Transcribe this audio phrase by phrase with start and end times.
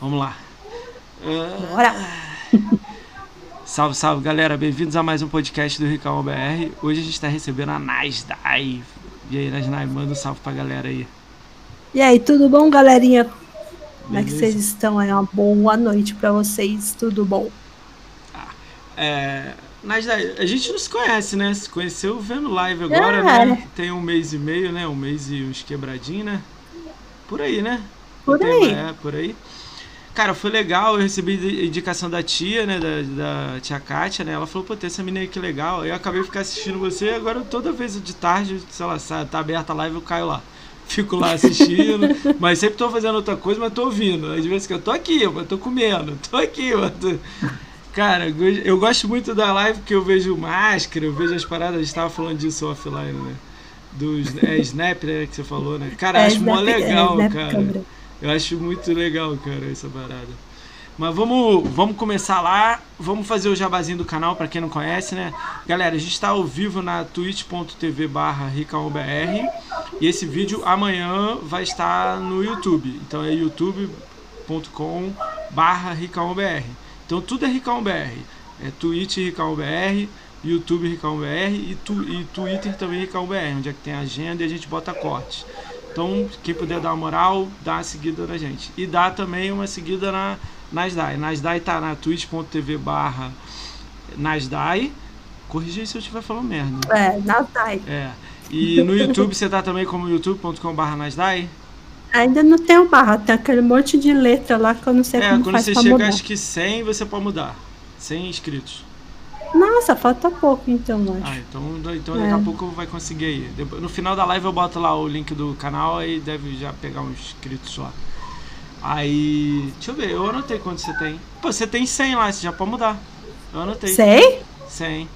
[0.00, 0.36] Vamos lá.
[1.70, 1.92] Bora!
[3.64, 4.56] Salve, salve, galera.
[4.56, 6.70] Bem-vindos a mais um podcast do Ricão BR.
[6.82, 8.80] Hoje a gente está recebendo a Nasdai.
[9.28, 11.06] E aí, Nasdai, manda um salve pra galera aí.
[11.92, 13.24] E aí, tudo bom, galerinha?
[14.04, 14.52] Como é que Beleza?
[14.52, 15.00] vocês estão?
[15.00, 17.50] É uma boa noite pra vocês, tudo bom?
[18.96, 21.52] É, Nasdai, a gente não se conhece, né?
[21.54, 23.46] Se conheceu vendo live agora, É.
[23.46, 23.68] né?
[23.74, 24.86] Tem um mês e meio, né?
[24.86, 26.40] Um mês e uns quebradinhos, né?
[27.28, 27.82] Por aí, né?
[28.24, 28.72] Por Tem- aí.
[28.74, 29.34] É, por aí.
[30.14, 34.46] Cara, foi legal, eu recebi indicação da tia, né, da, da tia Kátia, né, ela
[34.46, 37.40] falou, pô, tem essa menina aí que legal, eu acabei de ficar assistindo você, agora
[37.40, 40.42] toda vez de tarde, sei lá, tá aberta a live, eu caio lá.
[40.84, 44.30] Fico lá assistindo, mas sempre tô fazendo outra coisa, mas tô ouvindo.
[44.32, 47.18] Às vezes que eu tô aqui, mas tô comendo, tô aqui, mas tô...
[47.92, 51.44] Cara, eu go- eu gosto muito da live porque eu vejo máscara, eu vejo as
[51.44, 53.34] paradas, a gente tava falando disso offline, né?
[53.92, 55.92] Dos é, Snap, né, que você falou, né?
[55.98, 57.50] Cara, É, acho mó Snap- é, legal, Snap cara.
[57.52, 57.82] câmera.
[58.22, 60.28] Eu acho muito legal, cara, essa parada.
[60.96, 62.80] Mas vamos, vamos começar lá.
[62.96, 65.34] Vamos fazer o jabazinho do canal, pra quem não conhece, né?
[65.66, 69.48] Galera, a gente tá ao vivo na twitch.tv barra RicaoBR
[70.00, 73.00] e esse vídeo amanhã vai estar no YouTube.
[73.04, 75.12] Então é youtube.com
[75.50, 76.64] barra RicaoBR.
[77.04, 78.18] Então tudo é RicaoBR.
[78.64, 80.08] É Twitch RicaoBR,
[80.44, 84.48] YouTube RicaoBR e, tu, e Twitter também RicaoBR, onde é que tem agenda e a
[84.48, 85.44] gente bota cortes.
[85.92, 88.70] Então, quem puder dar uma moral, dá uma seguida na gente.
[88.76, 90.36] E dá também uma seguida na
[90.72, 91.16] Nasdai.
[91.18, 93.30] Nasdai tá na twitch.tv barra
[94.16, 94.90] Nasdai.
[95.48, 96.78] Corrija aí se eu estiver falando merda.
[96.96, 97.82] É, Nasdaq.
[97.86, 98.10] É.
[98.50, 101.48] E no YouTube você tá também como youtube.com barra Nasdai?
[102.12, 105.20] Ainda não tem o barra, tem aquele monte de letra lá que eu não sei
[105.20, 106.08] É, como quando faz você pra chega, mudar.
[106.08, 107.56] acho que 100, você pode mudar.
[107.98, 108.84] 100 inscritos.
[109.54, 111.40] Nossa, falta pouco então, eu Ah, acho.
[111.40, 111.62] então,
[111.94, 112.42] então daqui a É.
[112.42, 113.66] pouco vai conseguir aí.
[113.80, 117.02] No final da live eu boto lá o link do canal aí deve já pegar
[117.02, 117.90] uns inscritos lá.
[118.82, 119.72] Aí.
[119.74, 121.20] Deixa eu ver, eu anotei quanto você tem.
[121.40, 122.98] Pô, você tem 100 lá, você já pode mudar.
[123.52, 123.94] Eu anotei.
[123.94, 124.42] Sei?
[124.68, 125.08] 100.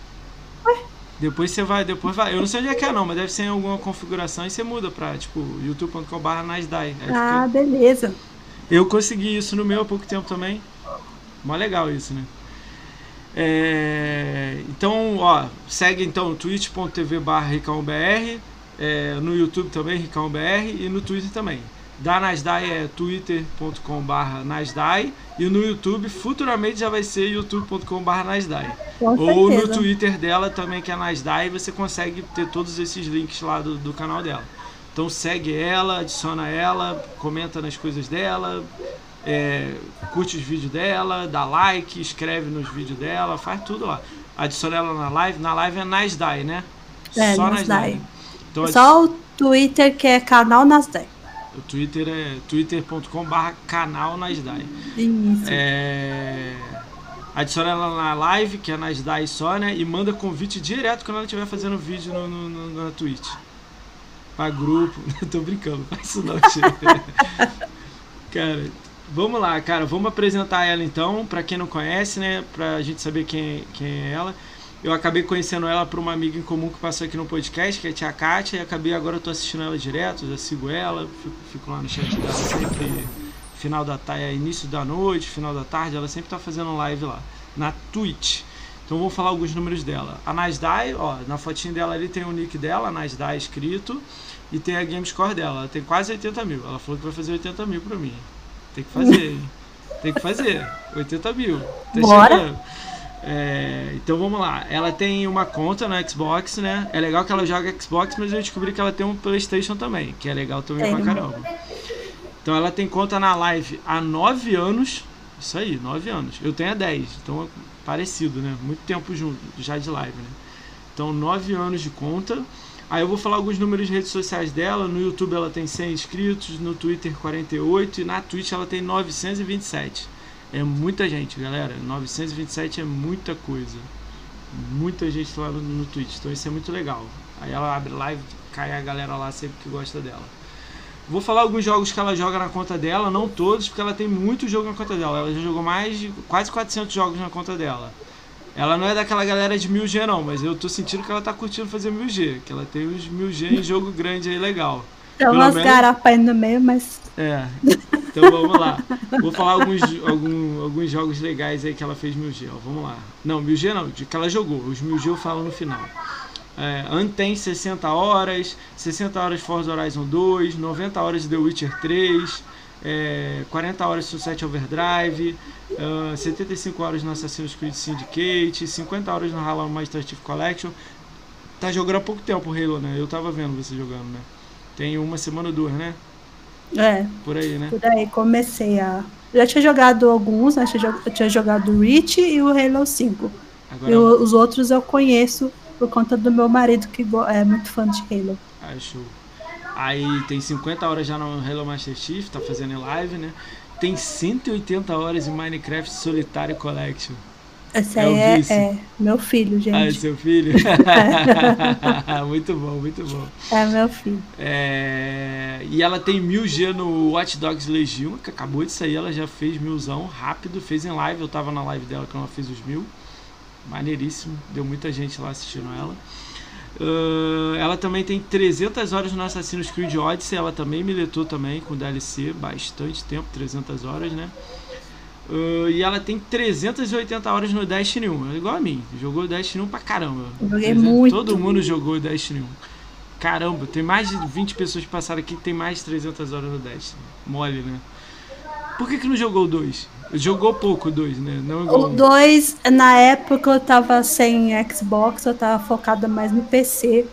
[1.18, 2.34] Depois você vai, depois vai.
[2.34, 4.50] Eu não sei onde é que é não, mas deve ser em alguma configuração e
[4.50, 6.88] você muda pra, tipo, youtube.com.br Nasdai.
[7.00, 8.14] Aí fica- Ah, beleza.
[8.70, 10.60] eu consegui isso no meu há pouco tempo também.
[11.42, 12.22] Mó legal isso, né?
[13.38, 18.40] É, então, ó, segue então twitch.tv barra RicãoBR,
[18.78, 21.60] é, no YouTube também, RicãoBR, e no Twitter também.
[21.98, 28.24] Da Nasdai é twitter.com barra Nasdai, e no YouTube futuramente já vai ser youtube.com barra
[28.24, 28.74] Nasdai.
[29.00, 29.68] Ou no.
[29.68, 33.92] Twitter dela também, que é Nasdai, você consegue ter todos esses links lá do, do
[33.92, 34.44] canal dela.
[34.92, 38.64] Então segue ela, adiciona ela, comenta nas coisas dela,
[39.26, 39.74] é,
[40.12, 44.00] curte os vídeos dela, dá like, escreve nos vídeos dela, faz tudo lá.
[44.38, 46.62] Adiciona ela na live, na live é Nasdai, né?
[47.16, 47.90] É, Só Nasdai.
[47.94, 48.00] Nasdai.
[48.52, 51.06] Então Só o Twitter que é canal Nasdaq.
[51.56, 54.64] o Twitter é twitter.com barra canal Nasdai.
[54.96, 55.44] Isso.
[55.48, 56.54] É...
[57.34, 59.74] Adiciona ela na live, que é Nasdai só, né?
[59.76, 63.28] E manda convite direto quando ela estiver fazendo vídeo no, no- no- na Twitch.
[64.36, 64.98] Pra grupo.
[65.30, 66.36] Tô brincando, faz isso não.
[68.32, 68.66] Cara,
[69.12, 69.86] vamos lá, cara.
[69.86, 72.44] Vamos apresentar ela então, pra quem não conhece, né?
[72.52, 74.34] Pra gente saber quem, quem é ela.
[74.84, 77.88] Eu acabei conhecendo ela por uma amiga em comum que passou aqui no podcast, que
[77.88, 81.08] é a tia Kátia, e acabei agora eu tô assistindo ela direto, já sigo ela,
[81.22, 83.08] fico, fico lá no chat dela sempre
[83.56, 87.20] final da tarde, início da noite, final da tarde, ela sempre tá fazendo live lá,
[87.56, 88.42] na Twitch.
[88.84, 90.20] Então vou falar alguns números dela.
[90.24, 94.00] A Nasdai, ó, na fotinha dela ali tem o nick dela, Nasdai escrito,
[94.52, 95.60] e tem a game score dela.
[95.60, 96.62] Ela tem quase 80 mil.
[96.64, 98.14] Ela falou que vai fazer 80 mil pra mim.
[98.76, 99.38] Tem que fazer?
[100.02, 100.68] Tem que fazer.
[100.94, 101.58] 80 mil.
[101.58, 102.54] Tá Bora.
[103.22, 104.66] É, então vamos lá.
[104.68, 106.88] Ela tem uma conta no Xbox, né?
[106.92, 110.14] É legal que ela joga Xbox, mas eu descobri que ela tem um PlayStation também,
[110.20, 110.94] que é legal também Tem.
[110.94, 111.40] pra caramba.
[112.42, 115.02] Então ela tem conta na live há 9 anos.
[115.40, 116.36] Isso aí, 9 anos.
[116.42, 117.46] Eu tenho há 10, então é
[117.84, 118.54] parecido, né?
[118.62, 120.28] Muito tempo junto, já de live, né?
[120.92, 122.44] Então 9 anos de conta.
[122.88, 124.86] Aí eu vou falar alguns números de redes sociais dela.
[124.86, 130.08] No YouTube ela tem 100 inscritos, no Twitter 48 e na Twitch ela tem 927.
[130.52, 131.74] É muita gente, galera.
[131.82, 133.76] 927 é muita coisa.
[134.70, 136.16] Muita gente lá no, no Twitch.
[136.18, 137.04] Então isso é muito legal.
[137.40, 138.22] Aí ela abre live,
[138.52, 140.22] cai a galera lá sempre que gosta dela.
[141.08, 144.08] Vou falar alguns jogos que ela joga na conta dela, não todos, porque ela tem
[144.08, 145.18] muito jogo na conta dela.
[145.18, 147.92] Ela já jogou mais de quase 400 jogos na conta dela.
[148.56, 151.32] Ela não é daquela galera de 1000G não, mas eu tô sentindo que ela tá
[151.32, 154.84] curtindo fazer 1000G, que ela tem uns 1000G em jogo grande aí legal.
[155.18, 157.46] Tem umas menos- garapas aí no meio, mas É.
[157.92, 158.78] Então vamos lá.
[159.20, 162.56] Vou falar alguns, algum- alguns jogos legais aí que ela fez 1000G, ó.
[162.64, 162.96] Vamos lá.
[163.24, 164.58] Não, 1000G não, de que ela jogou.
[164.60, 165.80] Os 1000G eu falo no final.
[166.58, 172.42] É, Anten 60 horas, 60 horas Forza Horizon 2, 90 horas The Witcher 3,
[172.84, 175.36] é, 40 horas de Sunset Overdrive,
[175.72, 180.70] uh, 75 horas no Assassin's Creed Syndicate, 50 horas no Halo Master Chief Collection.
[181.60, 182.94] Tá jogando há pouco tempo o Halo, né?
[182.98, 184.20] Eu tava vendo você jogando, né?
[184.76, 185.94] Tem uma semana ou duas, né?
[186.76, 187.06] É.
[187.24, 187.68] Por aí, né?
[187.70, 189.02] Por aí, comecei a.
[189.32, 190.64] Já tinha jogado alguns, né?
[191.04, 193.30] Eu tinha jogado o Reach e o Halo 5.
[193.70, 193.92] Agora...
[193.92, 198.02] E os outros eu conheço por conta do meu marido, que é muito fã de
[198.10, 198.38] Halo.
[198.62, 198.98] Acho.
[199.76, 203.30] Aí tem 50 horas já no Halo Master Chief, tá fazendo em live, né?
[203.78, 207.14] Tem 180 horas em Minecraft Solitary Collection.
[207.74, 209.74] Esse aí é, é, é, meu filho, gente.
[209.74, 210.54] Ah, é seu filho?
[212.26, 213.26] muito bom, muito bom.
[213.50, 214.22] É meu filho.
[214.38, 215.60] É...
[215.70, 219.60] E ela tem 1000G no Watch Dogs Legion, que acabou de sair, ela já fez
[219.60, 222.86] milzão rápido, fez em live, eu tava na live dela quando ela fez os mil.
[223.68, 225.94] Maneiríssimo, deu muita gente lá assistindo ela.
[226.78, 231.74] Uh, ela também tem 300 horas no Assassin's Creed Odyssey, ela também militou também com
[231.74, 234.30] DLC, bastante tempo, 300 horas, né?
[235.28, 239.64] Uh, e ela tem 380 horas no Destiny 1, é igual a mim, jogou Destiny
[239.64, 240.26] 1 pra caramba.
[240.40, 241.16] Joguei muito.
[241.16, 242.46] Todo mundo jogou Destiny 1.
[243.18, 246.50] Caramba, tem mais de 20 pessoas que passaram aqui que tem mais de 300 horas
[246.50, 247.00] no Destiny.
[247.26, 247.80] Mole, né?
[248.76, 249.88] Por que, que não jogou o 2?
[250.14, 251.42] Jogou pouco 2, né?
[251.44, 256.42] Não igual o 2, na época eu tava sem Xbox, eu tava focada mais no
[256.42, 257.06] PC.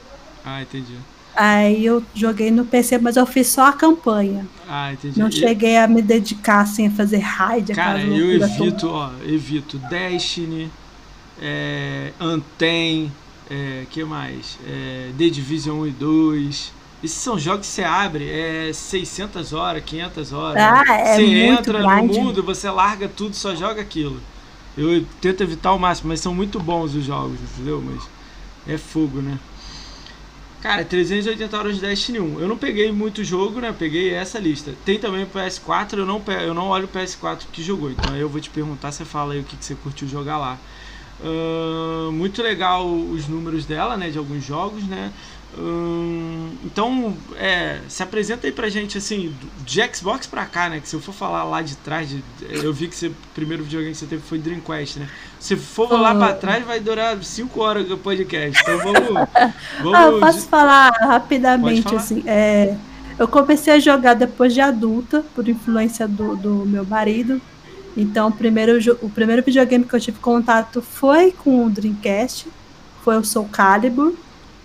[0.45, 0.98] Ah, entendi.
[1.36, 4.45] Aí eu joguei no PC, mas eu fiz só a campanha.
[4.69, 5.19] Ah, entendi.
[5.19, 7.74] Não cheguei a me dedicar assim a fazer raid.
[7.74, 10.69] Cara, eu evito, ó, evito Destiny,
[11.42, 13.12] é, Anten,
[13.50, 14.60] é, que mais?
[14.68, 16.74] É, The Division 1 e 2.
[17.03, 20.63] Esses são jogos que você abre, é 600 horas, 500 horas.
[20.63, 24.21] Ah, é você entra no mundo, você larga tudo, só joga aquilo.
[24.77, 27.83] Eu tento evitar o máximo, mas são muito bons os jogos, entendeu?
[27.85, 28.03] Mas
[28.67, 29.38] é fogo, né?
[30.61, 32.39] Cara, 380 horas de Destiny 1.
[32.39, 33.67] Eu não peguei muito jogo, né?
[33.67, 34.73] Eu peguei essa lista.
[34.85, 37.91] Tem também o PS4, eu não, eu não olho o PS4 que jogou.
[37.91, 40.38] Então aí eu vou te perguntar, você fala aí o que, que você curtiu jogar
[40.38, 40.57] lá.
[41.19, 44.09] Uh, muito legal os números dela, né?
[44.09, 45.11] De alguns jogos, né?
[45.57, 50.79] Hum, então, é, se apresenta aí pra gente, assim, de Xbox pra cá, né?
[50.79, 53.63] Que se eu for falar lá de trás, de, eu vi que você, o primeiro
[53.63, 55.09] videogame que você teve foi Dreamcast, né?
[55.39, 55.97] Se for oh.
[55.97, 58.59] lá pra trás, vai durar 5 horas o podcast.
[58.61, 59.03] Então vamos.
[59.81, 60.47] vamos ah, eu posso de...
[60.47, 61.97] falar rapidamente, falar?
[61.97, 62.23] assim.
[62.25, 62.75] É,
[63.19, 67.39] eu comecei a jogar depois de adulta, por influência do, do meu marido.
[67.95, 72.47] Então, o primeiro, o primeiro videogame que eu tive contato foi com o Dreamcast,
[73.03, 74.15] foi o Soul Calibur.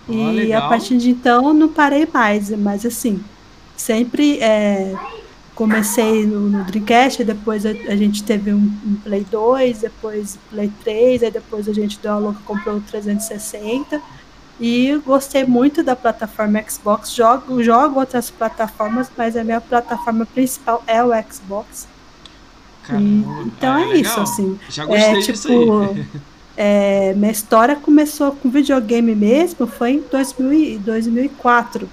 [0.09, 3.23] E a partir de então não parei mais, mas assim,
[3.77, 4.95] sempre é,
[5.55, 10.73] comecei no, no Dreamcast, depois a, a gente teve um, um, Play 2, depois Play
[10.83, 14.01] 3, aí depois a gente deu uma louca comprou o 360
[14.61, 17.13] e gostei muito da plataforma Xbox.
[17.13, 21.87] Jogo, jogo outras plataformas, mas a minha plataforma principal é o Xbox.
[22.91, 24.59] E, então ah, é, é isso, assim.
[24.69, 26.07] Já gostei é, tipo, disso aí.
[26.61, 31.89] É, minha história começou com videogame mesmo, foi em 2000, 2004.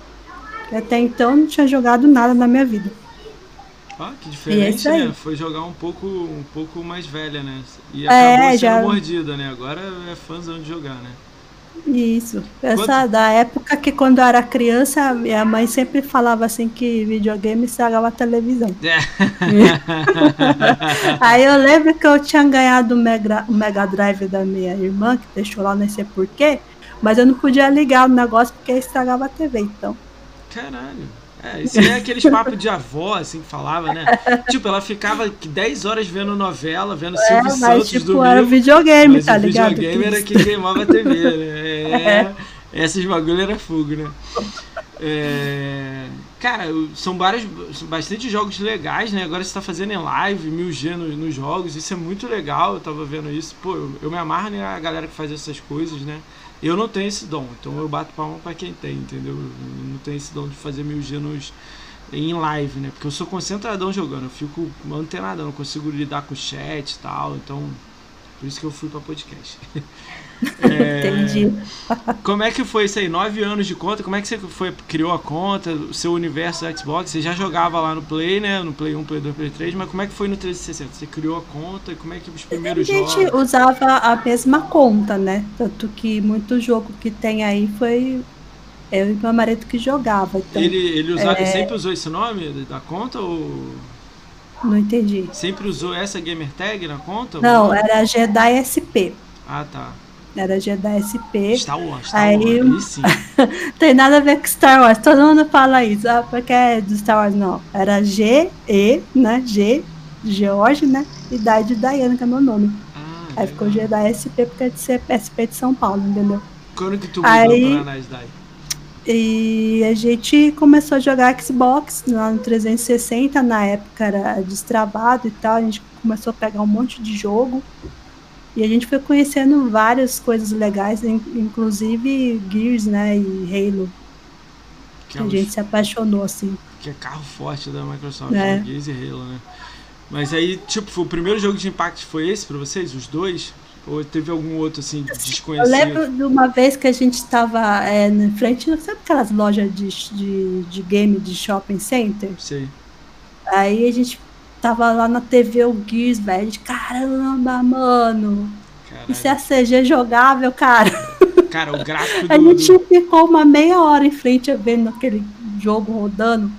[0.75, 2.91] Até então não tinha jogado nada na minha vida.
[3.99, 5.13] Ah, que é diferente, né?
[5.13, 7.61] Foi jogar um pouco, um pouco mais velha, né?
[7.93, 8.81] E acabou é, sendo já...
[8.81, 9.49] mordida, né?
[9.51, 9.81] Agora
[10.11, 11.11] é fãzão de jogar, né?
[11.87, 12.43] Isso.
[12.63, 13.11] Essa Quanto?
[13.11, 18.07] da época que quando eu era criança, minha mãe sempre falava assim que videogame estragava
[18.07, 18.75] a televisão.
[18.83, 18.97] É.
[21.21, 25.15] Aí eu lembro que eu tinha ganhado o Mega, o Mega Drive da minha irmã,
[25.17, 26.59] que deixou lá, não sei porquê,
[27.01, 29.95] mas eu não podia ligar o negócio porque estragava a TV, então.
[30.53, 31.07] Caralho.
[31.45, 34.05] É, isso é aqueles papos de avó, assim, que falava, né?
[34.49, 38.25] tipo, ela ficava 10 horas vendo novela, vendo é, Silvio mas, Santos tipo, domingo.
[38.25, 39.69] era videogame, tá ligado?
[39.75, 41.45] videogame era que queimava a TV, né?
[41.91, 42.33] É,
[42.73, 42.83] é.
[42.83, 44.09] Esses bagulho era fogo, né?
[44.99, 46.07] É,
[46.39, 47.45] cara, são vários,
[47.83, 49.23] bastante jogos legais, né?
[49.23, 52.79] Agora você tá fazendo em live, 1000G nos, nos jogos, isso é muito legal, eu
[52.79, 53.55] tava vendo isso.
[53.61, 56.19] Pô, eu, eu me amarro né, a galera que faz essas coisas, né?
[56.61, 59.33] Eu não tenho esse dom, então eu bato palma para quem tem, entendeu?
[59.39, 59.53] Eu
[59.85, 61.53] não tenho esse dom de fazer mil G nos,
[62.11, 62.91] em live, né?
[62.91, 66.99] Porque eu sou concentradão jogando, eu fico antenadão, não consigo lidar com o chat e
[66.99, 67.79] tal, então
[68.37, 69.59] por isso que eu fui para podcast.
[70.61, 71.51] É, Entendi.
[72.23, 73.07] como é que foi isso aí?
[73.07, 74.03] Nove anos de conta?
[74.03, 77.11] Como é que você foi, criou a conta, o seu universo Xbox?
[77.11, 78.61] Você já jogava lá no Play, né?
[78.61, 80.93] No Play 1, Play 2, Play 3, mas como é que foi no 360?
[80.93, 83.13] Você criou a conta e como é que os primeiros jogos?
[83.13, 83.43] A gente jogos...
[83.43, 85.45] usava a mesma conta, né?
[85.57, 88.21] Tanto que muito jogo que tem aí foi
[88.91, 90.39] eu e meu marido que jogava.
[90.39, 91.45] Então, ele ele usava, é...
[91.45, 93.75] sempre usou esse nome da conta ou.
[94.63, 95.29] Não entendi.
[95.31, 97.39] Sempre usou essa gamer tag na conta?
[97.39, 99.13] Não, era Jedi SP.
[99.47, 99.91] Ah, tá.
[100.35, 101.55] Era G da SP.
[101.57, 102.99] Star Wars, Star aí, Wars,
[103.79, 106.95] tem nada a ver com Star Wars, todo mundo fala isso, ah, porque é do
[106.97, 107.61] Star Wars, não.
[107.73, 109.41] Era G, E, né?
[109.45, 109.83] G,
[110.23, 111.05] George, né?
[111.31, 112.71] E de Diana, que é meu nome.
[112.95, 116.41] Ah, aí ficou G da SP porque é de ser SP de São Paulo, entendeu?
[116.75, 118.25] Quando que tu aí, pra Nasdaq?
[119.07, 125.31] E a gente começou a jogar Xbox lá no 360, na época era destravado e
[125.31, 127.61] tal, a gente começou a pegar um monte de jogo.
[128.55, 133.89] E a gente foi conhecendo várias coisas legais, inclusive Gears, né, e Halo.
[135.09, 136.57] Que, é a gente se apaixonou, assim.
[136.79, 138.57] Que é carro forte da Microsoft, é.
[138.57, 138.63] Né?
[138.65, 139.39] Gears e Halo, né?
[140.09, 143.53] Mas aí, tipo, o primeiro jogo de Impact foi esse pra vocês, os dois?
[143.87, 145.65] Ou teve algum outro, assim, desconhecido?
[145.65, 149.73] Eu lembro de uma vez que a gente estava é, na frente, sabe aquelas lojas
[149.75, 152.31] de, de, de game de shopping center?
[152.39, 152.67] Sei.
[153.47, 154.19] Aí a gente
[154.61, 156.51] tava lá na TV o Gears, velho.
[156.63, 158.51] Caramba, mano.
[158.89, 159.11] Caralho.
[159.11, 160.91] Isso é CG jogável, cara.
[161.51, 162.33] Cara, o gráfico do...
[162.33, 165.23] A gente ficou uma meia hora em frente vendo aquele
[165.59, 166.51] jogo rodando.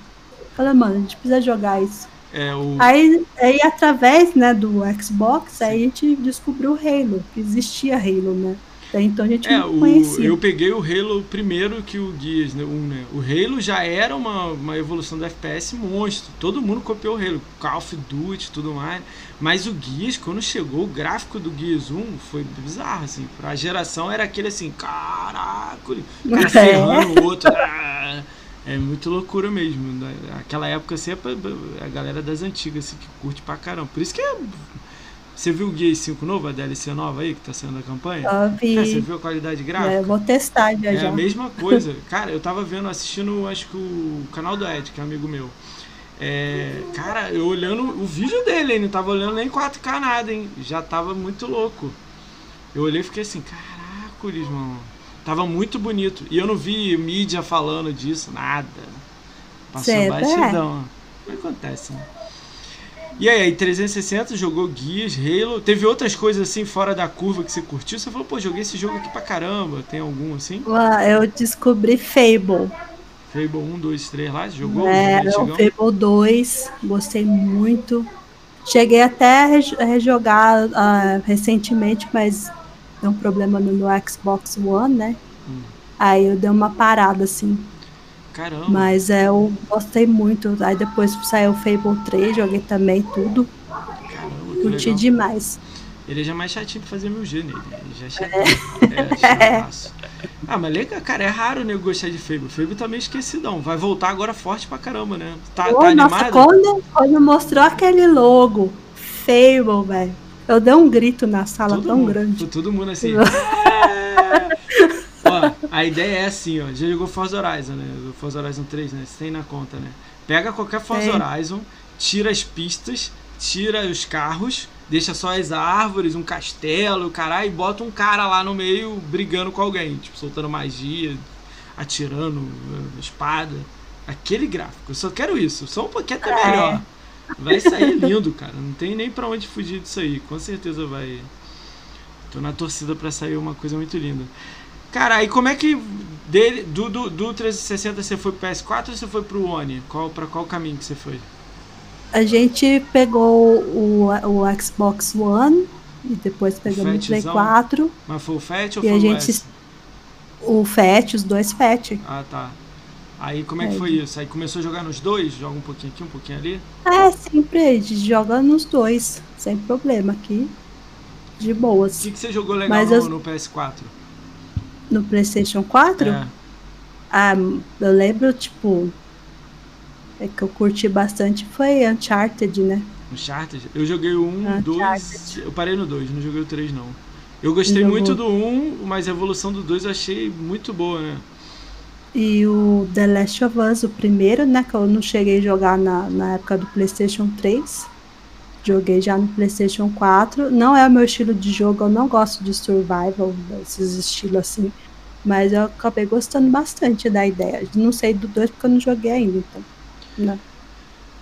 [0.57, 2.09] Falei, mano, a gente precisa jogar isso.
[2.33, 2.77] É, o...
[2.79, 8.35] aí, aí, através né, do Xbox, aí a gente descobriu o Halo, que existia Halo,
[8.35, 8.57] né?
[8.95, 10.25] Então a gente é, não conhecia.
[10.25, 13.05] eu peguei o Halo primeiro que o Gears, né, um, né?
[13.13, 16.33] O Halo já era uma, uma evolução do FPS monstro.
[16.39, 19.03] Todo mundo copiou o Halo, Call of Duty, tudo mais.
[19.41, 23.29] Mas o Gears, quando chegou, o gráfico do Gears 1 foi bizarro, assim.
[23.37, 27.51] Pra geração era aquele assim, caraca, o cara ferrando o outro.
[27.55, 28.23] Ah,
[28.67, 30.07] é muito loucura mesmo.
[30.39, 33.89] Aquela época assim, é a galera das antigas assim, que curte pra caramba.
[33.93, 34.37] Por isso que é
[35.37, 38.27] você viu o Gear 5 novo, a DLC nova aí que tá saindo da campanha?
[38.27, 38.75] Eu vi.
[38.75, 39.93] Cara, você viu a qualidade gráfica?
[39.93, 41.03] É, vou testar já é já.
[41.03, 41.95] É a mesma coisa.
[42.09, 45.51] cara, eu tava vendo, assistindo, acho que o canal do Ed, que é amigo meu.
[46.19, 48.81] É, cara, eu olhando o vídeo dele, hein?
[48.81, 50.49] Não tava olhando nem 4K nada, hein?
[50.63, 51.93] Já tava muito louco.
[52.75, 54.81] Eu olhei e fiquei assim, caraca, mano.
[55.23, 56.25] Tava muito bonito.
[56.31, 58.67] E eu não vi mídia falando disso, nada.
[59.71, 60.85] Passou Cê batidão.
[61.29, 61.33] É?
[61.33, 62.07] Acontece, né?
[63.19, 65.61] E aí, 360 jogou Gears, Halo.
[65.61, 67.99] Teve outras coisas assim fora da curva que você curtiu?
[67.99, 69.83] Você falou, pô, joguei esse jogo aqui pra caramba.
[69.91, 70.63] Tem algum assim?
[71.09, 72.71] Eu descobri Fable.
[73.33, 74.49] Fable 1, 2, 3 lá?
[74.49, 74.87] Você jogou?
[74.87, 76.71] É, o Fable 2.
[76.85, 78.07] Gostei muito.
[78.67, 79.45] Cheguei até
[79.79, 82.51] a rejogar uh, recentemente, mas
[83.01, 85.17] deu um problema no meu Xbox One, né?
[85.49, 85.61] Hum.
[85.99, 87.59] Aí eu dei uma parada assim.
[88.37, 88.67] Caramba.
[88.69, 90.55] Mas é, eu gostei muito.
[90.61, 93.49] Aí depois saiu o Fable 3, joguei também tudo.
[93.67, 95.59] Caramba, Curti demais.
[96.07, 97.59] Ele é já mais chatinho pra fazer meu G nele.
[97.73, 98.43] Ele já é chatinho.
[99.23, 99.67] É, é
[100.47, 102.49] Ah, mas legal, cara, é raro o nego gostar de Fable.
[102.49, 103.61] Fable tá meio esquecidão.
[103.61, 105.35] Vai voltar agora forte pra caramba, né?
[105.55, 106.33] Tá, Pô, tá nossa, animado?
[106.33, 110.15] Quando, quando mostrou aquele logo, Fable, velho.
[110.47, 112.47] Eu dei um grito na sala todo tão mundo, grande.
[112.47, 113.15] Todo mundo assim.
[115.31, 116.67] ó, a ideia é assim, ó.
[116.73, 118.13] Já jogou Forza Horizon, né?
[118.21, 119.05] Forza Horizon 3, né?
[119.07, 119.91] Você tem na conta, né?
[120.27, 121.61] Pega qualquer Forza Horizon,
[121.99, 127.85] tira as pistas, tira os carros, deixa só as árvores, um castelo, caralho, e bota
[127.85, 131.17] um cara lá no meio brigando com alguém, tipo, soltando magia,
[131.77, 133.55] atirando uh, espada.
[134.07, 134.91] Aquele gráfico.
[134.91, 135.67] Eu só quero isso.
[135.67, 136.51] Só um pouquinho até é.
[136.51, 136.83] melhor.
[137.39, 138.53] Vai sair lindo, cara.
[138.53, 140.21] Não tem nem para onde fugir disso aí.
[140.21, 141.21] Com certeza vai.
[142.31, 144.25] Tô na torcida para sair uma coisa muito linda.
[144.93, 145.77] Cara, e como é que
[146.29, 149.83] dele, do, do, do 360 você foi pro PS4 ou você foi pro One?
[149.89, 151.21] Qual, pra qual caminho que você foi?
[152.13, 155.67] A gente pegou o, o Xbox One
[156.05, 157.91] e depois pegamos o, o Play 4.
[158.07, 159.43] Mas foi o Fat ou e foi a gente,
[160.43, 161.99] o, o Fat, os dois Fat.
[162.07, 162.51] Ah, tá.
[163.19, 164.21] Aí como é que foi isso?
[164.21, 165.33] Aí começou a jogar nos dois?
[165.33, 166.61] Joga um pouquinho aqui, um pouquinho ali?
[166.85, 170.49] É, sempre, a gente joga nos dois, sem problema aqui.
[171.39, 171.99] De boas.
[171.99, 173.09] O que, que você jogou legal no, eu...
[173.09, 173.73] no PS4?
[174.91, 176.09] No PlayStation 4?
[176.09, 176.27] É.
[177.11, 177.35] Ah,
[177.81, 178.91] eu lembro, tipo.
[180.19, 182.83] É que eu curti bastante foi Uncharted, né?
[183.13, 183.63] Uncharted?
[183.75, 185.39] Eu joguei o 1, 2.
[185.45, 186.87] Eu parei no 2, não joguei o 3 não.
[187.43, 187.91] Eu gostei Jogou.
[187.91, 191.19] muito do 1, mas a evolução do 2 eu achei muito boa, né?
[192.15, 194.65] E o The Last of Us, o primeiro, né?
[194.69, 197.87] Que eu não cheguei a jogar na, na época do PlayStation 3.
[198.67, 200.51] Joguei já no PlayStation 4.
[200.51, 204.73] Não é o meu estilo de jogo, eu não gosto de survival, desses estilos assim.
[205.25, 207.63] Mas eu acabei gostando bastante da ideia.
[207.75, 209.65] Não sei do 2 porque eu não joguei ainda, então.
[210.19, 210.39] Né?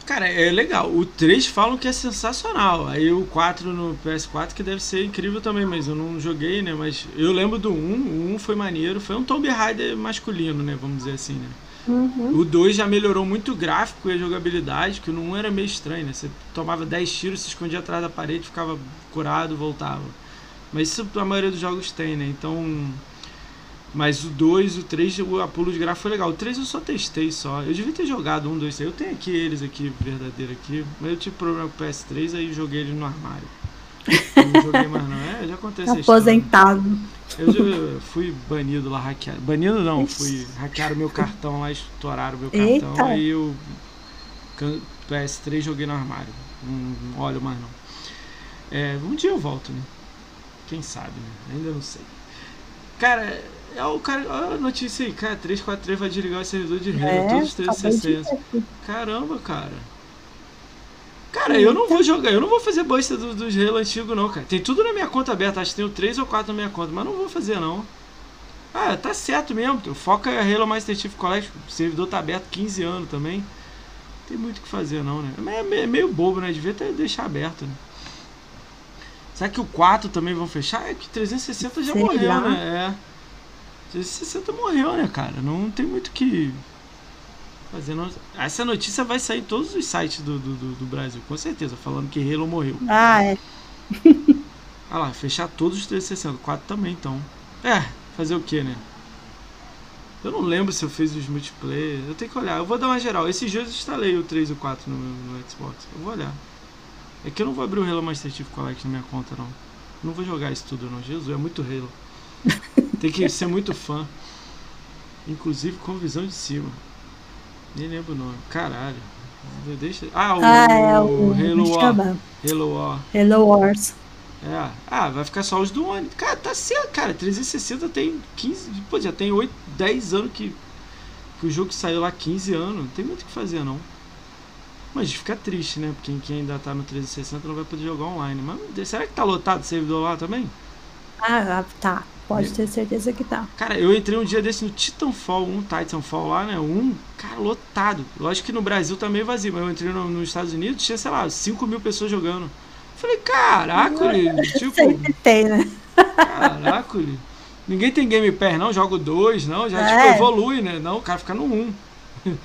[0.07, 0.91] Cara, é legal.
[0.91, 2.87] O 3 falam que é sensacional.
[2.87, 6.75] Aí o 4 no PS4 que deve ser incrível também, mas eu não joguei, né?
[6.75, 9.01] Mas eu lembro do 1, o 1 foi maneiro.
[9.01, 10.77] Foi um Tomb Raider masculino, né?
[10.81, 11.49] Vamos dizer assim, né?
[11.87, 12.39] Uhum.
[12.39, 15.67] O 2 já melhorou muito o gráfico e a jogabilidade, que no 1 era meio
[15.67, 16.13] estranho, né?
[16.13, 18.79] Você tomava 10 tiros, se escondia atrás da parede, ficava
[19.13, 20.03] curado, voltava.
[20.73, 22.27] Mas isso a maioria dos jogos tem, né?
[22.27, 22.89] Então.
[23.95, 26.31] Mas o 2, o 3, a pulo de gráfico foi legal.
[26.31, 27.63] O 3 eu só testei só.
[27.63, 28.91] Eu devia ter jogado um, dois, três.
[28.91, 30.85] Eu tenho aqui eles aqui, verdadeiro aqui.
[31.01, 33.47] Mas eu tive problema com o PS3, aí joguei ele no armário.
[34.07, 35.17] Eu não joguei mais não.
[35.17, 36.99] É, já acontece Aposentado.
[37.39, 39.41] Eu já fui banido lá, hackeado.
[39.41, 42.91] Banido não, fui hackearam meu cartão lá, estouraram meu cartão.
[42.91, 43.05] Eita.
[43.05, 43.55] Aí eu
[45.11, 46.33] PS3 joguei no armário.
[46.63, 47.69] Não, olho mais não.
[48.71, 49.83] É, um dia eu volto, né?
[50.69, 51.55] Quem sabe, né?
[51.55, 52.03] Ainda não sei.
[52.99, 53.43] Cara,
[53.77, 54.25] é o cara.
[54.29, 57.55] Olha a notícia aí, cara, 343 vai desligar o servidor de Halo, é, todos os
[57.55, 58.39] 360.
[58.87, 59.94] Caramba, cara.
[61.35, 64.29] Cara, eu não vou jogar, eu não vou fazer bosta dos do Halo antigos, não,
[64.29, 64.47] cara.
[64.49, 66.93] Tem tudo na minha conta aberta, acho que tem 3 ou 4 na minha conta,
[66.93, 67.85] mas não vou fazer, não.
[68.73, 69.95] Ah, tá certo mesmo.
[69.95, 71.51] Foca Halo Master Chief Collection.
[71.69, 73.45] O servidor tá aberto 15 anos também.
[74.29, 75.59] Tem muito o que fazer, não, né?
[75.73, 76.53] É meio bobo, né?
[76.53, 77.73] Devia ter deixar aberto, né?
[79.35, 80.89] Será que o 4 também vão fechar?
[80.89, 82.41] É que 360 já Sei morreu, lá.
[82.41, 82.91] né?
[82.91, 82.95] É.
[83.91, 85.35] 360 morreu, né, cara?
[85.43, 86.53] Não tem muito que
[87.75, 88.09] Fazendo...
[88.39, 91.75] Essa notícia vai sair em todos os sites do, do, do, do Brasil, com certeza,
[91.75, 92.79] falando que Halo morreu.
[92.89, 93.37] Ah, é.
[94.89, 96.39] ah lá, fechar todos os 360.
[96.39, 97.21] 4 também, então.
[97.65, 97.85] É,
[98.17, 98.77] fazer o que, né?
[100.23, 101.99] Eu não lembro se eu fiz os multiplayer.
[102.07, 102.59] Eu tenho que olhar.
[102.59, 103.29] Eu vou dar uma geral.
[103.29, 105.75] Esses dias eu instalei o 3 e o 4 no, no Xbox.
[105.93, 106.33] Eu vou olhar.
[107.25, 109.49] É que eu não vou abrir o Halo Master Chief Collection na minha conta, não.
[110.03, 111.03] Não vou jogar isso tudo, não.
[111.03, 111.91] Jesus, é muito Halo.
[113.01, 114.07] Tem que ser muito fã.
[115.27, 116.71] Inclusive com visão de cima.
[117.77, 118.37] Nem lembro o nome.
[118.51, 118.97] Caralho.
[119.81, 120.07] Deixa...
[120.15, 122.17] Ah, o, ah, é, o Halo War.
[122.49, 123.01] Halo War.
[123.15, 123.95] Halo Wars.
[124.47, 124.71] É.
[124.87, 126.09] Ah, vai ficar só os do One.
[126.17, 127.15] Cara, tá certo, cara.
[127.15, 128.71] 360 tem 15.
[128.91, 130.55] Pô, já tem 8, 10 anos que,
[131.41, 132.77] que o jogo saiu lá 15 anos.
[132.77, 133.79] Não tem muito o que fazer, não.
[134.95, 135.93] Mas fica triste, né?
[135.97, 138.41] Porque quem ainda tá no 360 não vai poder jogar online.
[138.43, 140.49] Mas será que tá lotado o servidor lá também?
[141.21, 142.05] Ah, tá.
[142.27, 143.47] Pode ter certeza que tá.
[143.57, 146.59] Cara, eu entrei um dia desse no Titanfall 1, Titanfall lá, né?
[146.59, 148.05] Um, cara, lotado.
[148.19, 150.97] Lógico que no Brasil tá meio vazio, mas eu entrei no, nos Estados Unidos, tinha,
[150.97, 152.51] sei lá, 5 mil pessoas jogando.
[152.97, 154.11] Falei, caraca,
[154.59, 154.75] tipo.
[154.75, 155.71] Sempre tem, né?
[155.95, 156.99] Caraca,
[157.69, 160.13] ninguém tem Game Pass, não, jogo 2, não, já tipo, é.
[160.13, 160.79] tipo, evolui, né?
[160.79, 161.47] Não, o cara fica no 1.
[162.27, 162.37] Um.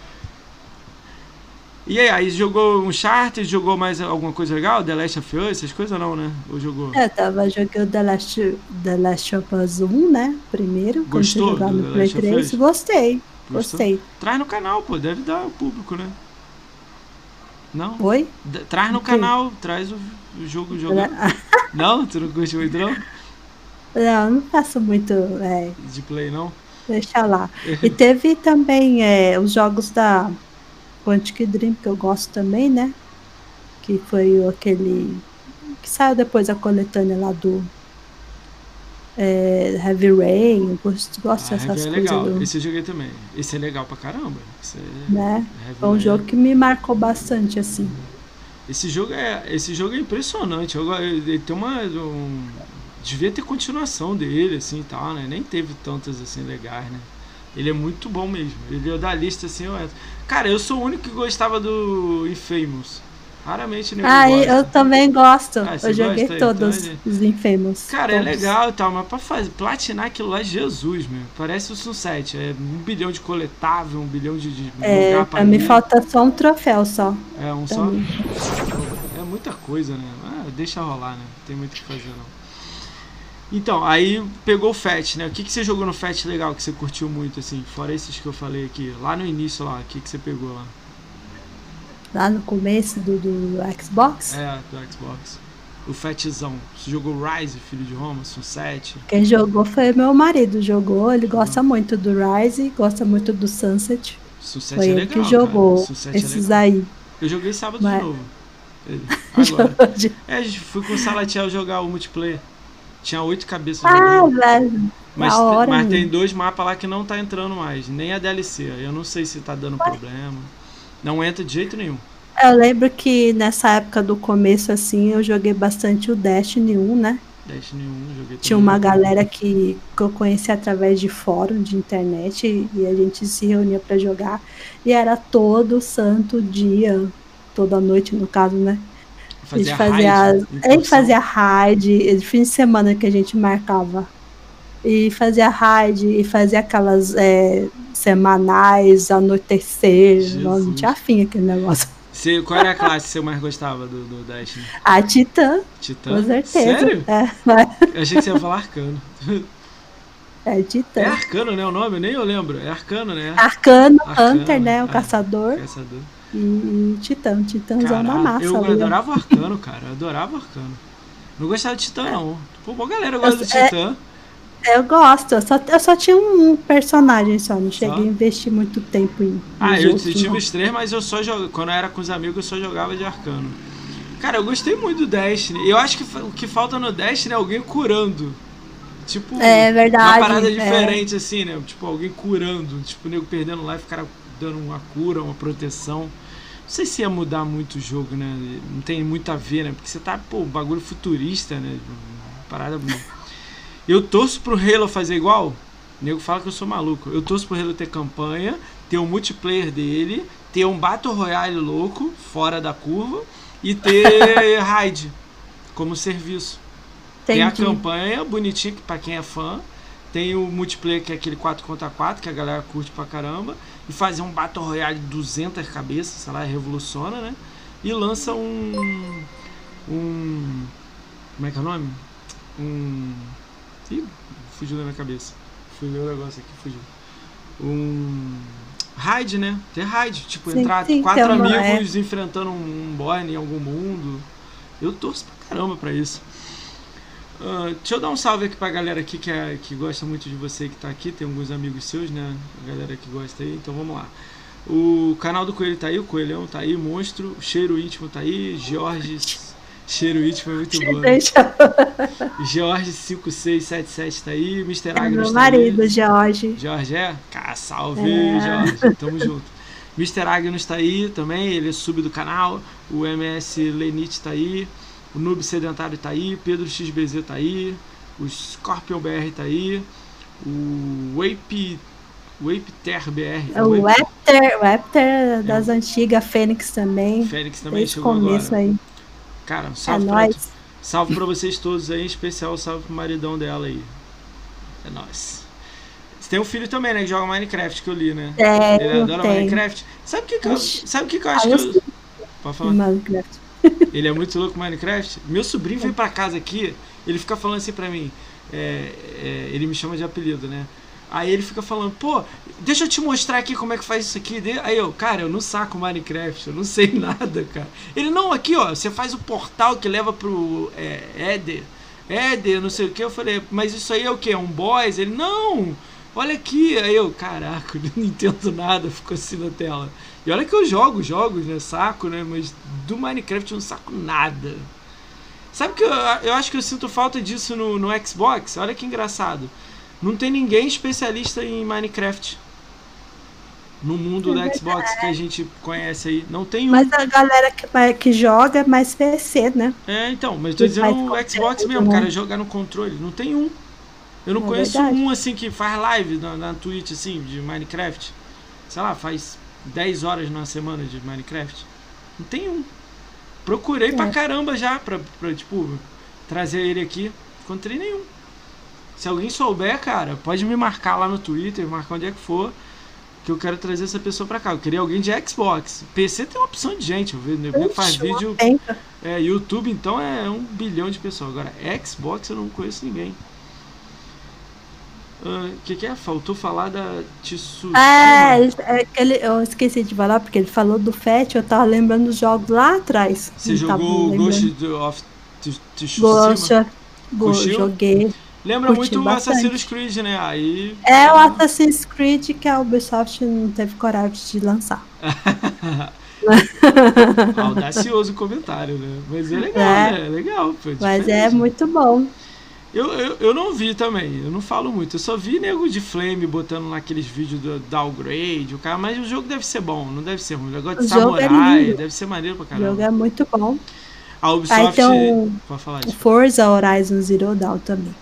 [1.89, 4.83] E aí, aí jogou um charter, jogou mais alguma coisa legal?
[4.83, 6.31] The Last of Us, essas coisas não, né?
[6.47, 6.93] Ou jogou?
[6.93, 10.37] Eu tava jogando The Last, The Last of Us 1, né?
[10.51, 12.53] Primeiro, Gostou quando no Play 3.
[12.53, 13.13] Gostei,
[13.49, 13.79] Gostou?
[13.79, 13.99] gostei.
[14.19, 16.07] Traz no canal, pô, deve dar o público, né?
[17.73, 17.95] Não?
[18.01, 18.27] Oi?
[18.45, 19.95] D traz no canal, traz o,
[20.39, 21.11] o jogo jogando.
[21.73, 22.05] não?
[22.05, 22.95] Tu não curte muito, não?
[23.95, 25.13] Não, não faço muito.
[25.41, 25.71] É...
[25.91, 26.51] De play, não?
[26.87, 27.49] Deixa lá.
[27.81, 30.29] e teve também é, os jogos da
[31.03, 32.93] Quantic Dream, que eu gosto também, né?
[33.81, 35.17] Que foi aquele.
[35.81, 37.63] que saiu depois a coletânea lá do.
[39.17, 41.85] É, Heavy Rain, eu gosto, ah, dessas é coisas.
[41.91, 42.23] Legal.
[42.23, 42.41] Do...
[42.41, 43.09] Esse eu joguei também.
[43.35, 44.39] Esse é legal pra caramba.
[44.63, 45.11] Esse é...
[45.11, 45.45] Né?
[45.77, 47.89] Foi um jogo que me marcou bastante, assim.
[48.69, 50.75] Esse jogo é, esse jogo é impressionante.
[50.75, 51.81] Eu, ele tem uma.
[51.81, 52.47] Um,
[53.03, 55.25] devia ter continuação dele, assim e tal, né?
[55.27, 56.99] Nem teve tantas assim legais, né?
[57.55, 58.53] Ele é muito bom mesmo.
[58.69, 59.95] Ele é da lista assim, eu entro.
[60.27, 63.01] Cara, eu sou o único que gostava do Infamous.
[63.45, 64.51] Raramente nem Ah, gosta.
[64.51, 65.59] eu também gosto.
[65.59, 67.87] Ah, eu joguei gosta, todos então, os Infamous.
[67.89, 68.27] Cara, é todos.
[68.27, 71.21] é legal e tal, mas pra fazer, platinar aquilo lá é Jesus, meu.
[71.37, 72.37] Parece o Sunset.
[72.37, 76.23] É um bilhão de coletável, um bilhão de, de é, lugar pra, mim falta só
[76.23, 77.15] um troféu só.
[77.41, 77.91] É, um só.
[79.17, 80.07] É muita coisa, né?
[80.25, 81.21] Ah, deixa rolar, né?
[81.23, 82.38] Não tem muito o que fazer, não.
[83.51, 85.27] Então, aí pegou o FAT, né?
[85.27, 87.63] O que, que você jogou no FAT legal que você curtiu muito, assim?
[87.75, 88.93] Fora esses que eu falei aqui.
[89.01, 90.65] Lá no início, lá, o que, que você pegou lá?
[92.13, 94.35] Lá no começo do, do Xbox?
[94.35, 95.39] É, do Xbox.
[95.87, 96.53] O Fatzão.
[96.77, 98.95] Você jogou Rise, Filho de Roma, Sunset?
[99.07, 100.61] Quem jogou foi meu marido.
[100.61, 101.67] Jogou, ele gosta uhum.
[101.67, 104.19] muito do Rise, gosta muito do Sunset.
[104.39, 106.85] Sunset foi é ele legal, que jogou é esses é aí.
[107.19, 107.97] Eu joguei sábado Mas...
[107.99, 108.19] de novo.
[109.35, 109.75] Agora.
[110.27, 112.39] é, fui com o Salatiel jogar o multiplayer.
[113.03, 113.85] Tinha oito cabeças.
[113.85, 114.91] Ah, velho.
[115.15, 118.71] Mas, hora, mas tem dois mapas lá que não tá entrando mais, nem a DLC.
[118.79, 120.37] Eu não sei se tá dando problema.
[121.03, 121.97] Não entra de jeito nenhum.
[122.41, 127.19] Eu lembro que nessa época do começo, assim, eu joguei bastante o Destiny 1, né?
[127.45, 132.69] Destiny 1, joguei Tinha uma galera que, que eu conheci através de fórum de internet
[132.73, 134.41] e a gente se reunia para jogar.
[134.85, 137.07] E era todo santo dia,
[137.53, 138.79] toda noite, no caso, né?
[139.49, 143.35] Fazia a gente fazia, raid, a gente fazia raid, fim de semana que a gente
[143.35, 144.07] marcava.
[144.85, 150.35] E fazia raid, e fazia aquelas é, semanais, anoitecer.
[150.35, 151.87] Não tinha fim aquele negócio.
[152.13, 154.65] Você, qual era a classe que você mais gostava do, do Destiny?
[154.83, 155.61] A Titã.
[155.79, 156.17] Titã?
[156.17, 156.79] Com certeza.
[156.79, 157.03] Sério?
[157.07, 157.21] É.
[157.95, 159.01] Eu achei que você ia falar Arcano.
[160.45, 160.99] É Titã.
[160.99, 161.65] É Arcano, né?
[161.65, 161.97] O nome?
[161.97, 162.59] Nem eu lembro.
[162.59, 163.33] É Arcano, né?
[163.37, 164.83] Arcano, Arcano, Hunter, né?
[164.83, 164.89] O é.
[164.89, 165.55] caçador.
[165.57, 165.99] Caçador.
[166.33, 167.41] E, e Titã.
[167.43, 168.45] Titãzão Cara, da massa.
[168.45, 168.65] eu ó.
[168.65, 169.81] adorava o Arcano, cara.
[169.87, 170.77] Eu adorava o Arcano.
[171.39, 172.37] Não gostava de Titã, não.
[172.65, 173.95] Pô, boa galera gosta do é- Titã.
[174.65, 175.35] Eu gosto.
[175.35, 177.55] Eu só, eu só tinha um personagem só.
[177.55, 178.01] Não cheguei Só?
[178.03, 179.41] a investir muito tempo em.
[179.59, 181.47] Ah, eu outros, tive os três, mas eu só jogava.
[181.49, 183.49] Quando eu era com os amigos, eu só jogava de arcano.
[184.19, 185.69] Cara, eu gostei muito do Destiny.
[185.69, 188.33] Eu acho que o que falta no Destiny é alguém curando.
[189.07, 190.53] Tipo, É verdade, uma parada é.
[190.53, 191.57] diferente, assim, né?
[191.65, 192.79] Tipo, alguém curando.
[192.81, 194.05] Tipo, o nego perdendo life, o cara
[194.39, 196.01] dando uma cura, uma proteção.
[196.01, 196.09] Não
[196.67, 198.59] sei se ia mudar muito o jogo, né?
[198.71, 199.71] Não tem muito a ver, né?
[199.71, 201.79] Porque você tá, pô, bagulho futurista, né?
[202.47, 202.79] Parada.
[203.87, 205.47] Eu torço pro Halo fazer igual.
[206.01, 207.09] O nego fala que eu sou maluco.
[207.09, 212.13] Eu torço pro Halo ter campanha, ter um multiplayer dele, ter um Battle Royale louco,
[212.31, 213.23] fora da curva,
[213.63, 215.11] e ter raid
[215.73, 216.59] como serviço.
[217.25, 219.59] Tem a campanha bonitinha que pra quem é fã.
[220.11, 223.55] Tem o multiplayer que é aquele 4 contra 4 que a galera curte pra caramba.
[223.89, 227.33] E fazer um Battle Royale de 200 cabeças, sei lá, revoluciona, né?
[227.83, 229.25] E lança um.
[229.89, 230.65] Um.
[231.35, 231.89] Como é que é o nome?
[232.59, 233.11] Um.
[233.89, 234.03] Ih,
[234.59, 235.33] fugiu da minha cabeça.
[235.79, 236.79] Fui ler o negócio aqui, fugiu.
[237.61, 238.37] Um.
[238.95, 239.57] Raid, né?
[239.73, 240.25] Ter raid.
[240.27, 244.21] Tipo, Sim, entrar sim, quatro uma- amigos enfrentando um boy em algum mundo.
[244.79, 246.21] Eu torço pra caramba pra isso.
[247.41, 250.29] Ah, deixa eu dar um salve aqui pra galera aqui que, é, que gosta muito
[250.29, 251.11] de você que tá aqui.
[251.11, 252.35] Tem alguns amigos seus, né?
[252.63, 254.07] A galera que gosta aí, então vamos lá.
[254.67, 258.19] O canal do Coelho tá aí, o Coelhão tá aí, Monstro, o Cheiro Íntimo tá
[258.19, 259.17] aí, Jorge.
[259.87, 260.99] Cheiro Íntimo é muito bom.
[260.99, 261.17] Né?
[262.45, 264.89] Jorge 5677 tá aí, Mr.
[264.89, 265.87] é Agnes meu tá marido, aí.
[265.89, 266.55] Jorge.
[266.59, 267.15] Jorge é?
[267.31, 268.39] Cá, salve, É.
[268.39, 268.95] Jorge.
[268.95, 269.43] Tamo junto.
[269.97, 270.21] Mr.
[270.21, 272.61] Agnus tá aí também, ele é sub do canal.
[272.89, 274.67] O MS Lenite tá aí.
[275.15, 276.37] O Noob Sedentário tá aí.
[276.37, 277.75] Pedro XBZ tá aí.
[278.19, 279.81] O Scorpion BR tá aí.
[280.45, 281.79] O Wape.
[282.41, 283.51] Wape Ter BR.
[283.53, 287.25] É O Webter, Webter das antigas, Fênix também.
[287.25, 288.61] Fênix também Desde chegou começo agora.
[288.61, 288.75] aí.
[289.45, 290.49] Cara, É salve, pra, nóis.
[290.81, 293.83] salve pra vocês todos aí, em especial salve pro maridão dela aí.
[294.85, 295.43] É nóis.
[296.19, 297.01] Você tem um filho também, né?
[297.01, 298.33] Que joga Minecraft, que eu li, né?
[298.37, 299.31] É, Ele adora tem.
[299.39, 299.85] Minecraft.
[300.05, 301.83] Sabe o que, que eu, sabe o que, que eu acho Ah, eu que eu.
[302.43, 302.71] Pode falar.
[302.71, 303.39] Minecraft.
[303.93, 305.19] Ele é muito louco Minecraft.
[305.27, 306.73] Meu sobrinho veio pra casa aqui,
[307.07, 308.11] ele fica falando assim pra mim.
[308.53, 308.91] é,
[309.23, 310.65] é, ele me chama de apelido, né?
[311.11, 312.23] Aí ele fica falando, pô,
[312.59, 314.41] deixa eu te mostrar aqui como é que faz isso aqui.
[314.63, 317.67] Aí eu, cara, eu não saco Minecraft, eu não sei nada, cara.
[317.95, 321.63] Ele, não, aqui ó, você faz o portal que leva pro é, Éder.
[322.07, 323.03] Éder, não sei o que.
[323.03, 324.31] Eu falei, mas isso aí é o que?
[324.31, 324.99] É um boss?
[324.99, 325.75] Ele, não,
[326.15, 326.77] olha aqui.
[326.77, 329.89] Aí eu, caraca, não entendo nada, ficou assim na tela.
[330.29, 331.59] E olha que eu jogo jogos, né?
[331.59, 332.23] Saco, né?
[332.23, 334.57] Mas do Minecraft eu não saco nada.
[335.51, 338.57] Sabe que eu, eu acho que eu sinto falta disso no, no Xbox?
[338.57, 339.51] Olha que engraçado.
[340.01, 342.39] Não tem ninguém especialista em Minecraft.
[343.81, 346.25] No mundo É do Xbox que a gente conhece aí.
[346.29, 346.75] Não tem um.
[346.75, 349.75] Mas a galera que, que joga é mais PC, né?
[349.87, 351.87] É, então, mas eu tô Que dizendo o Xbox mesmo, né?
[351.87, 352.97] cara, jogar no controle.
[352.99, 353.49] Não tem um.
[354.25, 354.93] Eu não É conheço verdade.
[354.93, 358.13] um assim que faz live na, na Twitch, assim, de Minecraft.
[358.69, 359.39] Sei lá, faz
[359.73, 361.65] 10 horas na semana de Minecraft.
[362.19, 362.63] Não tem um.
[363.45, 364.11] Procurei pra É.
[364.11, 365.69] caramba já pra, pra, tipo,
[366.27, 367.11] trazer ele aqui.
[367.43, 368.01] Encontrei nenhum.
[368.97, 372.51] Se alguém souber, cara, pode me marcar lá no Twitter, marcar onde é que for.
[373.25, 374.51] Que eu quero trazer essa pessoa pra cá.
[374.51, 375.83] Eu queria alguém de Xbox.
[375.95, 378.37] PC tem uma opção de gente, eu vejo, nego faz Ixi, uma vídeo.
[379.03, 381.31] É, YouTube então é um bilhão de pessoas.
[381.31, 381.53] Agora,
[381.85, 383.15] Xbox eu não conheço ninguém.
[385.21, 385.95] O que, que é?
[385.95, 387.77] Faltou falar da Tsushima.
[387.77, 392.05] É, é ele, eu esqueci de falar, porque ele falou do FET, eu tava lembrando
[392.05, 393.31] dos jogos lá atrás.
[393.35, 394.15] Você jogou.
[394.15, 395.03] Ghost of
[395.75, 396.65] Tsushima?
[397.11, 398.13] Ghost, joguei.
[398.45, 399.39] Lembra curti muito o bastante.
[399.39, 400.17] Assassin's Creed, né?
[400.17, 400.77] Aí.
[400.85, 404.85] É o Assassin's Creed que a Ubisoft não teve coragem de lançar.
[407.37, 409.01] Audacioso comentário, né?
[409.09, 409.91] Mas é legal, É.
[409.91, 410.05] né?
[410.05, 410.53] É legal.
[410.53, 412.05] Pô, Mas é muito bom.
[412.73, 414.95] Eu, eu, eu não vi também, eu não falo muito.
[414.95, 418.97] Eu só vi nego de Flame botando lá aqueles vídeos do downgrade, o cara, mas
[418.99, 420.49] o jogo deve ser bom, não deve ser ruim.
[420.49, 421.77] O negócio de O é samurai, lindo.
[421.77, 422.67] deve ser maneiro pra O caramba.
[422.69, 423.57] jogo é muito bom.
[424.21, 424.67] A Ubisoft.
[424.67, 425.97] Aí tem o, Pode falar o isso.
[425.97, 427.95] Forza Horizon Zero Dawn também.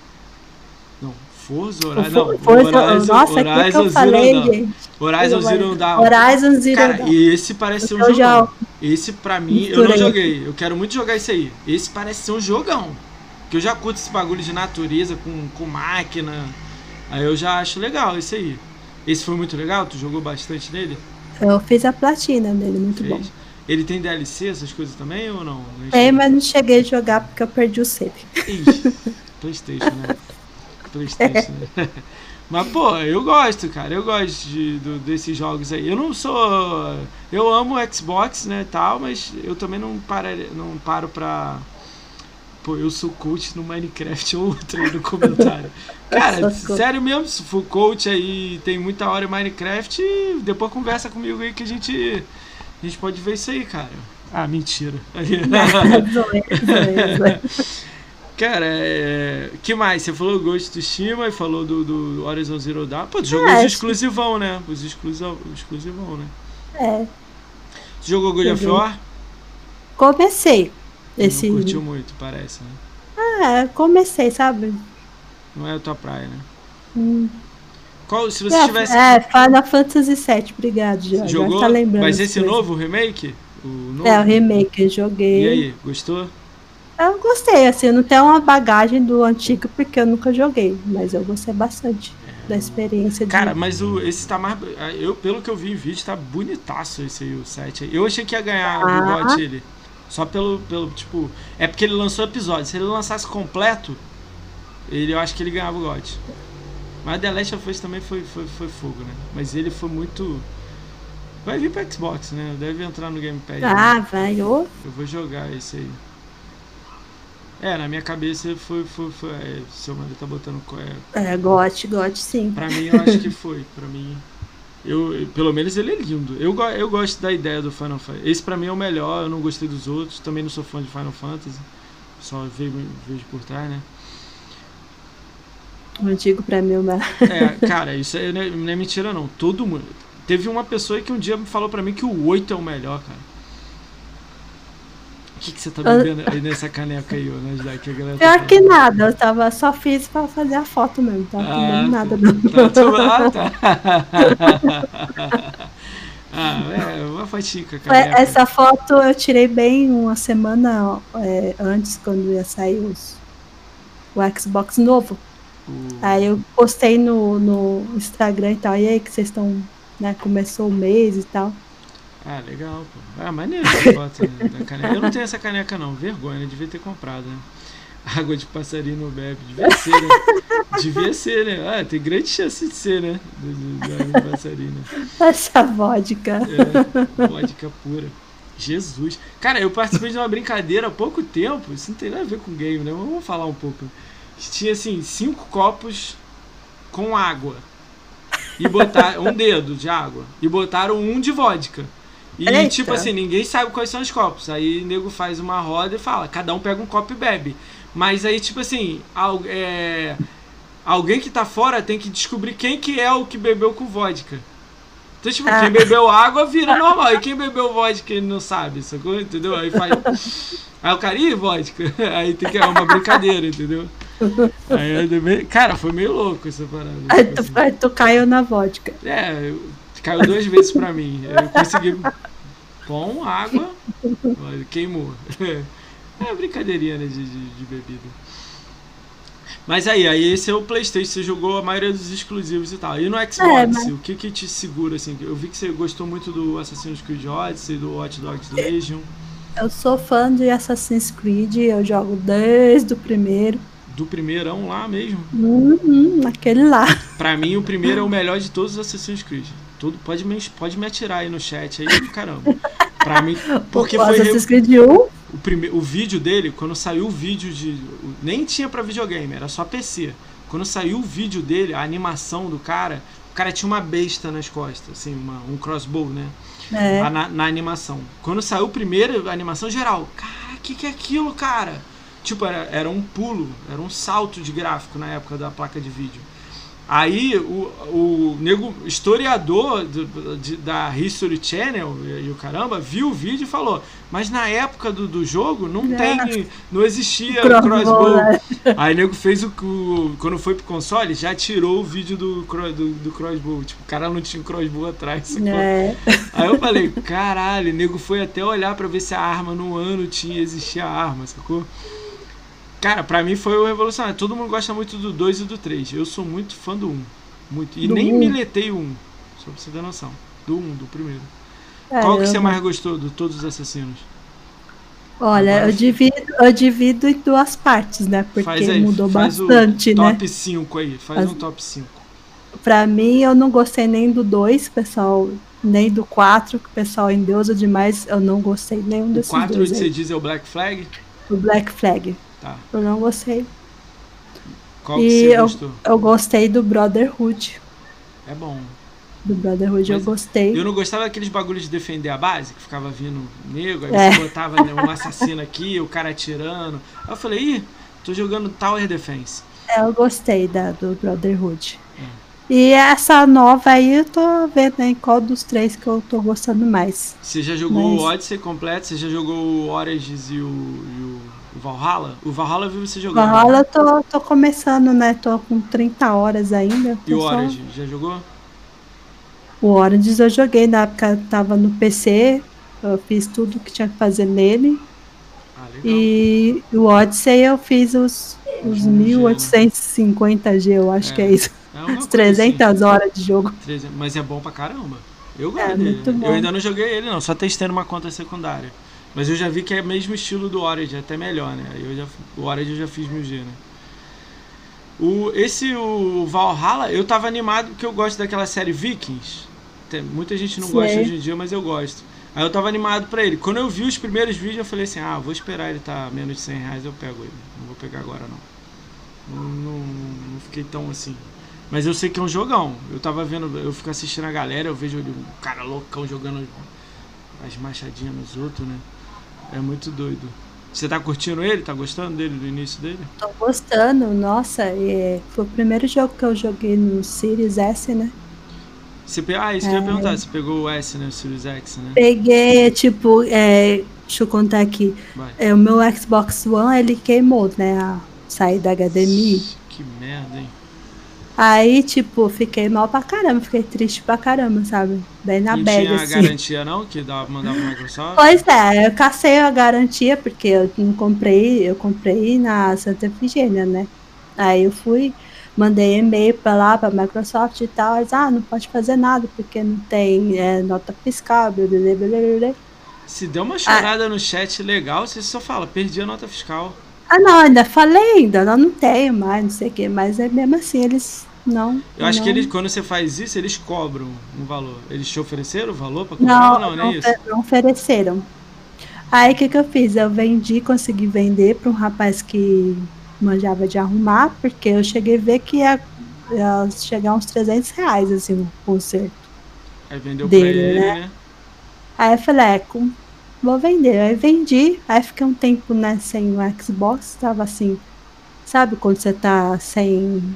[1.01, 1.13] Não,
[1.47, 2.09] Forza O Horizon.
[2.11, 4.73] For- Não, Forza, Horizon, nossa, o que, que Horizon eu falei, gente?
[4.99, 6.01] Horizon Zero Dawn.
[6.01, 7.07] Horizon Zero Cara, Dawn.
[7.07, 8.53] e esse parece ser um Eu já- jogão.
[8.81, 10.43] Esse pra mim, eu não joguei.
[10.45, 11.51] Eu quero muito jogar esse aí.
[11.67, 12.89] Esse parece ser um jogão.
[13.49, 16.45] Que eu já curto esse bagulho de natureza com, com máquina.
[17.09, 18.59] Aí eu já acho legal esse aí.
[19.05, 19.85] Esse foi muito legal?
[19.85, 20.97] Tu jogou bastante nele?
[21.39, 23.17] Eu fiz a platina dele, muito bom.
[23.17, 23.31] Fez?
[23.67, 25.63] Ele tem DLC, essas coisas também ou não?
[25.91, 28.11] Tem, mas não cheguei a jogar porque eu perdi o save.
[29.41, 30.15] Playstation, né?
[30.91, 31.89] Playstation, né?
[32.49, 33.93] Mas, pô, eu gosto, cara.
[33.93, 35.85] Eu gosto de, do, desses jogos aí.
[35.89, 36.95] Eu não sou.
[37.29, 41.59] Eu amo Xbox, né, tal, mas eu também não paro, não paro pra.
[42.67, 45.71] Pô, eu sou coach no Minecraft ou outro aí no comentário.
[46.11, 50.03] Cara, sério mesmo, se for coach aí tem muita hora em Minecraft,
[50.41, 52.21] depois conversa comigo aí que a gente.
[52.83, 53.87] A gente pode ver isso aí, cara.
[54.33, 54.95] Ah, mentira.
[58.35, 59.49] Cara, é...
[59.63, 60.01] que mais?
[60.01, 63.07] Você falou Ghost do Shima e falou do, do Horizon Zero Dawn.
[63.07, 64.61] Pô, tu jogou é, os exclusivão, né?
[64.67, 66.25] Os exclusivão, exclusivão, né?
[66.75, 67.05] É.
[68.01, 68.99] Você jogou God of War?
[69.95, 70.69] Comecei.
[71.17, 71.49] Esse...
[71.49, 72.69] Não curtiu muito, parece, né?
[73.17, 74.73] Ah, comecei, sabe?
[75.55, 76.39] Não é a tua praia, né?
[76.95, 77.29] Hum.
[78.07, 78.95] Qual, se você é, tivesse.
[78.95, 81.27] É, Final Fantasy VII, obrigado, já.
[81.27, 81.59] Jogou?
[81.59, 83.35] Tá lembrando Mas esse novo, o remake?
[83.63, 84.07] O novo?
[84.07, 85.43] É, o remake, joguei.
[85.43, 86.27] E aí, gostou?
[86.97, 91.13] Eu gostei, assim, eu não tenho uma bagagem do antigo porque eu nunca joguei, mas
[91.13, 92.49] eu gostei bastante é.
[92.49, 93.23] da experiência.
[93.25, 93.31] De...
[93.31, 94.57] Cara, mas o, esse tá mais.
[94.99, 98.25] Eu, pelo que eu vi em vídeo, tá bonitaço esse aí, o 7 Eu achei
[98.25, 99.21] que ia ganhar ah.
[99.21, 99.61] o GOT ele.
[100.09, 101.29] Só pelo, pelo, tipo.
[101.59, 102.65] É porque ele lançou episódio.
[102.65, 103.95] Se ele lançasse completo,
[104.89, 106.17] ele, eu acho que ele ganhava o GOT.
[107.03, 109.13] Mas The Last of Us também foi, foi, foi fogo, né?
[109.33, 110.41] Mas ele foi muito.
[111.45, 112.55] Vai vir pro Xbox, né?
[112.59, 113.63] Deve entrar no Game Pass.
[113.63, 114.07] Ah, né?
[114.11, 114.39] vai.
[114.39, 115.91] Eu vou jogar esse aí.
[117.61, 118.83] É, na minha cabeça foi.
[118.83, 120.61] foi, foi é, seu marido tá botando.
[121.13, 122.51] É, é gote, gote sim.
[122.51, 123.65] Pra mim, eu acho que foi.
[123.75, 124.17] Pra mim.
[124.85, 126.37] Eu, pelo menos ele é lindo.
[126.39, 128.29] Eu, eu gosto da ideia do Final Fantasy.
[128.29, 130.19] Esse pra mim é o melhor, eu não gostei dos outros.
[130.19, 131.59] Também não sou fã de Final Fantasy.
[132.21, 132.73] Só vejo,
[133.07, 133.81] vejo por trás, né?
[136.01, 137.25] O antigo pra mim é.
[137.25, 139.27] É, cara, isso é, não é mentira não.
[139.27, 139.83] Todo mundo.
[140.27, 143.01] Teve uma pessoa que um dia falou pra mim que o 8 é o melhor,
[143.01, 143.19] cara.
[145.37, 148.17] O que, que você tá bebendo aí nessa caneca aí, né, já que a galera
[148.17, 151.57] tá Pior que nada, eu tava só fiz pra fazer a foto mesmo, tava ah,
[151.59, 152.33] bebendo nada não.
[152.71, 153.51] Tá, tá.
[156.33, 158.19] ah, é, uma fatica, cara.
[158.19, 163.15] Essa foto eu tirei bem uma semana é, antes, quando ia sair os,
[164.15, 165.15] o Xbox novo.
[165.67, 165.99] Uh.
[166.01, 169.61] Aí eu postei no, no Instagram e tal, e aí que vocês estão,
[169.99, 171.53] né, começou o mês e tal.
[172.29, 173.23] Ah, legal, pô.
[173.23, 174.93] Ah, maneiro essa foto né, da caneca.
[174.93, 175.95] Eu não tenho essa caneca, não.
[175.95, 176.45] Vergonha, né?
[176.45, 177.37] Devia ter comprado, né?
[178.05, 179.37] Água de passarinho bebe.
[179.47, 180.07] Devia ser, né?
[180.81, 181.67] Devia ser, né?
[181.69, 183.19] Ah, tem grande chance de ser, né?
[183.79, 184.71] Da água de passarinho.
[184.71, 185.07] Né?
[185.21, 186.41] Essa vodka.
[186.41, 188.07] É, vodka pura.
[188.57, 189.17] Jesus.
[189.39, 191.73] Cara, eu participei de uma brincadeira há pouco tempo.
[191.73, 192.91] Isso não tem nada a ver com game, né?
[192.91, 193.85] Mas vamos falar um pouco.
[194.37, 196.17] Tinha, assim, cinco copos
[196.91, 197.55] com água.
[198.59, 200.25] E botar um dedo de água.
[200.41, 201.85] E botaram um de vodka.
[202.37, 202.69] E, Eita.
[202.69, 204.49] tipo assim, ninguém sabe quais são os copos.
[204.49, 207.55] Aí o nego faz uma roda e fala, cada um pega um copo e bebe.
[207.95, 209.01] Mas aí, tipo assim,
[209.45, 210.15] é,
[210.85, 214.39] alguém que tá fora tem que descobrir quem que é o que bebeu com vodka.
[215.19, 215.61] Então, tipo, ah.
[215.61, 217.13] quem bebeu água vira normal.
[217.13, 219.19] E quem bebeu vodka ele não sabe, sacou?
[219.19, 219.55] Entendeu?
[219.55, 220.67] Aí faz.
[220.81, 221.83] Aí o cara, ih, vodka.
[222.15, 223.87] Aí tem que é uma brincadeira, entendeu?
[224.69, 226.91] Aí, cara, foi meio louco essa parada.
[227.09, 227.71] Aí tu, tipo assim.
[227.73, 228.93] tu caiu na vodka.
[229.03, 229.53] É,
[230.07, 231.21] caiu duas vezes pra mim.
[231.25, 231.97] Eu consegui
[232.87, 233.71] com água,
[234.71, 235.11] queimou.
[236.19, 238.01] É brincadeirinha né, de, de, de, bebida.
[239.67, 242.99] Mas aí, aí esse é o Playstation, você jogou a maioria dos exclusivos e tal.
[242.99, 243.85] E no Xbox, é, mas...
[243.85, 245.15] o que que te segura, assim?
[245.21, 248.97] Eu vi que você gostou muito do Assassin's Creed Odyssey, do Watch Dogs Legion.
[249.55, 253.59] Eu sou fã de Assassin's Creed, eu jogo desde o primeiro.
[253.97, 255.19] Do primeirão lá mesmo?
[255.33, 256.85] Uhum, aquele lá.
[257.17, 259.45] Pra mim, o primeiro é o melhor de todos os Assassin's Creed.
[259.79, 262.55] Tudo, pode, me, pode me atirar aí no chat aí, caramba.
[262.99, 263.35] Pra mim,
[263.71, 264.21] porque foi.
[264.21, 264.83] Assassin's Creed 1?
[264.83, 265.09] O,
[265.41, 267.75] prime, o vídeo dele, quando saiu o vídeo de.
[268.21, 270.13] Nem tinha pra videogame, era só PC.
[270.47, 274.47] Quando saiu o vídeo dele, a animação do cara, o cara tinha uma besta nas
[274.47, 276.27] costas, assim, uma, um crossbow, né?
[276.71, 277.01] É.
[277.09, 277.99] Na, na, animação.
[278.21, 281.81] Quando saiu o primeiro, a animação geral, cara, o que, que é aquilo, cara?
[282.27, 285.89] Tipo, era, era um pulo, era um salto de gráfico na época da placa de
[285.89, 286.21] vídeo.
[286.89, 293.09] Aí o, o nego historiador do, de, da History Channel e, e, o caramba viu
[293.09, 298.15] o vídeo e falou: Mas na época do, do jogo não tem, não existia crossbow.
[298.15, 298.39] Né?
[298.77, 300.15] Aí o nego fez o, o.
[300.17, 303.63] Quando foi pro console, já tirou o vídeo do, do, do crossbow.
[303.63, 305.35] Tipo, o cara não tinha crossbow atrás.
[305.45, 305.95] É.
[306.31, 309.75] Aí eu falei: Caralho, o nego foi até olhar para ver se a arma no
[309.75, 311.65] ano tinha, existia a arma, sacou?
[312.81, 314.17] Cara, pra mim foi o revolucionário.
[314.17, 315.93] Todo mundo gosta muito do 2 e do 3.
[315.93, 316.91] Eu sou muito fã do 1.
[316.91, 317.03] Um,
[317.49, 317.79] muito.
[317.79, 318.19] E do nem um.
[318.19, 318.95] miletei o 1.
[319.39, 320.11] Só pra você ter noção.
[320.45, 321.21] Do 1, um, do primeiro.
[321.89, 323.97] Qual que você mais gostou de todos os assassinos?
[325.19, 328.25] Olha, eu divido, eu divido em duas partes, né?
[328.33, 330.11] Porque aí, mudou bastante, né?
[330.11, 331.31] Top 5 aí, faz As...
[331.31, 331.87] um top 5.
[332.63, 335.29] Pra mim, eu não gostei nem do 2, pessoal,
[335.63, 338.05] nem do 4, que o pessoal endeusa demais.
[338.07, 339.31] Eu não gostei nenhum desses.
[339.31, 340.87] O 4 você diz é o Black Flag?
[341.31, 342.15] O Black Flag.
[342.41, 342.55] Tá.
[342.71, 343.45] Eu não gostei.
[344.83, 345.71] Qual e que você gostou?
[345.83, 347.61] Eu, eu gostei do Brotherhood.
[348.27, 348.59] É bom
[349.27, 350.57] do Brotherhood Mas eu gostei.
[350.57, 354.11] Eu não gostava daqueles bagulhos de defender a base, que ficava vindo nego, aí é.
[354.11, 356.81] você botava né, um assassino aqui, o cara atirando.
[357.03, 357.63] Aí eu falei, ih,
[358.03, 359.43] tô jogando Tower Defense.
[359.67, 361.77] É, eu gostei da, do Brotherhood.
[361.99, 362.27] É.
[362.49, 366.65] E essa nova aí eu tô vendo em qual dos três que eu tô gostando
[366.65, 367.15] mais.
[367.21, 368.01] Você já jogou Mas...
[368.01, 368.87] o Odyssey completo?
[368.87, 371.21] Você já jogou o Origins e o, e o,
[371.57, 372.15] o Valhalla?
[372.23, 373.25] O Valhalla eu vi você jogando.
[373.25, 375.13] Valhalla eu tô, tô começando, né?
[375.15, 376.97] Tô com 30 horas ainda.
[377.05, 378.21] E o Origins, já jogou?
[379.61, 382.43] O Orange eu joguei na época tava no PC,
[382.83, 384.79] eu fiz tudo que tinha que fazer nele.
[385.57, 391.49] Ah, e o Odyssey eu fiz os, os 1850G, eu acho é, que é isso.
[391.73, 392.83] É As 300 assim.
[392.83, 393.51] horas de jogo.
[393.97, 394.97] Mas é bom pra caramba.
[395.39, 396.03] Eu gosto é, dele.
[396.05, 398.71] Eu ainda não joguei ele não, só testei numa conta secundária.
[399.15, 401.65] Mas eu já vi que é mesmo estilo do Origin, até melhor, né?
[401.79, 402.05] Eu já,
[402.37, 403.53] o Origin eu já fiz 1000G, né?
[404.99, 409.45] O, esse, o Valhalla, eu tava animado porque eu gosto daquela série Vikings.
[409.89, 410.73] Tem, muita gente não Sim.
[410.73, 412.03] gosta hoje em dia, mas eu gosto.
[412.35, 413.37] Aí eu tava animado pra ele.
[413.37, 416.37] Quando eu vi os primeiros vídeos, eu falei assim: ah, vou esperar ele tá menos
[416.37, 417.33] de 100 reais, eu pego ele.
[417.59, 419.35] Não vou pegar agora, não.
[419.35, 421.15] Não, não, não fiquei tão assim.
[421.69, 422.75] Mas eu sei que é um jogão.
[422.91, 426.47] Eu tava vendo, eu fico assistindo a galera, eu vejo um cara loucão jogando
[427.45, 428.77] as machadinhas nos outros, né?
[429.53, 430.27] É muito doido.
[430.73, 431.63] Você tá curtindo ele?
[431.63, 432.99] Tá gostando dele, do início dele?
[433.17, 434.63] Tô gostando, nossa.
[434.63, 438.11] É, foi o primeiro jogo que eu joguei no Series S, né?
[439.05, 439.85] Você, ah, isso que eu ia é.
[439.85, 440.17] perguntar.
[440.17, 441.07] Você pegou o S, né?
[441.07, 441.91] O Series X, né?
[441.95, 444.93] Peguei, tipo, é, deixa eu contar aqui.
[445.39, 447.79] É, o meu Xbox One, ele queimou, né?
[447.79, 449.41] A saída da HDMI.
[449.69, 450.49] Que merda, hein?
[451.37, 454.99] Aí, tipo, fiquei mal pra caramba, fiquei triste pra caramba, sabe?
[455.23, 455.87] Bem na bad, assim.
[455.87, 458.15] Não tinha garantia não, que dava, mandava pro Microsoft?
[458.15, 463.67] Pois é, eu cacei a garantia, porque eu não comprei, eu comprei na Santa Efigênia,
[463.67, 463.85] né?
[464.35, 465.13] Aí eu fui,
[465.55, 467.97] mandei e-mail para lá, para a Microsoft e tal.
[467.97, 472.39] Eles, ah, não pode fazer nada porque não tem é, nota fiscal, blá, blá, blá,
[472.39, 472.53] blá.
[473.05, 474.09] Se deu uma chorada ah.
[474.09, 476.75] no chat legal, você só fala, perdi a nota fiscal.
[477.07, 480.27] Ah, não, ainda falei, ainda não, não tenho mais, não sei o que, mas é
[480.27, 481.81] mesmo assim, eles não.
[481.97, 482.25] Eu acho não...
[482.25, 484.07] que eles, quando você faz isso, eles cobram
[484.39, 484.77] um valor.
[484.89, 487.09] Eles te ofereceram o valor para comprar não, ou não, não, é isso?
[487.25, 488.21] Não ofereceram.
[489.11, 489.95] Aí o que, que eu fiz?
[489.95, 492.77] Eu vendi, consegui vender para um rapaz que
[493.21, 495.79] manjava de arrumar, porque eu cheguei a ver que ia,
[496.31, 499.11] ia chegar uns 300 reais, assim, o conserto.
[499.89, 500.99] Aí vendeu dele, pra ele, né?
[500.99, 501.11] né?
[501.97, 502.91] Aí eu falei, é, com,
[503.41, 503.97] vou vender.
[503.99, 507.79] Aí vendi, aí fiquei um tempo, né, sem o Xbox, tava assim,
[508.45, 510.35] sabe quando você tá sem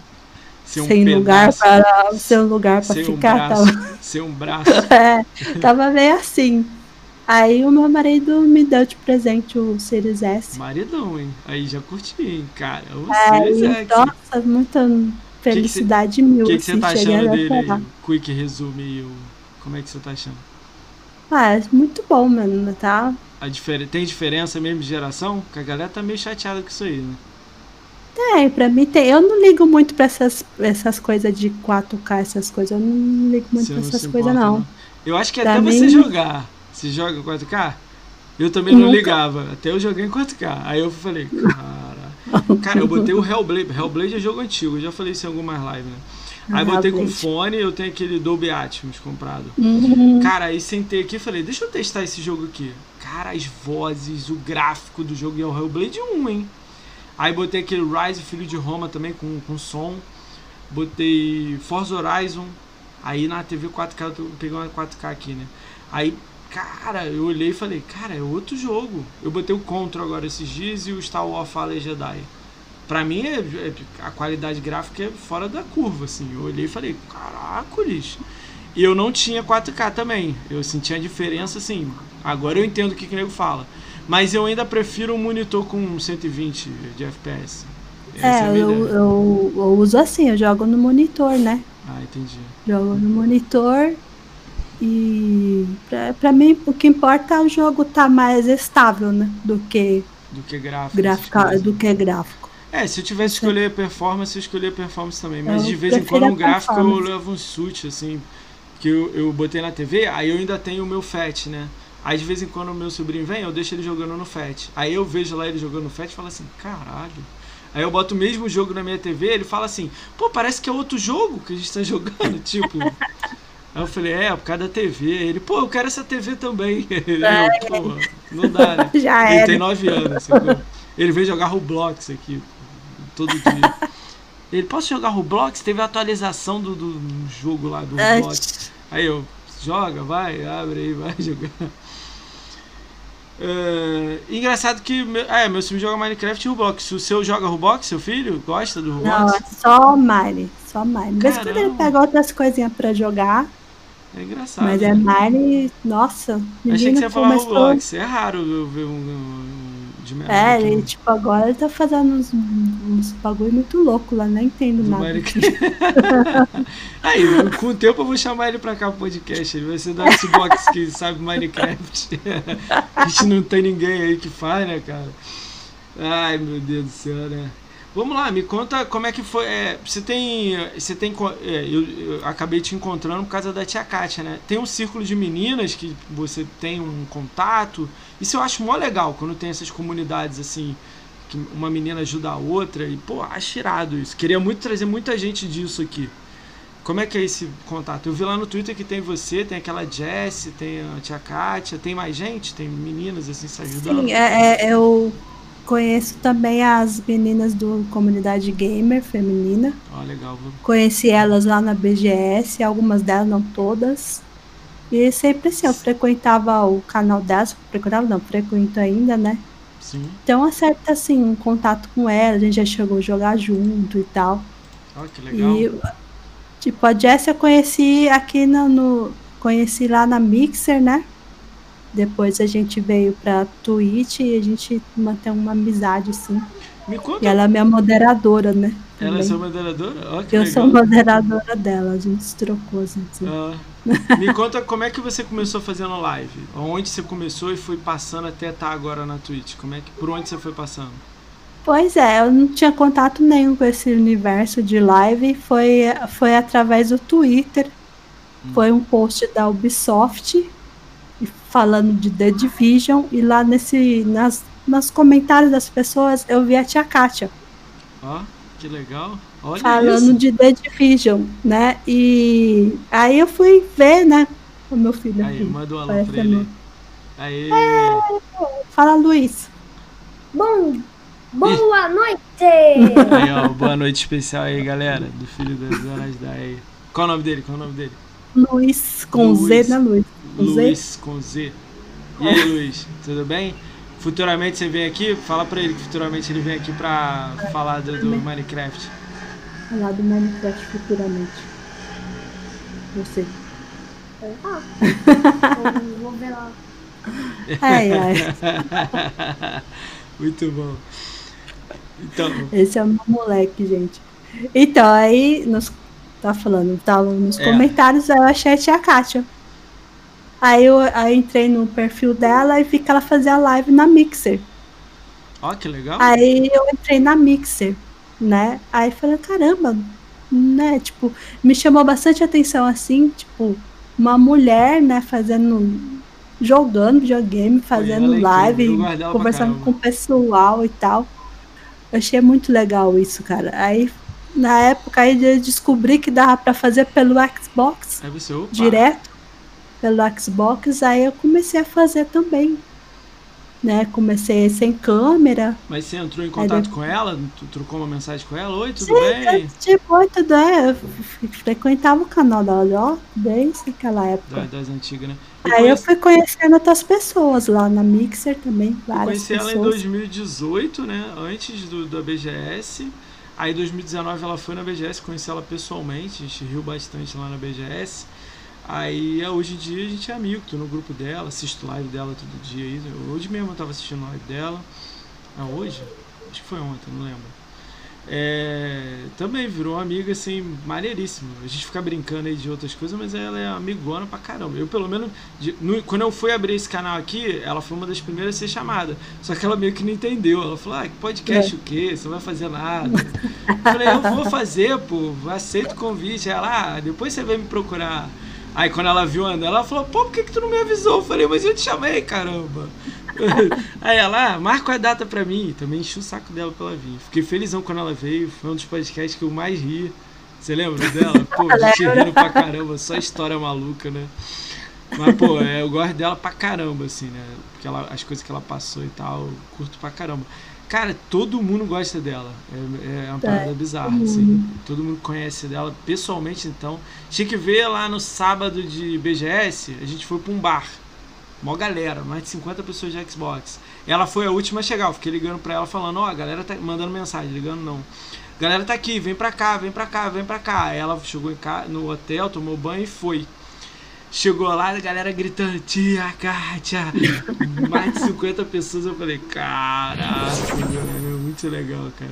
[0.71, 3.97] sem, um sem lugar para sem um lugar para ficar, um braço, tava...
[4.01, 4.71] sem um braço.
[4.89, 5.25] é,
[5.59, 6.65] tava meio assim.
[7.27, 10.57] Aí o meu marido me deu de presente o Series S.
[10.57, 11.29] Maridão, hein?
[11.45, 12.85] Aí já curti, hein, cara.
[12.93, 13.87] O é, Series X.
[13.89, 14.89] Nossa, muita
[15.41, 16.45] felicidade que que cê, mil.
[16.45, 17.83] O que, que você tá achando dele aí?
[18.05, 19.11] Quick resume o...
[19.63, 20.35] Como é que você tá achando?
[21.29, 23.13] Ah, é muito bom, mano, tá?
[23.39, 23.87] A difer...
[23.87, 25.41] Tem diferença mesmo de geração?
[25.41, 27.13] Porque a galera tá meio chateada com isso aí, né?
[28.15, 29.07] Tem, pra mim tem.
[29.07, 32.71] Eu não ligo muito pra essas, essas coisas de 4K, essas coisas.
[32.71, 34.59] Eu não ligo muito você pra essas coisas, não.
[34.59, 34.67] não.
[35.05, 35.71] Eu acho que pra até mim...
[35.71, 36.47] você jogar
[36.81, 37.73] você joga 4K?
[38.39, 38.97] Eu também não Nunca.
[38.97, 39.51] ligava.
[39.51, 40.61] Até eu joguei em 4K.
[40.63, 42.01] Aí eu falei, cara.
[42.61, 43.71] Cara, eu botei o Hellblade.
[43.77, 45.97] Hellblade é jogo antigo, eu já falei isso em algumas lives, né?
[46.53, 49.51] Aí botei com fone, eu tenho aquele Dolby Atmos comprado.
[49.57, 50.19] Uhum.
[50.21, 52.71] Cara, aí sentei aqui e falei, deixa eu testar esse jogo aqui.
[52.99, 56.49] Cara, as vozes, o gráfico do jogo e é o Hellblade 1, hein?
[57.21, 59.95] Aí botei aquele Rise, Filho de Roma também com, com som.
[60.71, 62.47] Botei Forza Horizon.
[63.03, 65.45] Aí na TV 4K, eu peguei uma 4K aqui, né?
[65.91, 66.17] Aí
[66.49, 69.05] Cara, eu olhei e falei, cara, é outro jogo.
[69.21, 72.17] Eu botei o Contra agora esses dias e o Star Wars Fallen Jedi.
[72.87, 76.29] Pra mim, é, é, a qualidade gráfica é fora da curva, assim.
[76.33, 78.17] Eu olhei e falei, caracoles.
[78.75, 80.35] E eu não tinha 4K também.
[80.49, 81.93] Eu senti a diferença, assim.
[82.23, 83.65] Agora eu entendo o que, que o nego fala.
[84.07, 87.65] Mas eu ainda prefiro um monitor com 120 de FPS.
[88.15, 91.63] Essa é, é eu, eu, eu, uso assim, eu jogo no monitor, né?
[91.87, 92.39] Ah, entendi.
[92.67, 93.93] Jogo no monitor
[94.81, 95.65] e
[96.19, 99.29] para mim o que importa é o jogo estar tá mais estável, né?
[99.43, 100.97] Do que do que gráfico.
[100.97, 102.49] Gráfica, do que gráfico.
[102.71, 105.43] É, se eu tivesse que escolher performance, eu escolher performance também.
[105.43, 108.21] Mas eu de vez em quando um gráfico eu levo um suit, assim.
[108.79, 111.67] que eu, eu botei na TV, aí eu ainda tenho o meu FAT, né?
[112.03, 114.69] Aí de vez em quando o meu sobrinho vem, eu deixo ele jogando no FAT.
[114.75, 117.11] Aí eu vejo lá ele jogando no FAT e falo assim, caralho.
[117.73, 120.69] Aí eu boto o mesmo jogo na minha TV, ele fala assim, pô, parece que
[120.69, 122.79] é outro jogo que a gente tá jogando, tipo.
[122.79, 125.09] Aí eu falei, é, por causa da TV.
[125.09, 126.87] Ele, pô, eu quero essa TV também.
[126.91, 127.47] É.
[127.47, 127.95] Eu, pô,
[128.31, 128.91] não dá, né?
[128.99, 129.45] Já ele era.
[129.45, 130.23] tem 9 anos.
[130.23, 130.57] Sabe?
[130.97, 132.41] Ele veio jogar Roblox aqui
[133.15, 133.73] todo dia.
[134.51, 135.61] Ele, posso jogar Roblox?
[135.61, 138.71] Teve a atualização do, do jogo lá do Roblox.
[138.89, 139.23] Aí eu,
[139.63, 141.49] joga, vai, abre aí, vai jogar.
[143.43, 146.91] É, engraçado que meu, é, meu filho joga Minecraft e Roblox.
[146.91, 148.41] O seu joga Roblox, seu filho?
[148.45, 149.19] Gosta do Roblox?
[149.19, 150.51] Não, é só Mine.
[150.67, 151.13] Só Mine.
[151.13, 153.47] Mesmo quando ele pega outras coisinhas pra jogar.
[154.15, 154.65] É engraçado.
[154.65, 155.29] Mas é né?
[155.29, 156.39] Mine, nossa.
[156.71, 157.93] Achei que você ia falar Roblox.
[157.93, 159.70] É raro eu ver um
[160.11, 160.33] de menor.
[160.33, 164.83] É, ele, tipo, agora ele tá fazendo uns, uns bagulho muito louco lá, nem entendo
[164.87, 165.05] nada.
[167.01, 167.23] Aí,
[167.57, 169.57] com o tempo eu vou chamar ele pra cá pro podcast.
[169.57, 172.19] Ele vai ser da Xbox que sabe Minecraft.
[172.95, 175.09] A gente não tem ninguém aí que faz, né, cara?
[175.99, 177.49] Ai, meu Deus do céu, né?
[177.93, 179.45] Vamos lá, me conta como é que foi.
[179.45, 180.55] É, você tem.
[180.73, 181.13] Você tem.
[181.43, 184.39] É, eu, eu, acabei te encontrando por causa da tia Kátia, né?
[184.47, 187.89] Tem um círculo de meninas que você tem um contato.
[188.21, 190.75] Isso eu acho mó legal quando tem essas comunidades assim.
[191.29, 192.85] Que uma menina ajuda a outra.
[192.85, 194.15] E, pô, acho irado isso.
[194.15, 196.09] Queria muito trazer muita gente disso aqui.
[196.83, 198.07] Como é que é esse contato?
[198.07, 201.77] Eu vi lá no Twitter que tem você, tem aquela Jessie, tem a tia Kátia,
[201.77, 202.53] tem mais gente?
[202.53, 204.01] Tem meninas assim se ajudando?
[204.01, 205.13] Sim, é, é eu
[205.65, 209.73] Conheço também as meninas do comunidade gamer feminina.
[209.93, 210.37] Ah, legal.
[210.63, 214.21] Conheci elas lá na BGS, algumas delas, não todas.
[214.91, 219.37] E sempre assim, eu frequentava o canal delas, frequentava não, frequento ainda, né?
[219.79, 220.03] Sim.
[220.23, 224.03] Então acerta assim, um contato com elas, a gente já chegou a jogar junto e
[224.03, 224.43] tal.
[224.95, 225.55] Ah, que legal.
[225.55, 225.71] E,
[226.59, 231.05] tipo, a Jess eu conheci aqui no, no conheci lá na Mixer, né?
[231.93, 236.41] Depois a gente veio pra Twitch e a gente mantém uma amizade, assim.
[236.87, 237.23] Me conta.
[237.25, 238.73] E ela é minha moderadora, né?
[238.99, 239.95] Ela é sua moderadora?
[240.11, 240.45] Oh, Eu legal.
[240.47, 243.05] sou moderadora dela, a gente se trocou, assim.
[243.25, 243.55] Ah,
[243.85, 246.39] me conta como é que você começou fazendo live?
[246.55, 249.55] Onde você começou e foi passando até estar agora na Twitch?
[249.55, 250.91] Como é que, por onde você foi passando?
[251.63, 255.35] Pois é, eu não tinha contato nenhum com esse universo de live.
[255.35, 257.67] Foi, foi através do Twitter.
[258.45, 258.51] Hum.
[258.53, 260.49] Foi um post da Ubisoft
[261.49, 266.63] falando de The Division e lá nesse nas, nos comentários das pessoas eu vi a
[266.63, 267.29] tia Kátia.
[268.01, 268.25] Ó, oh,
[268.57, 269.19] que legal.
[269.43, 270.13] Olha falando isso.
[270.13, 271.77] de The Division, né?
[271.87, 274.27] E aí eu fui ver, né?
[274.69, 275.43] O meu filho aí, aqui.
[275.45, 276.47] manda um alô pra ele.
[277.17, 277.51] Aí.
[277.51, 278.19] É,
[278.69, 279.49] fala, Luiz.
[280.33, 280.79] Bom,
[281.33, 282.21] boa noite!
[282.41, 286.57] Aí, ó, boa noite especial aí, galera, do filho das Zonas da aí.
[286.93, 287.43] Qual o nome dele?
[287.45, 287.91] Qual o nome dele?
[288.35, 289.67] Luiz com Luiz.
[289.67, 290.05] Z, né, Luiz?
[290.37, 290.99] Com Luiz Z?
[291.01, 291.51] com Z.
[292.21, 293.53] E aí, Luiz, tudo bem?
[293.99, 295.15] Futuramente você vem aqui?
[295.15, 298.89] Fala pra ele que futuramente ele vem aqui pra falar do, do Minecraft.
[299.71, 301.31] Falar do Minecraft futuramente.
[302.97, 303.25] Você.
[304.43, 304.61] Ah,
[306.01, 306.51] vou ver lá.
[307.61, 308.13] Ai, ai.
[310.19, 310.75] Muito bom.
[312.01, 312.29] Então.
[312.51, 314.01] Esse é o meu moleque, gente.
[314.53, 315.71] Então, aí nos
[316.21, 317.45] tá falando, tava nos é.
[317.45, 319.23] comentários, eu achei a tia Kátia.
[320.41, 324.39] Aí eu aí entrei no perfil dela e vi que ela fazia live na Mixer.
[325.41, 325.97] Ó, oh, que legal.
[326.01, 327.73] Aí eu entrei na Mixer,
[328.21, 328.61] né?
[328.71, 329.75] Aí falei, caramba,
[330.31, 330.79] né?
[330.79, 331.11] Tipo,
[331.43, 333.57] me chamou bastante atenção assim, tipo,
[333.97, 335.99] uma mulher, né, fazendo.
[336.39, 338.77] jogando videogame, fazendo live,
[339.11, 341.05] conversando com o pessoal e tal.
[341.91, 343.51] Eu achei muito legal isso, cara.
[343.53, 343.91] Aí
[344.33, 349.09] na época aí eu descobri que dava para fazer pelo Xbox você, direto
[349.81, 352.57] pelo Xbox aí eu comecei a fazer também
[353.63, 353.85] né?
[353.91, 355.57] Comecei sem câmera.
[355.69, 357.19] Mas você entrou em contato com ela?
[357.37, 358.55] Tu trocou uma mensagem com ela?
[358.57, 359.47] Oi tudo Sim, bem?
[359.59, 360.75] tipo oi tudo bem
[361.21, 364.41] eu frequentava o canal dela ó desde aquela época.
[364.41, 365.15] Das, das antigas né?
[365.43, 365.69] Eu aí conheci...
[365.69, 369.53] eu fui conhecendo outras pessoas lá na Mixer também várias eu conheci pessoas.
[369.53, 371.13] ela em 2018 né?
[371.17, 372.87] Antes do da BGS
[373.41, 377.27] Aí em 2019 ela foi na BGS, conheci ela pessoalmente, a gente riu bastante lá
[377.27, 378.05] na BGS.
[378.73, 382.15] Aí hoje em dia a gente é amigo, tô no grupo dela, assisto live dela
[382.17, 382.81] todo dia aí.
[383.11, 384.61] Hoje mesmo eu tava assistindo live dela.
[385.37, 385.83] Ah, hoje?
[386.31, 387.19] Acho que foi ontem, não lembro.
[388.07, 391.29] É, também virou uma amiga assim, maneiríssima.
[391.43, 394.57] A gente fica brincando aí de outras coisas, mas ela é amigona pra caramba.
[394.57, 397.85] Eu, pelo menos, de, no, quando eu fui abrir esse canal aqui, ela foi uma
[397.85, 398.95] das primeiras a ser chamada.
[399.21, 400.41] Só que ela meio que não entendeu.
[400.41, 401.57] Ela falou: Ah, podcast é.
[401.57, 401.97] o quê?
[401.97, 402.89] Você não vai fazer nada.
[403.49, 406.29] eu falei: Eu vou fazer, pô, aceito o convite.
[406.29, 408.09] Ela, ah, depois você vem me procurar.
[408.53, 410.97] Aí quando ela viu andando, ela falou, pô, por que, que tu não me avisou?
[410.97, 412.67] Eu falei, mas eu te chamei, caramba.
[413.81, 415.55] Aí ela, ah, marca a data pra mim.
[415.57, 416.99] Também enchi o saco dela pra ela vir.
[416.99, 418.29] Fiquei felizão quando ela veio.
[418.29, 419.91] Foi um dos podcasts que eu mais ri.
[420.39, 421.25] Você lembra dela?
[421.35, 424.07] Pô, a gente rindo pra caramba, só história maluca, né?
[424.97, 427.23] Mas, pô, é, eu gosto dela pra caramba, assim, né?
[427.53, 430.25] Porque ela, as coisas que ela passou e tal, eu curto pra caramba.
[430.71, 432.31] Cara, todo mundo gosta dela.
[432.49, 434.49] É, é uma parada é, bizarra, assim.
[434.65, 436.79] Todo mundo conhece dela pessoalmente, então.
[437.09, 440.65] Tinha que ver lá no sábado de BGS, a gente foi pra um bar.
[441.43, 443.59] Mó galera, mais de 50 pessoas de Xbox.
[443.85, 444.87] Ela foi a última a chegar.
[444.87, 447.83] Eu fiquei ligando pra ela falando, ó, oh, a galera tá mandando mensagem, ligando não.
[448.37, 450.73] A galera tá aqui, vem pra cá, vem pra cá, vem pra cá.
[450.73, 451.35] Ela chegou
[451.67, 453.27] no hotel, tomou banho e foi.
[454.11, 456.91] Chegou lá, a galera gritando, tia Kátia!
[457.69, 460.35] Mais de 50 pessoas, eu falei, caraca,
[461.17, 462.11] muito legal, cara.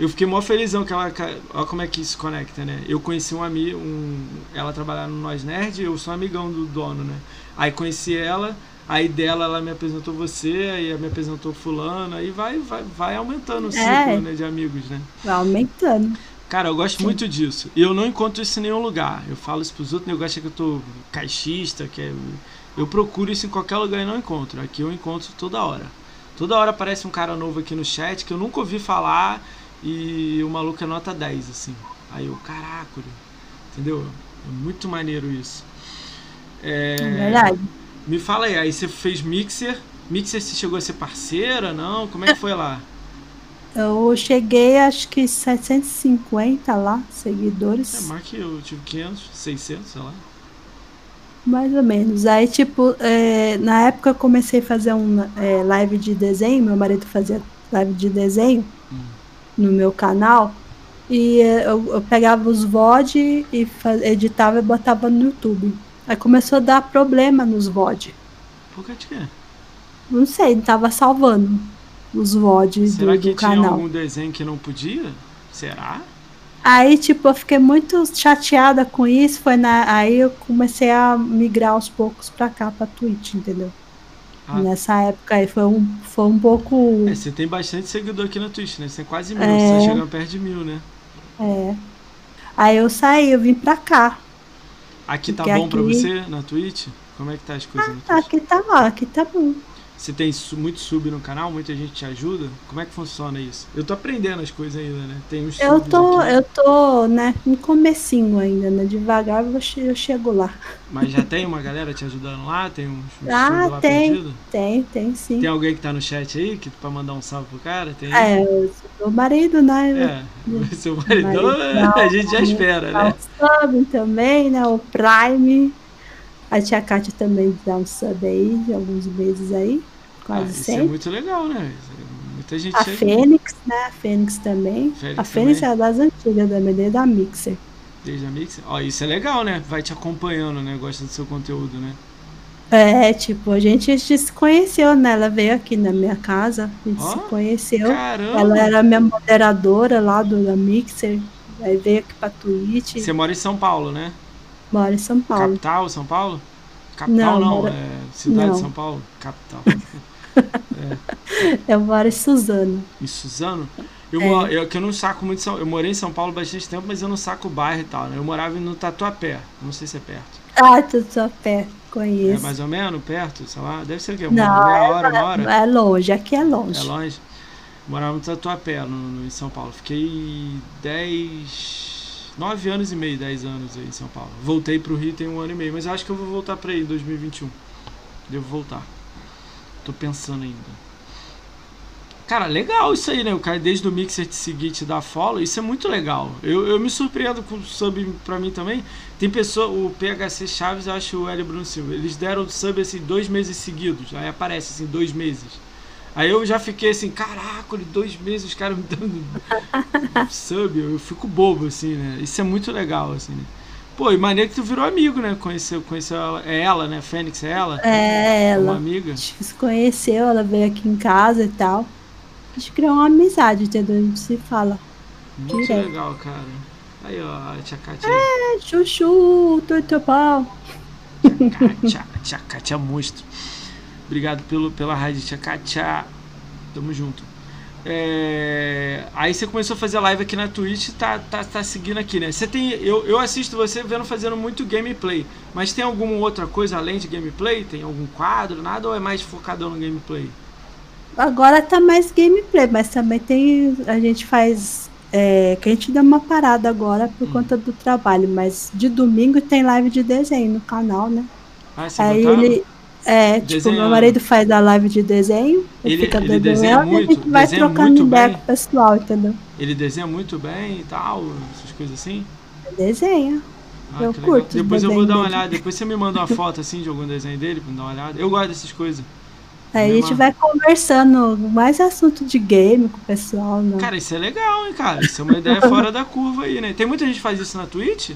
[0.00, 1.12] Eu fiquei mó felizão que ela.
[1.52, 2.82] Olha como é que isso conecta, né?
[2.88, 7.04] Eu conheci um amigo, um, ela trabalhava no Nós Nerd, eu sou amigão do dono,
[7.04, 7.14] né?
[7.58, 8.56] Aí conheci ela,
[8.88, 13.68] aí dela ela me apresentou você, aí me apresentou fulano, aí vai, vai, vai aumentando
[13.68, 14.98] o ciclo é, né, de amigos, né?
[15.22, 16.18] Vai aumentando.
[16.52, 17.04] Cara, eu gosto Sim.
[17.04, 17.70] muito disso.
[17.74, 19.24] E eu não encontro isso em nenhum lugar.
[19.26, 22.12] Eu falo isso pros outros, eu gosto que eu tô caixista, que é...
[22.76, 24.60] Eu procuro isso em qualquer lugar e não encontro.
[24.60, 25.86] Aqui eu encontro toda hora.
[26.36, 29.42] Toda hora aparece um cara novo aqui no chat que eu nunca ouvi falar
[29.82, 31.74] e o maluco é nota 10, assim.
[32.12, 33.00] Aí eu, caraca,
[33.72, 34.04] entendeu?
[34.46, 35.64] É muito maneiro isso.
[36.62, 36.96] É...
[36.96, 37.60] Verdade.
[38.06, 39.80] Me fala aí, aí você fez Mixer.
[40.10, 42.06] Mixer você chegou a ser parceira, não?
[42.08, 42.78] Como é que foi lá?
[43.74, 48.04] Eu cheguei, acho que 750 lá, seguidores.
[48.04, 50.12] É, mais que eu tive 500, 600, sei lá.
[51.44, 52.26] Mais ou menos.
[52.26, 56.62] Aí, tipo, é, na época eu comecei a fazer um é, live de desenho.
[56.62, 57.40] Meu marido fazia
[57.72, 59.00] live de desenho hum.
[59.56, 60.54] no meu canal.
[61.08, 65.74] E é, eu, eu pegava os VOD e faz, editava e botava no YouTube.
[66.06, 68.14] Aí começou a dar problema nos VOD.
[68.74, 69.18] Por que que?
[70.10, 71.58] Não sei, não tava salvando
[72.14, 73.56] os VODs Será do, do que canal.
[73.56, 75.10] tinha algum desenho que não podia?
[75.52, 76.00] Será?
[76.64, 79.40] Aí, tipo, eu fiquei muito chateada com isso.
[79.40, 79.92] Foi na...
[79.92, 83.72] Aí eu comecei a migrar aos poucos pra cá, pra Twitch, entendeu?
[84.46, 84.60] Ah.
[84.60, 87.04] Nessa época aí foi um, foi um pouco.
[87.08, 88.88] É, você tem bastante seguidor aqui na Twitch, né?
[88.88, 89.58] Você tem quase mil, é...
[89.58, 90.80] você tá chegando perto de mil, né?
[91.40, 91.74] É.
[92.56, 94.18] Aí eu saí, eu vim pra cá.
[95.06, 95.68] Aqui tá bom aqui...
[95.68, 96.88] pra você na Twitch?
[97.16, 99.54] Como é que tá as coisas ah, Aqui tá bom, aqui tá bom.
[100.02, 101.52] Você tem muito sub no canal?
[101.52, 102.48] Muita gente te ajuda?
[102.66, 103.68] Como é que funciona isso?
[103.72, 105.16] Eu tô aprendendo as coisas ainda, né?
[105.30, 106.32] Tem uns Eu tô, aqui.
[106.32, 108.84] eu tô, né, no comecinho ainda, né?
[108.84, 110.52] Devagar eu chego lá.
[110.90, 112.68] Mas já tem uma galera te ajudando lá?
[112.68, 114.34] Tem uns, uns ah, lá tem, perdido?
[114.50, 115.40] Tem, tem sim.
[115.40, 117.94] Tem alguém que tá no chat aí que pra mandar um salve pro cara?
[117.96, 118.12] Tem?
[118.12, 118.44] É,
[118.98, 120.26] o marido, né?
[120.50, 123.14] É, seu marido, marido a gente já espera, né?
[123.14, 124.66] O sub também, né?
[124.66, 125.72] O Prime.
[126.50, 129.80] A tia Kátia também dá um sub aí de alguns meses aí
[130.24, 130.72] quase ah, sempre.
[130.72, 131.72] Isso é muito legal, né?
[132.34, 132.96] Muita gente a chega...
[132.96, 133.84] Fênix, né?
[133.86, 134.92] A Fênix também.
[134.92, 135.74] Fênix a Fênix também.
[135.74, 137.56] é das antigas também, desde a Mixer.
[138.04, 138.64] Desde a Mixer?
[138.66, 139.62] Ó, isso é legal, né?
[139.68, 140.76] Vai te acompanhando, né?
[140.80, 141.92] Gosta do seu conteúdo, né?
[142.70, 145.12] É, tipo, a gente, se conheceu, né?
[145.12, 147.86] Ela veio aqui na minha casa, a gente oh, se conheceu.
[147.86, 148.40] Caramba.
[148.40, 151.20] Ela era minha moderadora lá do da Mixer.
[151.60, 152.96] Aí veio aqui pra Twitch.
[152.96, 154.10] Você mora em São Paulo, né?
[154.72, 155.48] Mora em São Paulo.
[155.48, 156.40] Capital, São Paulo?
[156.96, 157.74] Capital não, não mora...
[157.74, 158.54] é cidade não.
[158.54, 159.02] de São Paulo?
[159.20, 159.62] Capital.
[160.82, 161.58] É.
[161.74, 162.82] Eu moro em Suzano.
[163.00, 163.68] Em Suzano?
[164.12, 164.54] Eu, é.
[164.54, 165.48] eu, que eu não saco muito.
[165.48, 168.06] Eu morei em São Paulo bastante tempo, mas eu não saco o bairro e tal.
[168.06, 168.18] Né?
[168.18, 169.40] Eu morava no Tatuapé.
[169.60, 170.40] Não sei se é perto.
[170.56, 171.66] Ah, Tatuapé.
[171.90, 172.40] Conheço.
[172.40, 173.82] É mais ou menos perto, sei lá.
[173.84, 174.26] Deve ser o quê?
[174.26, 175.42] Uma não, meia hora, uma hora?
[175.54, 176.12] É longe.
[176.12, 176.80] Aqui é longe.
[176.80, 177.20] É longe.
[177.88, 179.72] morava no Tatuapé, no, no, em São Paulo.
[179.72, 180.50] Fiquei
[180.82, 182.02] 10.
[182.38, 184.30] 9 anos e meio, 10 anos aí em São Paulo.
[184.42, 186.72] Voltei pro Rio tem um ano e meio, mas acho que eu vou voltar pra
[186.72, 187.48] aí em 2021.
[188.28, 188.82] Devo voltar.
[189.84, 190.80] Tô pensando ainda.
[192.26, 193.34] Cara, legal isso aí, né?
[193.34, 196.38] O cara desde o Mixer te seguir, te dar follow, isso é muito legal.
[196.42, 198.84] Eu, eu me surpreendo com o sub pra mim também.
[199.18, 201.42] Tem pessoa, o PHC Chaves, eu acho o L.
[201.44, 204.14] Bruno Silva, eles deram sub assim dois meses seguidos.
[204.14, 205.60] Aí aparece assim, dois meses.
[206.14, 209.26] Aí eu já fiquei assim, caraca, dois meses os caras me dando
[210.30, 212.18] sub, eu fico bobo, assim, né?
[212.20, 213.46] Isso é muito legal, assim, né?
[213.96, 215.36] Pô, e maneiro que tu virou amigo, né?
[215.38, 216.42] Conheceu, conheceu ela.
[216.46, 217.00] É ela, né?
[217.00, 217.80] Fênix é ela?
[217.82, 218.72] É ela.
[218.72, 219.12] Uma amiga.
[219.12, 221.86] A gente se conheceu, ela veio aqui em casa e tal.
[222.56, 223.96] A gente criou uma amizade, entendeu?
[223.96, 224.78] A gente se fala.
[225.38, 225.86] Muito direto.
[225.86, 226.44] legal, cara.
[227.04, 228.08] Aí, ó, a tia Kátia.
[228.08, 230.46] É, chuchu, teu pau.
[231.86, 233.24] Tia, tia Kátia monstro.
[234.06, 236.04] Obrigado pelo, pela rádio, tia Kátia.
[236.74, 237.31] Tamo junto.
[237.84, 239.04] É...
[239.14, 242.20] Aí você começou a fazer live aqui na Twitch e tá, tá, tá seguindo aqui,
[242.20, 242.30] né?
[242.30, 242.70] Você tem.
[242.70, 245.26] Eu, eu assisto você vendo fazendo muito gameplay.
[245.52, 247.64] Mas tem alguma outra coisa além de gameplay?
[247.64, 248.88] Tem algum quadro, nada?
[248.88, 250.30] Ou é mais focado no gameplay?
[251.16, 253.76] Agora tá mais gameplay, mas também tem.
[253.86, 254.90] A gente faz.
[255.14, 257.32] É, que a gente deu uma parada agora por hum.
[257.32, 261.26] conta do trabalho, mas de domingo tem live de desenho no canal, né?
[261.76, 262.64] Ah, você Aí ele,
[263.04, 267.12] é, tipo, meu marido faz a live de desenho, ele, fica ele desenha muito, e
[267.12, 269.34] a gente vai trocando ideia com o pessoal, entendeu?
[269.58, 271.24] Ele desenha muito bem e tal,
[271.56, 272.24] essas coisas assim?
[272.76, 273.40] Desenha.
[273.94, 274.54] Ah, eu curto.
[274.54, 277.06] Depois eu vou dar uma olhada, depois você me manda uma foto assim de algum
[277.06, 278.18] desenho dele pra me dar uma olhada.
[278.18, 279.04] Eu gosto dessas coisas.
[279.74, 283.78] Aí a gente vai conversando mais assunto de game com o pessoal, né?
[283.78, 285.02] Cara, isso é legal, hein, cara?
[285.02, 286.74] Isso é uma ideia fora da curva aí, né?
[286.74, 288.10] Tem muita gente que faz isso na Twitch?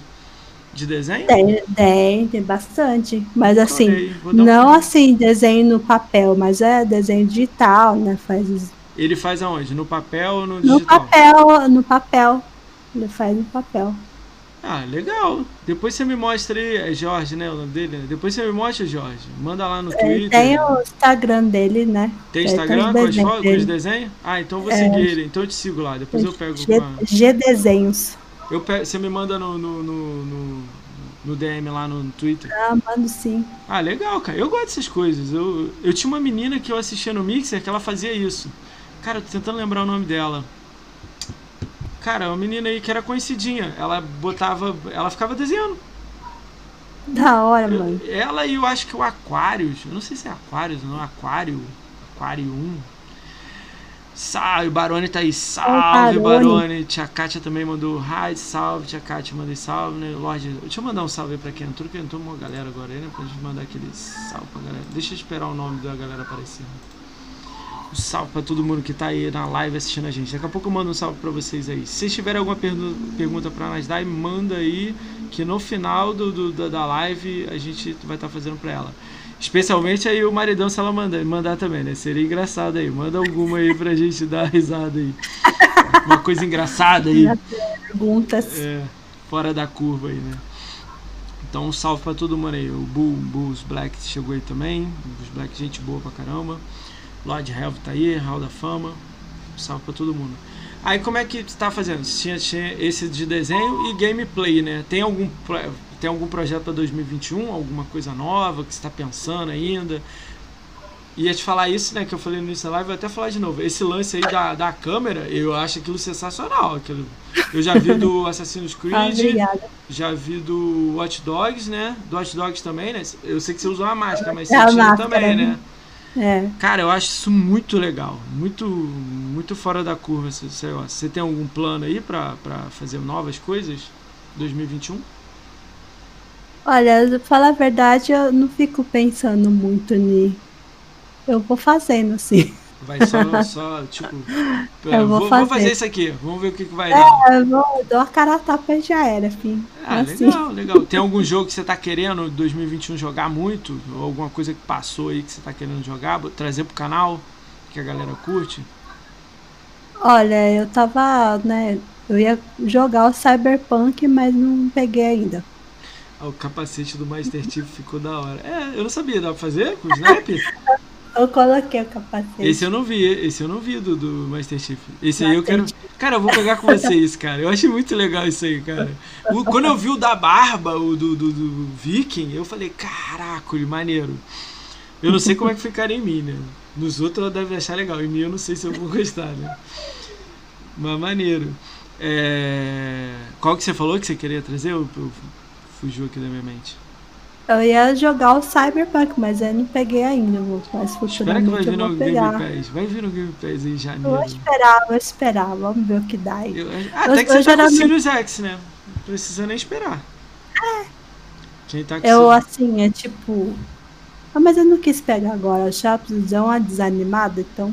[0.76, 1.26] De desenho?
[1.26, 3.26] Tem, tem, tem bastante.
[3.34, 4.74] Mas assim, não um...
[4.74, 8.16] assim, desenho no papel, mas é desenho digital, né?
[8.26, 9.74] Faz Ele faz aonde?
[9.74, 10.78] No papel ou no digital?
[10.78, 12.42] No papel, no papel.
[12.94, 13.94] Ele faz no papel.
[14.68, 15.42] Ah, legal.
[15.64, 17.48] Depois você me mostra aí, é Jorge, né?
[17.48, 18.04] O nome dele?
[18.08, 19.20] Depois você me mostra, Jorge.
[19.40, 20.30] Manda lá no é, Twitter.
[20.30, 22.10] Tem o Instagram dele, né?
[22.32, 24.10] Tem Instagram com, as fotos, com os desenhos?
[24.24, 25.24] Ah, então eu vou é, seguir ele.
[25.24, 25.96] Então eu te sigo lá.
[25.96, 26.56] Depois eu pego.
[26.56, 26.66] G,
[27.04, 28.16] G Desenhos.
[28.50, 30.68] Eu você me manda no, no, no, no,
[31.24, 32.50] no DM lá no Twitter?
[32.52, 33.44] Ah, mando sim.
[33.68, 34.38] Ah, legal, cara.
[34.38, 35.32] Eu gosto dessas coisas.
[35.32, 38.50] Eu, eu tinha uma menina que eu assistia no Mixer que ela fazia isso.
[39.02, 40.44] Cara, tô tentando lembrar o nome dela.
[42.00, 43.74] Cara, uma menina aí que era conhecidinha.
[43.76, 44.76] Ela botava.
[44.92, 45.76] Ela ficava desenhando.
[47.08, 48.00] Da hora, mano.
[48.08, 49.78] Ela e eu acho que o Aquarius.
[49.84, 51.02] Eu não sei se é Aquarius ou não.
[51.02, 51.60] Aquário.
[52.14, 52.78] Aquário 1.
[54.16, 55.30] Salve, Barone tá aí.
[55.30, 56.84] Salve, Barone.
[56.84, 58.86] Tia Kátia também mandou hi, salve.
[58.86, 60.16] Tia Kátia, mandei salve, né?
[60.16, 62.94] Lorde, deixa eu mandar um salve aí pra quem entrou, que entrou uma galera agora
[62.94, 63.10] aí, né?
[63.14, 64.84] Pra gente mandar aquele salve pra galera.
[64.94, 66.64] Deixa eu esperar o nome da galera aparecer.
[67.92, 70.32] Um salve pra todo mundo que tá aí na live assistindo a gente.
[70.32, 71.86] Daqui a pouco eu mando um salve pra vocês aí.
[71.86, 74.96] Se vocês tiverem alguma pergunta pra nós dar, manda aí,
[75.30, 78.72] que no final do, do da, da live a gente vai estar tá fazendo pra
[78.72, 78.94] ela.
[79.38, 81.94] Especialmente aí o maridão se ela mandar, mandar também, né?
[81.94, 82.90] Seria engraçado aí.
[82.90, 85.14] Manda alguma aí pra gente dar risada aí.
[86.06, 87.26] Uma coisa engraçada aí.
[87.86, 88.58] Perguntas.
[88.58, 88.82] É,
[89.28, 90.36] fora da curva aí, né?
[91.48, 92.70] Então um salve pra todo mundo aí.
[92.70, 94.82] O Bull, Bulls Black chegou aí também.
[94.82, 96.58] Bulls Black, gente boa pra caramba.
[97.24, 98.90] Lord Helv tá aí, Hall da Fama.
[99.54, 100.34] Um salve pra todo mundo.
[100.84, 102.02] Aí como é que você tá fazendo?
[102.02, 104.84] Tinha, tinha esse de desenho e gameplay, né?
[104.88, 105.28] Tem algum
[106.00, 107.52] tem algum projeto para 2021?
[107.52, 110.02] Alguma coisa nova que você está pensando ainda?
[111.16, 112.04] Ia te falar isso, né?
[112.04, 113.62] Que eu falei no início da live, vou até falar de novo.
[113.62, 116.74] Esse lance aí da, da câmera, eu acho aquilo sensacional.
[116.74, 117.06] Aquilo,
[117.54, 118.94] eu já vi do Assassin's Creed,
[119.40, 119.56] ah,
[119.88, 121.96] já vi do Watch Dogs, né?
[122.10, 123.02] Do Watch Dogs também, né?
[123.24, 125.58] Eu sei que você usa uma máscara, mas é você tira máscara, também, né?
[126.18, 126.48] É.
[126.58, 128.18] Cara, eu acho isso muito legal.
[128.32, 130.90] Muito, muito fora da curva esse negócio.
[130.90, 132.36] Você tem algum plano aí para
[132.70, 133.80] fazer novas coisas
[134.36, 135.00] 2021?
[136.66, 140.36] Olha, falar a verdade, eu não fico pensando muito ni.
[141.26, 142.52] Eu vou fazendo assim.
[142.82, 144.16] Vai só, só tipo.
[144.84, 145.44] eu vou, vou, fazer.
[145.44, 145.72] vou, fazer.
[145.72, 147.34] isso aqui, vamos ver o que, que vai é, dar.
[147.34, 149.64] Eu vou, dou a cara a tapa e já era, filho.
[149.84, 150.26] Ah, assim.
[150.26, 150.80] legal, legal.
[150.82, 153.80] Tem algum jogo que você tá querendo 2021 jogar muito?
[153.94, 156.20] Ou alguma coisa que passou aí que você tá querendo jogar?
[156.36, 157.20] Trazer pro canal?
[157.70, 158.60] Que a galera curte?
[160.00, 161.78] Olha, eu tava, né?
[162.08, 165.44] Eu ia jogar o Cyberpunk, mas não peguei ainda.
[166.20, 168.40] Ah, o capacete do Master Chief ficou da hora.
[168.42, 170.28] É, eu não sabia, dá pra fazer com o Snap?
[171.16, 172.46] Eu coloquei o capacete.
[172.46, 174.78] Esse eu não vi, esse eu não vi do, do Master Chief.
[175.02, 175.64] Esse aí eu quero.
[175.98, 177.40] Cara, eu vou pegar com vocês, cara.
[177.40, 178.90] Eu achei muito legal isso aí, cara.
[179.30, 183.56] O, quando eu vi o da barba, o do, do, do Viking, eu falei, caraca,
[183.60, 184.14] maneiro.
[185.02, 186.36] Eu não sei como é que ficaria em mim, né?
[186.76, 188.02] Nos outros eu deve achar legal.
[188.02, 189.56] Em mim eu não sei se eu vou gostar, né?
[190.76, 191.48] Mas maneiro.
[191.98, 193.14] É...
[193.40, 194.72] Qual que você falou que você queria trazer?
[194.72, 195.10] Eu, eu
[195.86, 196.76] fugiu aqui da minha mente.
[197.48, 200.40] Eu ia jogar o Cyberpunk, mas eu não peguei ainda.
[200.72, 202.38] Mas Espera que vai vir no pegar.
[202.38, 202.68] Game Pass.
[202.68, 204.08] Vai vir no Game Pass em janeiro.
[204.08, 205.54] Eu vou esperar, vou esperar.
[205.54, 206.46] Vamos ver o que dá.
[206.48, 207.78] Eu, ah, eu, até que você tá geralmente...
[207.78, 208.58] com o Sirius X, né?
[208.96, 210.02] Não precisa nem esperar.
[210.60, 210.86] É.
[211.68, 213.54] Quem tá com Eu, assim, é tipo...
[214.34, 215.70] Ah, mas eu não quis pegar agora.
[215.70, 217.72] Já deu uma desanimada, então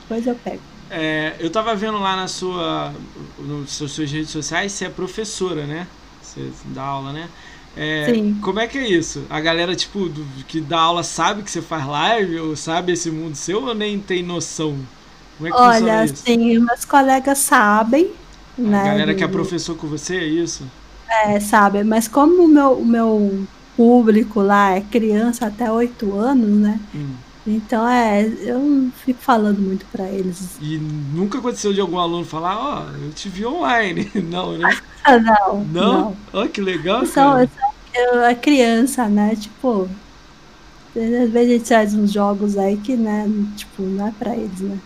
[0.00, 0.60] depois eu pego.
[0.90, 2.92] É, eu tava vendo lá na sua,
[3.38, 5.86] nas suas redes sociais, você é professora, né?
[6.20, 7.28] Você dá aula, né?
[7.76, 8.06] É.
[8.42, 9.24] Como é que é isso?
[9.30, 13.10] A galera, tipo, do, que dá aula sabe que você faz live, ou sabe esse
[13.10, 14.76] mundo seu, ou nem tem noção?
[15.38, 18.10] Como é que Olha, sim, meus colegas sabem.
[18.58, 20.64] A né, galera que é professor com você, é isso?
[21.08, 23.46] É, sabe, mas como o meu, o meu
[23.76, 26.80] público lá é criança até 8 anos, né?
[26.94, 27.14] Hum.
[27.46, 30.56] Então é, eu não fico falando muito pra eles.
[30.60, 34.10] E nunca aconteceu de algum aluno falar, ó, oh, eu te vi online.
[34.30, 34.68] Não, né?
[35.04, 35.64] Ah, não.
[35.64, 36.16] Não?
[36.32, 37.50] Ó, oh, que legal, cara.
[37.92, 39.34] Eu, é criança, né?
[39.34, 39.88] Tipo,
[40.94, 44.60] às vezes a gente faz uns jogos aí que, né, tipo, não é pra eles,
[44.60, 44.78] né?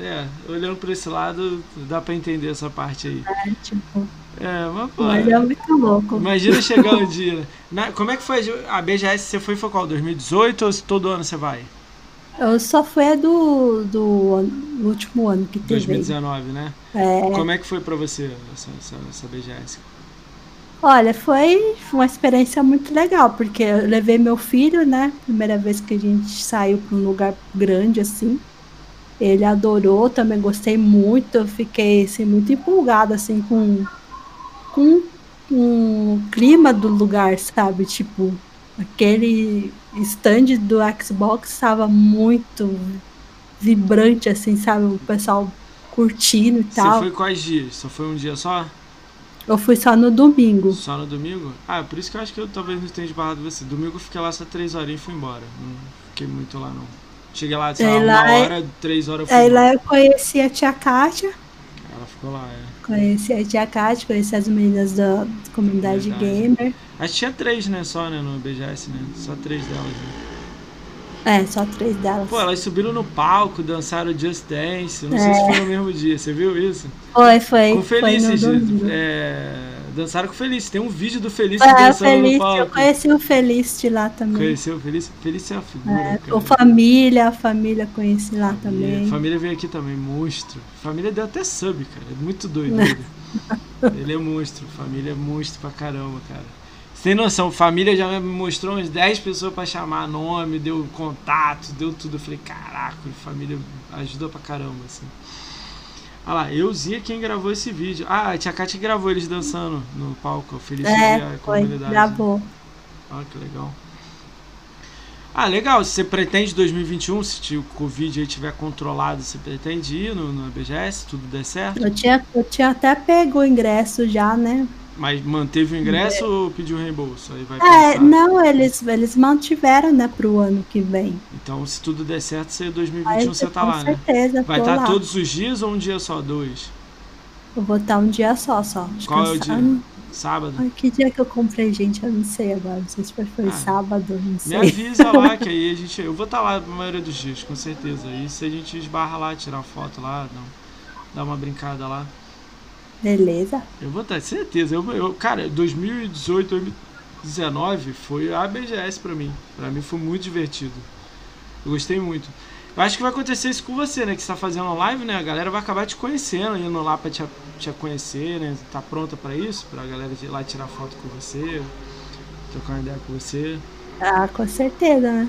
[0.00, 3.22] É, é, olhando por esse lado, dá pra entender essa parte aí.
[3.46, 4.06] É, tipo.
[4.40, 6.16] É, mas, pô, mas é muito louco.
[6.16, 7.46] Imagina chegar um dia.
[7.70, 9.24] Na, como é que foi a BGS?
[9.24, 9.86] Você foi, foi qual?
[9.86, 11.62] 2018 ou todo ano você vai?
[12.38, 15.86] Eu só fui a do, do, do último ano que teve.
[15.86, 16.72] 2019, né?
[16.94, 17.20] É.
[17.32, 19.78] Como é que foi pra você essa, essa, essa BGS?
[20.82, 25.12] Olha, foi uma experiência muito legal, porque eu levei meu filho, né?
[25.26, 28.40] Primeira vez que a gente saiu para um lugar grande assim.
[29.20, 33.84] Ele adorou, também gostei muito, eu fiquei assim, muito empolgada assim com
[34.80, 35.02] com
[35.50, 37.84] o clima do lugar, sabe?
[37.84, 38.32] Tipo,
[38.78, 39.72] aquele
[40.02, 42.78] stand do Xbox estava muito
[43.60, 44.84] vibrante, assim, sabe?
[44.84, 45.50] O pessoal
[45.90, 46.94] curtindo e tal.
[46.94, 47.76] Você foi quais dias?
[47.76, 48.66] Só foi um dia só?
[49.46, 50.72] Eu fui só no domingo.
[50.72, 51.52] Só no domingo?
[51.66, 53.64] Ah, por isso que eu acho que eu talvez não tenha esbarrado você.
[53.64, 55.42] Domingo eu fiquei lá só três horas e fui embora.
[55.60, 55.74] Não
[56.10, 56.84] fiquei muito lá, não.
[57.34, 59.64] Cheguei lá, sei lá, uma hora, três horas eu fui Aí embora.
[59.64, 61.32] lá eu conheci a tia Kátia.
[61.92, 62.69] Ela ficou lá, é.
[62.84, 66.24] Conheci a tia Kátia, conheci as meninas da comunidade Verdade.
[66.24, 66.74] gamer.
[66.98, 68.98] Acho que tinha três, né, só, né, no BGS, né?
[69.16, 70.12] Só três delas, né?
[71.22, 72.28] É, só três delas.
[72.28, 75.04] Pô, elas subiram no palco, dançaram Just Dance.
[75.04, 75.34] Não sei É.
[75.34, 76.86] se foi no mesmo dia, você viu isso?
[77.12, 77.72] Foi, foi.
[77.74, 78.86] Com foi Felice, no de- domingo.
[78.88, 79.52] é,
[79.94, 80.70] dançaram com Felice.
[80.70, 82.58] Tem um vídeo do Felice É, o dançando no Feliz, palco.
[82.62, 84.36] eu conheci o Feliz lá também.
[84.36, 85.10] Conheceu o Felice?
[85.22, 86.36] Felice é uma figura, É, cara.
[86.36, 89.08] o família, a família conheci lá Família- também.
[89.08, 90.60] Família veio aqui também, monstro.
[90.82, 92.06] Família deu até sub, cara.
[92.10, 92.98] É muito doido ele.
[93.98, 94.66] ele é monstro.
[94.76, 96.44] Família é monstro pra caramba, cara.
[96.94, 101.72] Você tem noção, família já me mostrou umas 10 pessoas pra chamar nome, deu contato,
[101.72, 102.16] deu tudo.
[102.16, 103.58] Eu falei, caraca, família
[103.92, 105.06] ajuda pra caramba, assim.
[106.26, 108.06] Olha lá, eu Zia quem gravou esse vídeo.
[108.08, 110.58] Ah, a Tia Kátia gravou eles dançando no palco.
[110.58, 111.90] Feliz dia É, a foi, comunidade.
[111.90, 112.40] gravou.
[113.10, 113.74] Ah, que legal.
[115.34, 115.84] Ah, legal.
[115.84, 121.06] Você pretende 2021, se o Covid aí tiver controlado, você pretende ir no, no BGS,
[121.06, 121.84] tudo der certo?
[121.84, 124.68] Eu tinha, eu tinha até pego o ingresso já, né?
[125.00, 127.32] Mas manteve o ingresso ou pediu reembolso?
[127.32, 128.00] Aí vai É, pensar.
[128.00, 131.22] não, eles, eles mantiveram, né, pro ano que vem.
[131.32, 134.00] Então, se tudo der certo, você 2021 Aí, você tá lá, né?
[134.06, 134.84] certeza, Vai tô estar lá.
[134.84, 136.20] todos os dias ou um dia só?
[136.22, 136.72] Dois?
[137.54, 138.88] Eu vou estar um dia só, só.
[139.04, 139.38] Qual é o descansando.
[139.38, 139.84] dia?
[140.10, 140.54] Sábado?
[140.56, 142.02] Ai, que dia que eu comprei, gente?
[142.04, 142.80] Eu não sei agora.
[142.80, 144.58] Não sei se foi, Ah, sábado, não Me sei.
[144.58, 146.00] avisa lá que aí a gente.
[146.02, 148.08] Eu vou estar lá na maioria dos dias, com certeza.
[148.10, 150.28] E se a gente esbarra lá, tirar foto lá,
[151.14, 152.06] dar uma brincada lá.
[153.02, 153.62] Beleza.
[153.80, 154.74] Eu vou estar, certeza.
[154.74, 159.32] Eu, eu, cara, 2018, 2019 foi a BGS pra mim.
[159.56, 160.72] Pra mim foi muito divertido.
[161.64, 162.28] Eu gostei muito.
[162.76, 164.14] Eu acho que vai acontecer isso com você, né?
[164.14, 165.16] Que você tá fazendo live, né?
[165.16, 167.22] A galera vai acabar te conhecendo, indo lá pra te,
[167.58, 168.56] te conhecer, né?
[168.70, 169.66] Tá pronta pra isso?
[169.70, 171.62] Pra galera ir lá tirar foto com você,
[172.52, 173.58] trocar uma ideia com você.
[174.00, 175.28] Ah, com certeza, né?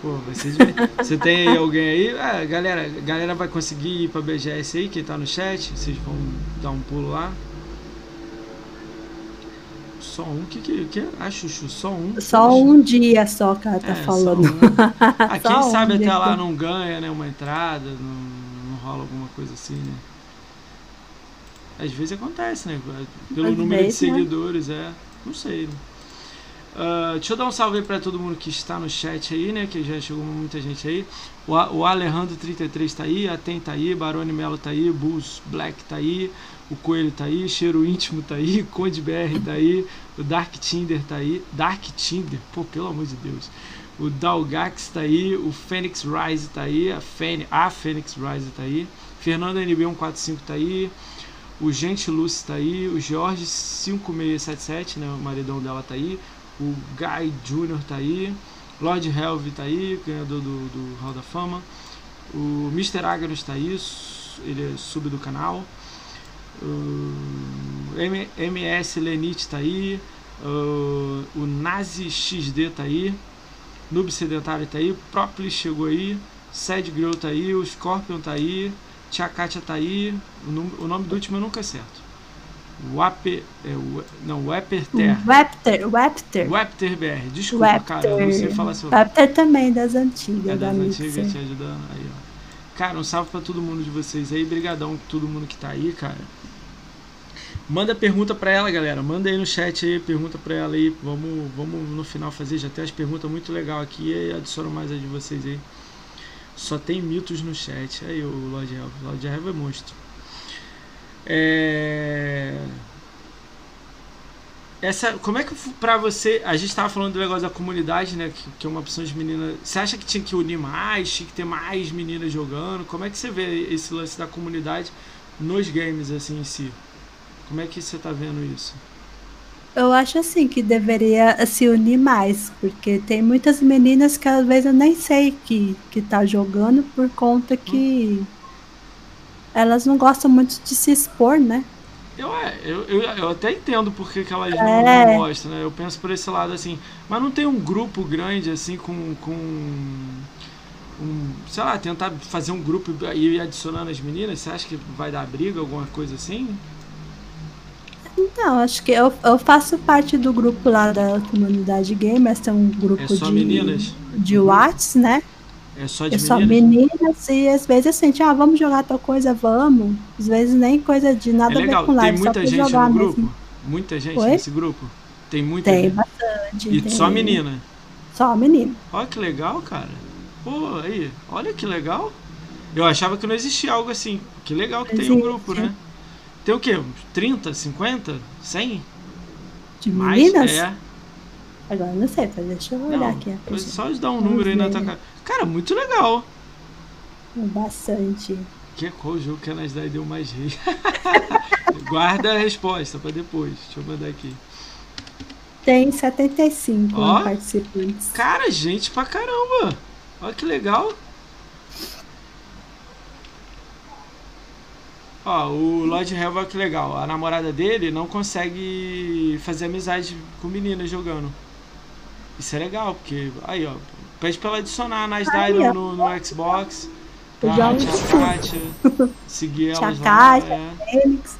[0.00, 0.88] Pô, divertido.
[1.02, 2.18] Você tem alguém aí?
[2.18, 5.76] Ah, galera, galera vai conseguir ir pra BGS aí, quem tá no chat?
[5.76, 7.36] Vocês vão dar um pulo lá?
[10.00, 10.44] Só um?
[10.46, 11.08] que que, que é?
[11.18, 12.20] Ah, Chuchu, só um?
[12.20, 14.42] Só um dia só ela tá É, só falando.
[14.42, 14.78] um.
[15.26, 17.10] Ah, quem Só um sabe até lá não ganha, né?
[17.10, 18.14] Uma entrada, não,
[18.70, 19.98] não rola alguma coisa assim, né?
[21.78, 22.80] Às vezes acontece, né?
[23.34, 24.18] Pelo Às número vezes, de né?
[24.18, 24.92] seguidores, é.
[25.24, 25.68] Não sei,
[26.78, 26.84] né?
[26.84, 29.52] Ah, deixa eu dar um salve aí pra todo mundo que está no chat aí,
[29.52, 29.66] né?
[29.66, 31.04] Que já chegou muita gente aí.
[31.46, 35.82] O, o Alejandro33 tá aí, a Tem tá aí, Barone Melo tá aí, Bulls Black
[35.84, 36.30] tá aí,
[36.70, 41.02] o Coelho tá aí, Cheiro Íntimo tá aí, Conde BR tá aí, o Dark Tinder
[41.08, 43.50] tá aí, Dark Tinder, pô, pelo amor de Deus.
[43.98, 48.62] O Dalgax tá aí, o Fênix Rise tá aí, a, Fênix, a Fênix Rise tá
[48.62, 48.86] aí,
[49.18, 50.88] Fernando NB145 tá aí,
[51.60, 56.20] o Gente Lucy tá aí, o Jorge 5677, né, o maridão dela tá aí,
[56.58, 57.82] o Guy Jr.
[57.84, 58.34] tá aí,
[58.80, 61.62] Lord Helve tá aí, ganhador do, do Hall da Fama,
[62.34, 63.04] o Mr.
[63.04, 63.76] Agros tá aí,
[64.40, 65.64] ele é sub do canal,
[66.62, 67.94] o
[68.36, 70.00] MS Lenite tá aí,
[71.34, 73.14] o, Nazi XD tá aí,
[73.90, 78.72] Noob Sedentário tá aí, Propli chegou aí, Sad Grill tá aí, o Scorpion tá aí,
[79.10, 82.07] Tia Kátia tá aí, o, num- o nome do último eu nunca acerto.
[82.94, 83.76] Waper, é,
[84.24, 85.18] não, Waperter.
[85.26, 86.50] Wapter, Wapter.
[86.50, 90.68] Wapter BR, desculpa, cara, eu não sei falar seu Wapter também, das antigas, é da
[90.68, 91.06] das Mixer.
[91.06, 92.28] antigas te ajudando aí, ó.
[92.78, 95.92] Cara, um salve pra todo mundo de vocês aí, brigadão todo mundo que tá aí,
[95.92, 96.18] cara.
[97.68, 99.02] Manda pergunta para ela, galera.
[99.02, 100.94] Manda aí no chat aí, pergunta para ela aí.
[101.02, 102.56] Vamos, vamos no final fazer.
[102.56, 105.60] Já tem as perguntas muito legal aqui e adiciono mais as de vocês aí.
[106.56, 108.06] Só tem mitos no chat.
[108.06, 108.90] Aí o Lord Helva.
[109.02, 109.94] Lord Helva é monstro.
[111.28, 112.56] É...
[114.80, 116.40] Essa, como é que pra você.
[116.44, 118.30] A gente tava falando do negócio da comunidade, né?
[118.34, 119.54] Que, que é uma opção de menina.
[119.62, 121.12] Você acha que tinha que unir mais?
[121.12, 122.84] Tinha que ter mais meninas jogando?
[122.84, 124.92] Como é que você vê esse lance da comunidade
[125.40, 126.72] nos games, assim, em si?
[127.48, 128.74] Como é que você está vendo isso?
[129.74, 134.66] Eu acho assim que deveria se unir mais, porque tem muitas meninas que às vezes
[134.66, 138.37] eu nem sei que, que tá jogando por conta que hum.
[139.58, 141.64] Elas não gostam muito de se expor, né?
[142.16, 144.56] Eu, é, eu, eu, eu até entendo porque que elas é.
[144.56, 145.62] não, não gostam, né?
[145.62, 146.78] Eu penso por esse lado assim.
[147.08, 149.14] Mas não tem um grupo grande assim com.
[149.20, 149.32] com
[151.00, 154.40] um, sei lá, tentar fazer um grupo e ir adicionando as meninas?
[154.40, 156.56] Você acha que vai dar briga, alguma coisa assim?
[158.16, 162.68] Então, acho que eu, eu faço parte do grupo lá da comunidade gamers, tem um
[162.68, 163.94] grupo é de, meninas?
[164.16, 165.22] de Whats, né?
[165.80, 166.26] É só de é meninas?
[166.26, 169.96] só meninas e às vezes assim, ah, vamos jogar tal coisa, vamos.
[170.18, 171.76] Às vezes nem coisa de nada é legal.
[171.76, 173.20] a ver com live, Tem muita gente no grupo?
[173.20, 173.34] Mesmo.
[173.64, 174.30] Muita gente Oi?
[174.30, 174.86] nesse grupo?
[175.30, 175.94] Tem muita Tem gente.
[175.94, 176.68] bastante.
[176.68, 176.90] E tem...
[176.90, 177.60] só menina?
[178.14, 178.74] Só menina.
[178.92, 179.88] Olha que legal, cara.
[180.42, 182.12] Pô, aí, olha que legal.
[182.74, 184.20] Eu achava que não existia algo assim.
[184.44, 185.08] Que legal que Existe.
[185.10, 185.72] tem um grupo, né?
[186.44, 186.80] Tem o quê?
[187.12, 188.82] 30, 50, 100?
[189.80, 190.22] De Mais?
[190.22, 190.50] meninas?
[190.52, 190.72] É.
[191.70, 193.36] Agora não sei, deixa eu olhar não, aqui.
[193.58, 194.98] Só de dar um número aí na tua cara.
[195.24, 196.24] Cara, muito legal.
[197.34, 198.38] Bastante.
[198.76, 200.52] Que qual jogo que a Nasdaq deu mais rei?
[201.90, 203.52] Guarda a resposta para depois.
[203.66, 204.34] Deixa eu mandar aqui.
[205.64, 208.10] Tem 75 Ó, participantes.
[208.12, 209.76] Cara, gente pra caramba.
[210.22, 210.92] Olha que legal.
[215.24, 216.96] Ó, o Lord Havoc, legal.
[216.96, 221.30] A namorada dele não consegue fazer amizade com meninas jogando.
[222.38, 223.32] Isso é legal, porque.
[223.44, 223.74] Aí, ó.
[224.20, 226.88] Pede pra ela adicionar a Nice Dido no, no Xbox.
[227.40, 228.60] Tá, tia Kátia.
[229.28, 230.04] seguir elas tia.
[230.04, 230.90] Kátia, é.
[230.90, 231.38] Fênix.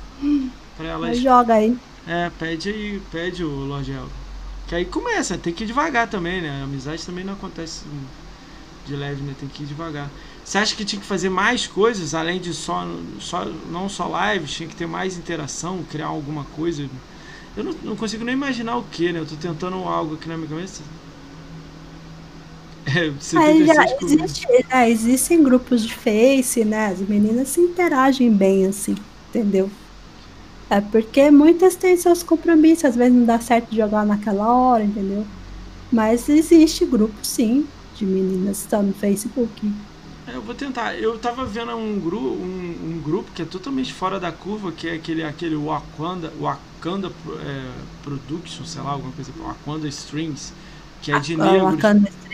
[0.77, 1.19] Pra elas.
[1.19, 1.77] Joga aí.
[2.07, 4.11] É, pede aí, pede o Havoc.
[4.69, 6.61] Que aí começa, tem que ir devagar também, né?
[6.61, 7.85] A amizade também não acontece
[8.87, 9.35] de leve, né?
[9.39, 10.11] Tem que ir devagar.
[10.45, 12.87] Você acha que tinha que fazer mais coisas além de só,
[13.21, 16.89] só não só lives, tinha que ter mais interação, criar alguma coisa?
[17.59, 19.19] Eu não, não consigo nem imaginar o que, né?
[19.19, 20.81] Eu tô tentando algo aqui na minha cabeça.
[22.87, 23.13] É,
[23.67, 26.87] já existe, é, existem grupos de Face, né?
[26.87, 28.95] As meninas se interagem bem, assim,
[29.29, 29.69] entendeu?
[30.71, 35.27] É porque muitas têm seus compromissos, às vezes não dá certo jogar naquela hora, entendeu?
[35.91, 39.69] Mas existe grupo, sim, de meninas, tá no Facebook.
[40.29, 40.95] É, eu vou tentar.
[40.95, 44.87] Eu tava vendo um, gru, um, um, grupo que é totalmente fora da curva, que
[44.87, 47.11] é aquele, aquele Wakanda, Wakanda
[47.41, 47.71] é,
[48.03, 50.53] Production, sei lá, alguma coisa, Wakanda Strings,
[51.01, 51.85] que é de ah, negros.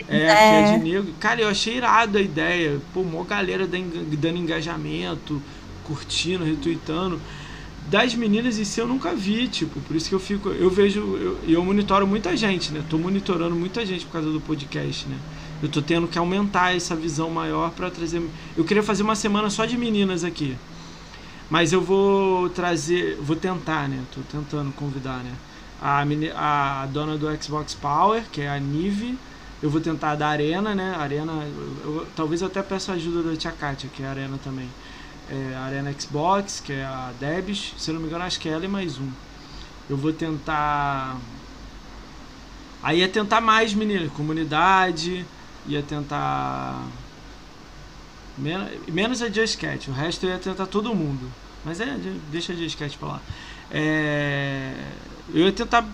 [0.09, 1.15] É, é, que é de negro.
[1.21, 2.81] Cara, eu achei irado a ideia.
[2.93, 5.41] Pô, uma galera dando engajamento,
[5.85, 7.21] curtindo, retweetando.
[7.89, 10.49] Das meninas em si eu nunca vi, tipo, por isso que eu fico.
[10.49, 11.01] Eu vejo.
[11.17, 12.83] Eu, eu monitoro muita gente, né?
[12.89, 15.17] Tô monitorando muita gente por causa do podcast, né?
[15.65, 18.23] Eu tô tendo que aumentar essa visão maior para trazer.
[18.55, 20.59] Eu queria fazer uma semana só de meninas aqui.
[21.49, 24.05] Mas eu vou trazer, vou tentar, né?
[24.15, 25.33] Tô tentando convidar, né?
[25.81, 29.19] A, a dona do Xbox Power, que é a Nive.
[29.63, 30.95] Eu vou tentar da Arena, né?
[30.99, 34.39] Arena, eu, eu, talvez eu até peça ajuda da Tia Katia, que é a Arena
[34.45, 34.69] também.
[35.31, 37.73] É, a Arena Xbox, que é a Debs.
[37.79, 39.09] Se eu não me engano, acho que é ela e mais um.
[39.89, 41.17] Eu vou tentar.
[42.83, 44.11] Aí é tentar mais, menina.
[44.11, 45.25] Comunidade
[45.67, 46.87] ia tentar.
[48.37, 51.31] Menos, menos a Just Cat, o resto eu ia tentar todo mundo.
[51.65, 51.97] Mas é,
[52.31, 53.21] deixa a Just Cat pra lá.
[53.71, 54.73] É,
[55.33, 55.89] eu ia tentar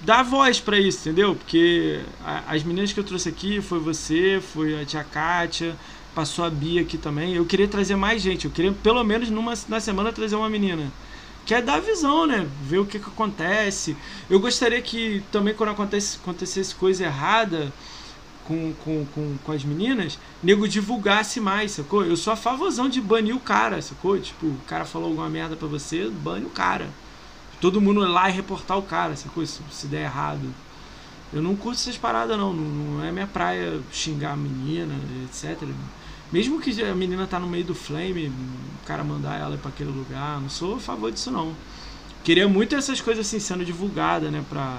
[0.00, 1.34] dar voz para isso, entendeu?
[1.34, 2.00] Porque
[2.48, 5.76] as meninas que eu trouxe aqui foi você, foi a tia Kátia,
[6.14, 7.34] passou a Bia aqui também.
[7.34, 10.90] Eu queria trazer mais gente, eu queria pelo menos numa, na semana trazer uma menina.
[11.44, 12.46] Que é dar visão, né?
[12.62, 13.96] Ver o que, que acontece.
[14.30, 17.72] Eu gostaria que também quando acontece, acontecesse coisa errada,
[18.46, 22.04] com, com, com, com as meninas, nego divulgasse mais, sacou?
[22.04, 24.18] Eu sou a favorzão de banir o cara, sacou?
[24.18, 26.88] Tipo, o cara falou alguma merda pra você, bane o cara.
[27.60, 29.44] Todo mundo lá e reportar o cara, sacou?
[29.46, 30.52] Se, se der errado.
[31.32, 32.52] Eu não curto essas paradas, não.
[32.52, 32.96] não.
[32.96, 35.68] Não é minha praia xingar a menina, etc.
[36.30, 39.90] Mesmo que a menina tá no meio do flame, o cara mandar ela para aquele
[39.90, 41.54] lugar, não sou a favor disso, não.
[42.24, 44.78] Queria muito essas coisas assim sendo divulgadas, né, pra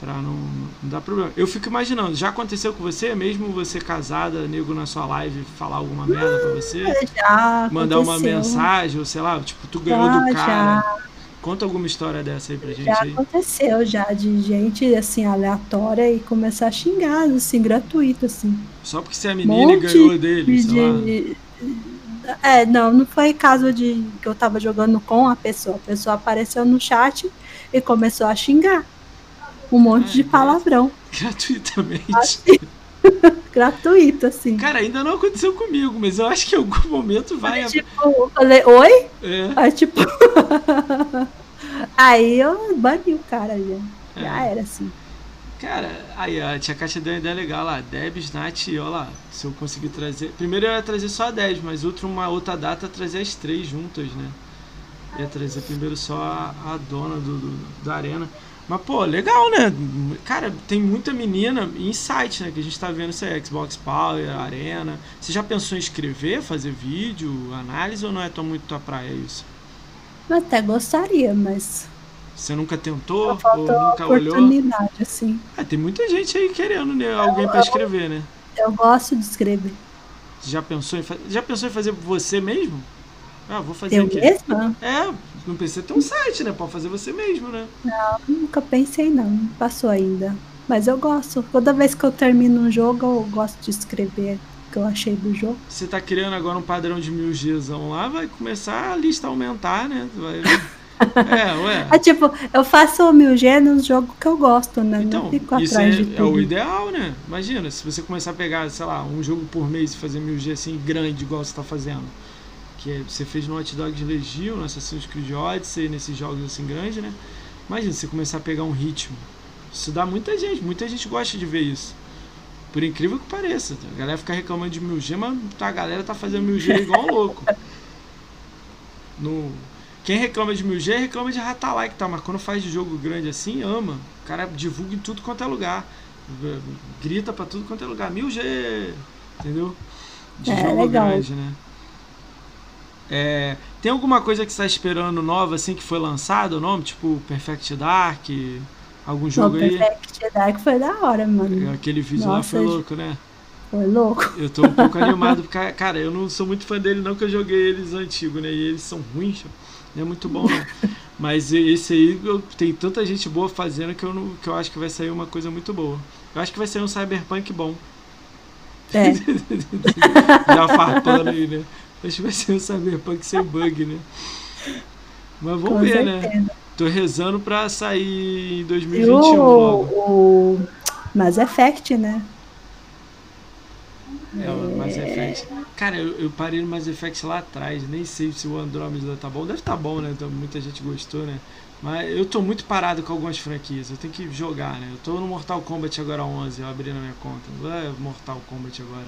[0.00, 1.30] Pra não, não dar problema.
[1.36, 5.76] Eu fico imaginando, já aconteceu com você, mesmo você casada, nego na sua live falar
[5.76, 6.84] alguma merda pra você?
[7.14, 8.00] Já mandar aconteceu.
[8.00, 10.80] uma mensagem, ou sei lá, tipo, tu ganhou já, do cara.
[10.80, 10.96] Já.
[11.42, 12.84] Conta alguma história dessa aí pra gente.
[12.84, 13.12] Já aí.
[13.12, 18.58] aconteceu já de gente assim aleatória e começar a xingar, assim, gratuito, assim.
[18.82, 21.36] Só porque você é menina e ganhou dele, de...
[22.42, 25.76] É, não, não foi caso de que eu tava jogando com a pessoa.
[25.76, 27.30] A pessoa apareceu no chat
[27.72, 28.84] e começou a xingar.
[29.70, 30.24] Um monte Ah, de é.
[30.24, 30.90] palavrão.
[31.20, 32.16] Gratuitamente.
[32.16, 32.56] Assim.
[33.52, 34.56] Gratuito, assim.
[34.56, 37.64] Cara, ainda não aconteceu comigo, mas eu acho que em algum momento vai.
[37.64, 39.10] Tipo, eu falei, oi?
[39.22, 40.00] É, Aí, tipo.
[41.96, 43.78] Aí eu bani o cara já.
[44.16, 44.50] Já É.
[44.52, 44.90] era, assim.
[45.58, 47.80] Cara, aí a tia Kátia deu uma ideia legal lá.
[47.82, 49.08] Debs, Nath, olha lá.
[49.30, 50.32] Se eu conseguir trazer.
[50.32, 53.66] Primeiro eu ia trazer só a 10, mas outra, uma outra data trazer as três
[53.66, 54.30] juntas, né?
[55.18, 58.26] Ia trazer primeiro só a, a dona do, do- da arena.
[58.70, 59.72] Mas, pô, legal, né?
[60.24, 62.52] Cara, tem muita menina em site, né?
[62.52, 64.96] Que a gente tá vendo isso aí, Xbox Power, Arena.
[65.20, 69.10] Você já pensou em escrever, fazer vídeo, análise ou não é tão muito tua praia
[69.12, 69.44] isso?
[70.30, 71.86] Eu até gostaria, mas
[72.34, 74.36] Você nunca tentou ou nunca olhou?
[74.38, 75.40] oportunidade, assim.
[75.56, 78.22] Ah, tem muita gente aí querendo né, alguém pra escrever, né?
[78.56, 79.72] Eu gosto de escrever.
[80.46, 82.82] Já pensou em fa- já pensou em fazer você mesmo?
[83.48, 84.20] Ah, vou fazer Eu aqui.
[84.20, 84.76] mesma?
[84.80, 85.12] É,
[85.46, 86.52] não precisa ter um site, né?
[86.52, 87.66] Pode fazer você mesmo, né?
[88.28, 89.30] Nunca pensei, não.
[89.30, 90.34] Não passou ainda.
[90.68, 91.44] Mas eu gosto.
[91.50, 94.38] Toda vez que eu termino um jogo, eu gosto de escrever
[94.68, 95.56] o que eu achei do jogo.
[95.68, 99.88] Você tá criando agora um padrão de mil Gzão lá, vai começar a lista aumentar,
[99.88, 100.08] né?
[100.16, 100.42] Vai...
[101.00, 101.86] É, ué.
[101.92, 105.02] É tipo, eu faço o mil G nos jogos que eu gosto, né?
[105.02, 107.14] Então, não fico isso atrás é, de é o ideal, né?
[107.26, 110.38] Imagina, se você começar a pegar, sei lá, um jogo por mês e fazer mil
[110.38, 112.04] G assim, grande, igual você tá fazendo.
[112.82, 116.66] Que é- você fez no Hot Dogs Legion, no Assassin's Creed Odyssey, nesses jogos assim
[116.66, 117.12] grandes, né?
[117.68, 119.16] Imagina, você começar a pegar um ritmo.
[119.72, 121.94] Isso dá muita gente, muita gente gosta de ver isso.
[122.72, 123.76] Por incrível que pareça.
[123.94, 127.44] A galera fica reclamando de 1000G, mas a galera tá fazendo 1000G igual um louco.
[129.18, 129.52] No...
[130.04, 132.08] Quem reclama de 1000G reclama de Ratalike, tá?
[132.08, 133.98] Mas quando faz de jogo grande assim, ama.
[134.24, 135.86] O cara divulga em tudo quanto é lugar.
[137.02, 138.10] Grita pra tudo quanto é lugar.
[138.10, 138.94] 1000G!
[139.38, 139.76] Entendeu?
[140.38, 141.08] De É, jogo legal.
[141.10, 141.52] grande, né?
[143.10, 146.84] É, tem alguma coisa que você tá esperando nova, assim, que foi lançado o nome?
[146.84, 148.26] Tipo Perfect Dark?
[149.06, 149.78] Algum jogo aí?
[149.78, 151.72] Perfect Dark foi da hora, mano.
[151.72, 153.16] Aquele vídeo lá Nossa, foi eu- louco, né?
[153.70, 154.32] Foi louco.
[154.36, 157.24] Eu tô um pouco animado, porque, cara, eu não sou muito fã dele, não, que
[157.24, 158.50] eu joguei eles antigos, né?
[158.50, 159.44] E eles são ruins,
[159.94, 160.66] não é muito bom, não.
[161.18, 164.70] Mas esse aí, eu, tem tanta gente boa fazendo que eu, não, que eu acho
[164.70, 165.98] que vai sair uma coisa muito boa.
[166.34, 167.74] Eu acho que vai sair um Cyberpunk bom.
[168.92, 169.12] É.
[170.52, 171.64] Já farpando aí, né?
[172.02, 174.00] Acho que vai ser um Cyberpunk sem bug, né?
[175.40, 176.20] Mas vamos Com ver, né?
[176.22, 176.50] certeza.
[176.76, 179.94] Tô rezando pra sair em E 2021 o, logo.
[179.94, 180.68] o
[181.14, 182.28] Mass Effect, né?
[184.36, 185.48] É, o Mass Effect.
[185.76, 189.28] Cara, eu, eu parei no Mass Effect lá atrás, nem sei se o Andromeda tá
[189.28, 189.46] bom.
[189.46, 190.10] Deve estar tá bom, né?
[190.12, 191.40] Então, muita gente gostou, né?
[191.82, 194.90] Mas eu tô muito parado com algumas franquias, eu tenho que jogar, né?
[194.92, 197.50] Eu tô no Mortal Kombat agora 11, eu abri na minha conta.
[197.68, 199.06] É Mortal Kombat agora.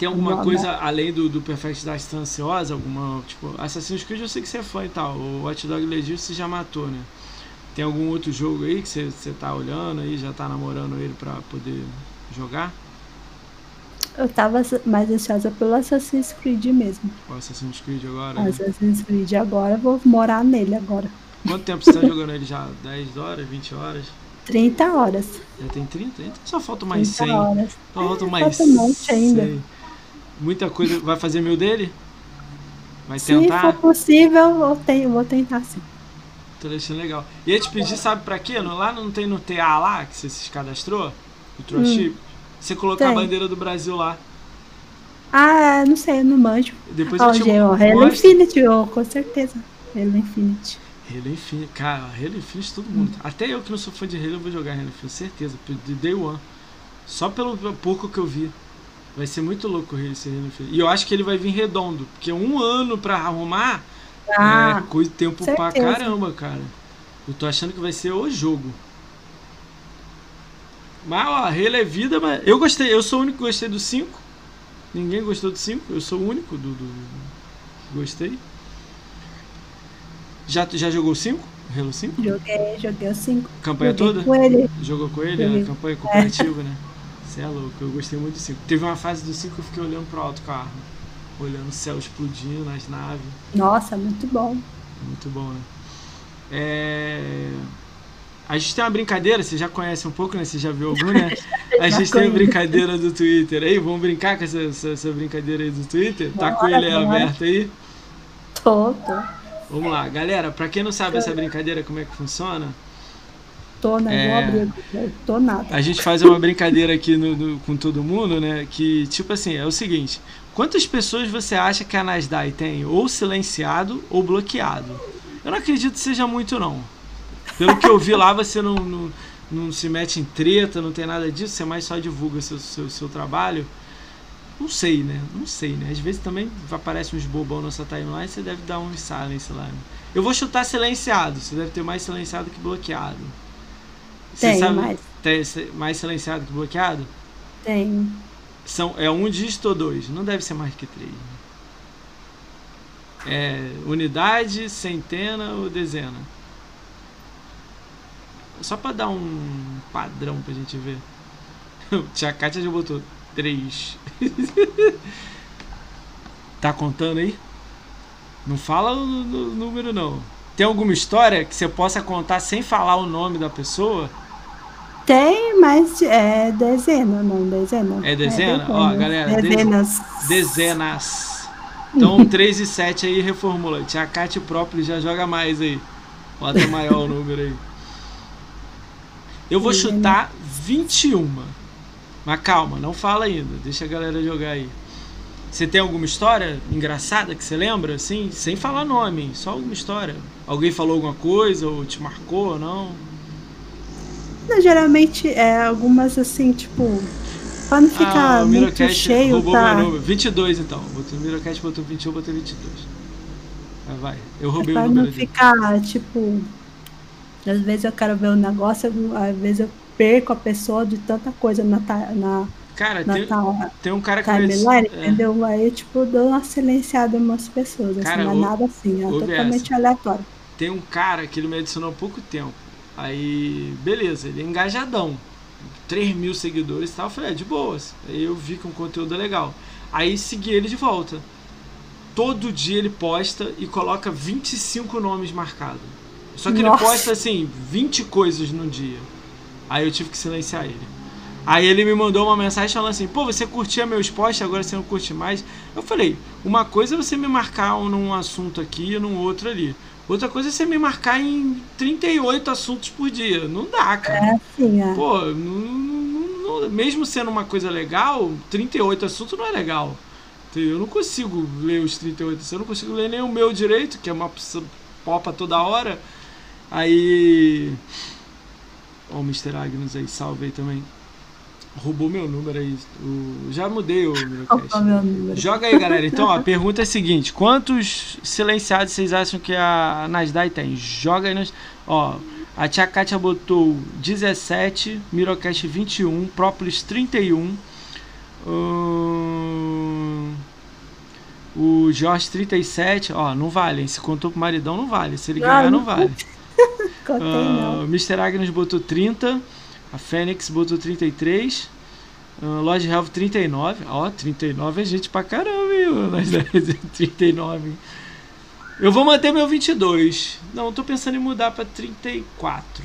[0.00, 0.44] Tem alguma Joga.
[0.44, 2.72] coisa além do, do Perfect Dark que tá ansiosa?
[2.72, 5.14] Alguma, tipo, Assassin's Creed eu sei que você é fã e tal.
[5.14, 7.00] O Watch Dog Legion você já matou, né?
[7.74, 11.12] Tem algum outro jogo aí que você, você tá olhando aí, já tá namorando ele
[11.18, 11.84] pra poder
[12.34, 12.72] jogar?
[14.16, 17.10] Eu tava mais ansiosa pelo Assassin's Creed mesmo.
[17.28, 18.40] O Assassin's Creed agora?
[18.40, 18.48] né?
[18.48, 21.10] Assassin's Creed agora, eu vou morar nele agora.
[21.46, 22.68] Quanto tempo você tá jogando ele já?
[22.82, 24.06] 10 horas, 20 horas?
[24.46, 25.26] 30 horas.
[25.60, 26.22] Já tem 30?
[26.22, 27.38] Então só falta mais 30 100.
[27.38, 27.70] horas.
[27.94, 29.42] Só falta É, mais falta um monte ainda.
[29.42, 29.62] 100.
[30.40, 30.98] Muita coisa.
[31.00, 31.92] Vai fazer mil dele?
[33.06, 33.60] Vai Se tentar?
[33.60, 35.80] for possível, eu tenho, vou tentar sim.
[36.58, 37.26] Tô deixando legal.
[37.46, 38.60] E ia te pedir, sabe pra quê?
[38.60, 41.12] No- Lá não tem no TA lá, que você se cadastrou?
[41.58, 42.14] O Trustship?
[42.60, 43.14] Você colocar a Tem.
[43.14, 44.18] bandeira do Brasil lá.
[45.32, 46.74] Ah, não sei, eu não manjo.
[46.86, 48.04] Depois Ó, eu te ó, Halo.
[48.04, 49.64] Infinity, ó, com certeza.
[49.94, 50.80] Halo Infinity.
[51.08, 53.16] Halo Infinite, cara, Halo Infinite todo mundo.
[53.22, 55.94] Até eu que não sou fã de Halo, eu vou jogar Halo Infinite, certeza, de
[55.94, 56.38] Day One.
[57.06, 58.52] Só pelo pouco que eu vi.
[59.16, 60.74] Vai ser muito louco esse Infinite.
[60.74, 63.82] E eu acho que ele vai vir redondo, porque um ano pra arrumar
[64.38, 65.92] Ah, é coisa, tempo pra certeza.
[65.98, 66.60] caramba, cara.
[67.26, 68.72] Eu tô achando que vai ser o jogo.
[71.06, 72.46] Mas, ó, Halo é vida, mas.
[72.46, 74.18] Eu gostei, eu sou o único que gostei do 5.
[74.94, 76.72] Ninguém gostou do 5, eu sou o único do.
[76.72, 77.04] do...
[77.94, 78.38] Gostei.
[80.46, 81.40] Já, já jogou o 5?
[81.76, 82.22] Halo 5?
[82.22, 83.50] joguei, joguei o 5.
[83.62, 84.24] Campanha joguei toda?
[84.24, 84.70] com ele.
[84.82, 85.62] Jogou com ele Joguei.
[85.62, 86.76] a campanha cooperativa, né?
[87.30, 88.58] Você é louco, eu gostei muito do 5.
[88.66, 90.70] Teve uma fase do 5 que eu fiquei olhando pro alto com a arma.
[91.38, 93.20] Olhando o céu explodindo, as naves.
[93.54, 94.56] Nossa, muito bom.
[95.06, 95.60] Muito bom, né?
[96.50, 97.52] É...
[98.48, 100.44] A gente tem uma brincadeira, você já conhece um pouco, né?
[100.44, 101.32] Você já viu algum, né?
[101.78, 105.62] A gente tem uma brincadeira do Twitter aí, vamos brincar com essa, essa, essa brincadeira
[105.62, 106.32] aí do Twitter?
[106.36, 107.16] Tá com Bora, ele bora.
[107.16, 107.70] aberto aí?
[108.62, 109.22] Tô, tô.
[109.70, 110.50] Vamos lá, galera.
[110.50, 112.74] Pra quem não sabe essa brincadeira, como é que funciona?
[113.80, 114.14] Tô, né?
[114.26, 114.66] É.
[114.92, 115.66] Vou Tô nada.
[115.70, 118.66] A gente faz uma brincadeira aqui no, no- com todo mundo, né?
[118.70, 120.20] Que, tipo assim, é o seguinte:
[120.54, 125.00] quantas pessoas você acha que a Nasdaq tem ou silenciado ou bloqueado?
[125.44, 126.80] Eu não acredito que seja muito, não.
[127.56, 129.12] Pelo que eu vi lá, você não, não,
[129.50, 132.88] não se mete em treta, não tem nada disso, você mais só divulga seu, seu,
[132.90, 133.66] seu trabalho.
[134.58, 135.18] Não sei, né?
[135.34, 135.88] Não sei, né?
[135.90, 139.62] Às vezes também aparece uns bobão na sua timeline, você deve dar um silence lá.
[139.64, 139.72] Né?
[140.14, 143.16] Eu vou chutar silenciado, você deve ter mais silenciado que bloqueado.
[144.40, 144.98] Você Tem sabe- mais.
[145.22, 145.42] tem
[145.74, 147.06] mais silenciado que bloqueado?
[147.62, 148.10] Tem.
[148.64, 150.08] São, é um dígito ou dois?
[150.08, 151.10] Não deve ser mais que três.
[151.10, 151.18] né?
[153.26, 156.16] É unidade, centena ou dezena?
[158.62, 160.96] Só pra dar um padrão pra gente ver.
[162.14, 163.02] Tia Kátia já botou
[163.34, 163.98] três.
[166.62, 167.38] tá contando aí?
[168.46, 170.18] Não fala o, o número não.
[170.56, 174.08] Tem alguma história que você possa contar sem falar o nome da pessoa?
[175.06, 178.06] Tem, mas é dezena, não dezena.
[178.06, 178.66] É dezena?
[178.68, 180.00] Ó, galera, de- Dezenas.
[180.28, 181.48] Dezenas.
[181.94, 183.82] Então 3 e 7 aí reformula.
[183.82, 185.80] Tia Kátia próprio já joga mais aí.
[186.38, 187.54] Bota maior o número aí.
[189.50, 190.30] Eu vou chutar
[190.64, 191.28] 21.
[192.24, 193.56] Mas calma, não fala ainda.
[193.64, 194.68] Deixa a galera jogar aí.
[195.50, 197.96] Você tem alguma história engraçada que você lembra?
[197.96, 200.14] Assim, sem falar nome, só alguma história.
[200.46, 202.92] Alguém falou alguma coisa ou te marcou ou não?
[204.50, 207.08] Não, Geralmente é algumas assim, tipo.
[207.68, 209.74] Pra não ficar ah, o muito cheio, roubou tá?
[209.74, 210.02] meu número.
[210.02, 210.88] 22 então.
[210.90, 212.88] Botou, o Mirocast botou 21, eu botei 22.
[213.84, 214.24] Vai, vai.
[214.40, 215.12] Eu roubei o Pra número não dele.
[215.12, 216.44] ficar, tipo.
[217.46, 221.32] Às vezes eu quero ver um negócio, às vezes eu perco a pessoa de tanta
[221.32, 221.80] coisa na,
[222.14, 225.44] na, Cara, na tem, ta- tem um cara que me timeline, é, entendeu?
[225.44, 227.98] Aí tipo, dou uma silenciada em umas pessoas.
[227.98, 230.26] Assim, Cara, não é nada assim, é totalmente aleatório.
[230.56, 232.54] tem um cara que ele me adicionou há pouco tempo.
[233.00, 235.16] Aí, beleza, ele é engajadão.
[235.88, 237.06] 3 mil seguidores e tal.
[237.06, 237.94] Eu falei, é, de boas.
[238.06, 239.54] Aí eu vi que um conteúdo é legal.
[239.92, 241.20] Aí segui ele de volta.
[242.14, 245.80] Todo dia ele posta e coloca 25 nomes marcados.
[246.36, 246.82] Só que Nossa.
[246.82, 248.98] ele posta assim, 20 coisas no dia.
[249.68, 251.00] Aí eu tive que silenciar ele.
[251.46, 254.76] Aí ele me mandou uma mensagem falando assim: pô, você curtia meus posts, agora você
[254.76, 255.44] não curte mais.
[255.74, 259.74] Eu falei: uma coisa é você me marcar num assunto aqui e num outro ali.
[260.10, 263.46] Outra coisa é você me marcar em 38 assuntos por dia.
[263.46, 264.18] Não dá, cara.
[264.26, 264.94] É assim, é.
[264.94, 269.96] Pô, não- não- não- mesmo sendo uma coisa legal, 38 assuntos não é legal.
[270.56, 273.98] Eu não consigo ler os 38 assuntos, eu não consigo ler nem o meu direito,
[273.98, 274.28] que é uma
[275.04, 275.96] popa toda hora.
[276.68, 277.72] Aí.
[279.12, 279.54] Ó, o Mr.
[279.56, 280.82] Agnes aí, salve aí também.
[281.76, 282.76] Roubou meu número aí.
[283.02, 285.36] O- Já mudei o é número?
[285.36, 286.04] Joga aí, galera.
[286.04, 290.76] Então, a pergunta é a seguinte: quantos silenciados vocês acham que a Nasdaq tem?
[290.76, 291.52] Joga aí nos.
[291.86, 292.16] Ó,
[292.56, 297.54] a Tia Kátia botou 17, Mirocast 21, Própolis 31.
[298.46, 300.34] hum,
[301.56, 303.86] o Jorge 37, ó, não vale.
[303.88, 305.16] Se contou pro maridão, não vale.
[305.18, 306.10] Se ele Ah, ganhar, não não vale.
[307.06, 307.84] Contei, Ah, não.
[307.84, 308.20] Mr.
[308.20, 309.40] Agnes botou 30.
[309.92, 311.68] A Fênix botou 33.
[312.42, 313.84] Uh, Lord Health 39.
[313.88, 315.90] Ó, 39 é gente pra caramba, hein?
[316.10, 316.28] Nós
[316.96, 317.72] 39.
[318.80, 320.38] Eu vou manter meu 22.
[320.54, 322.84] Não, tô pensando em mudar pra 34.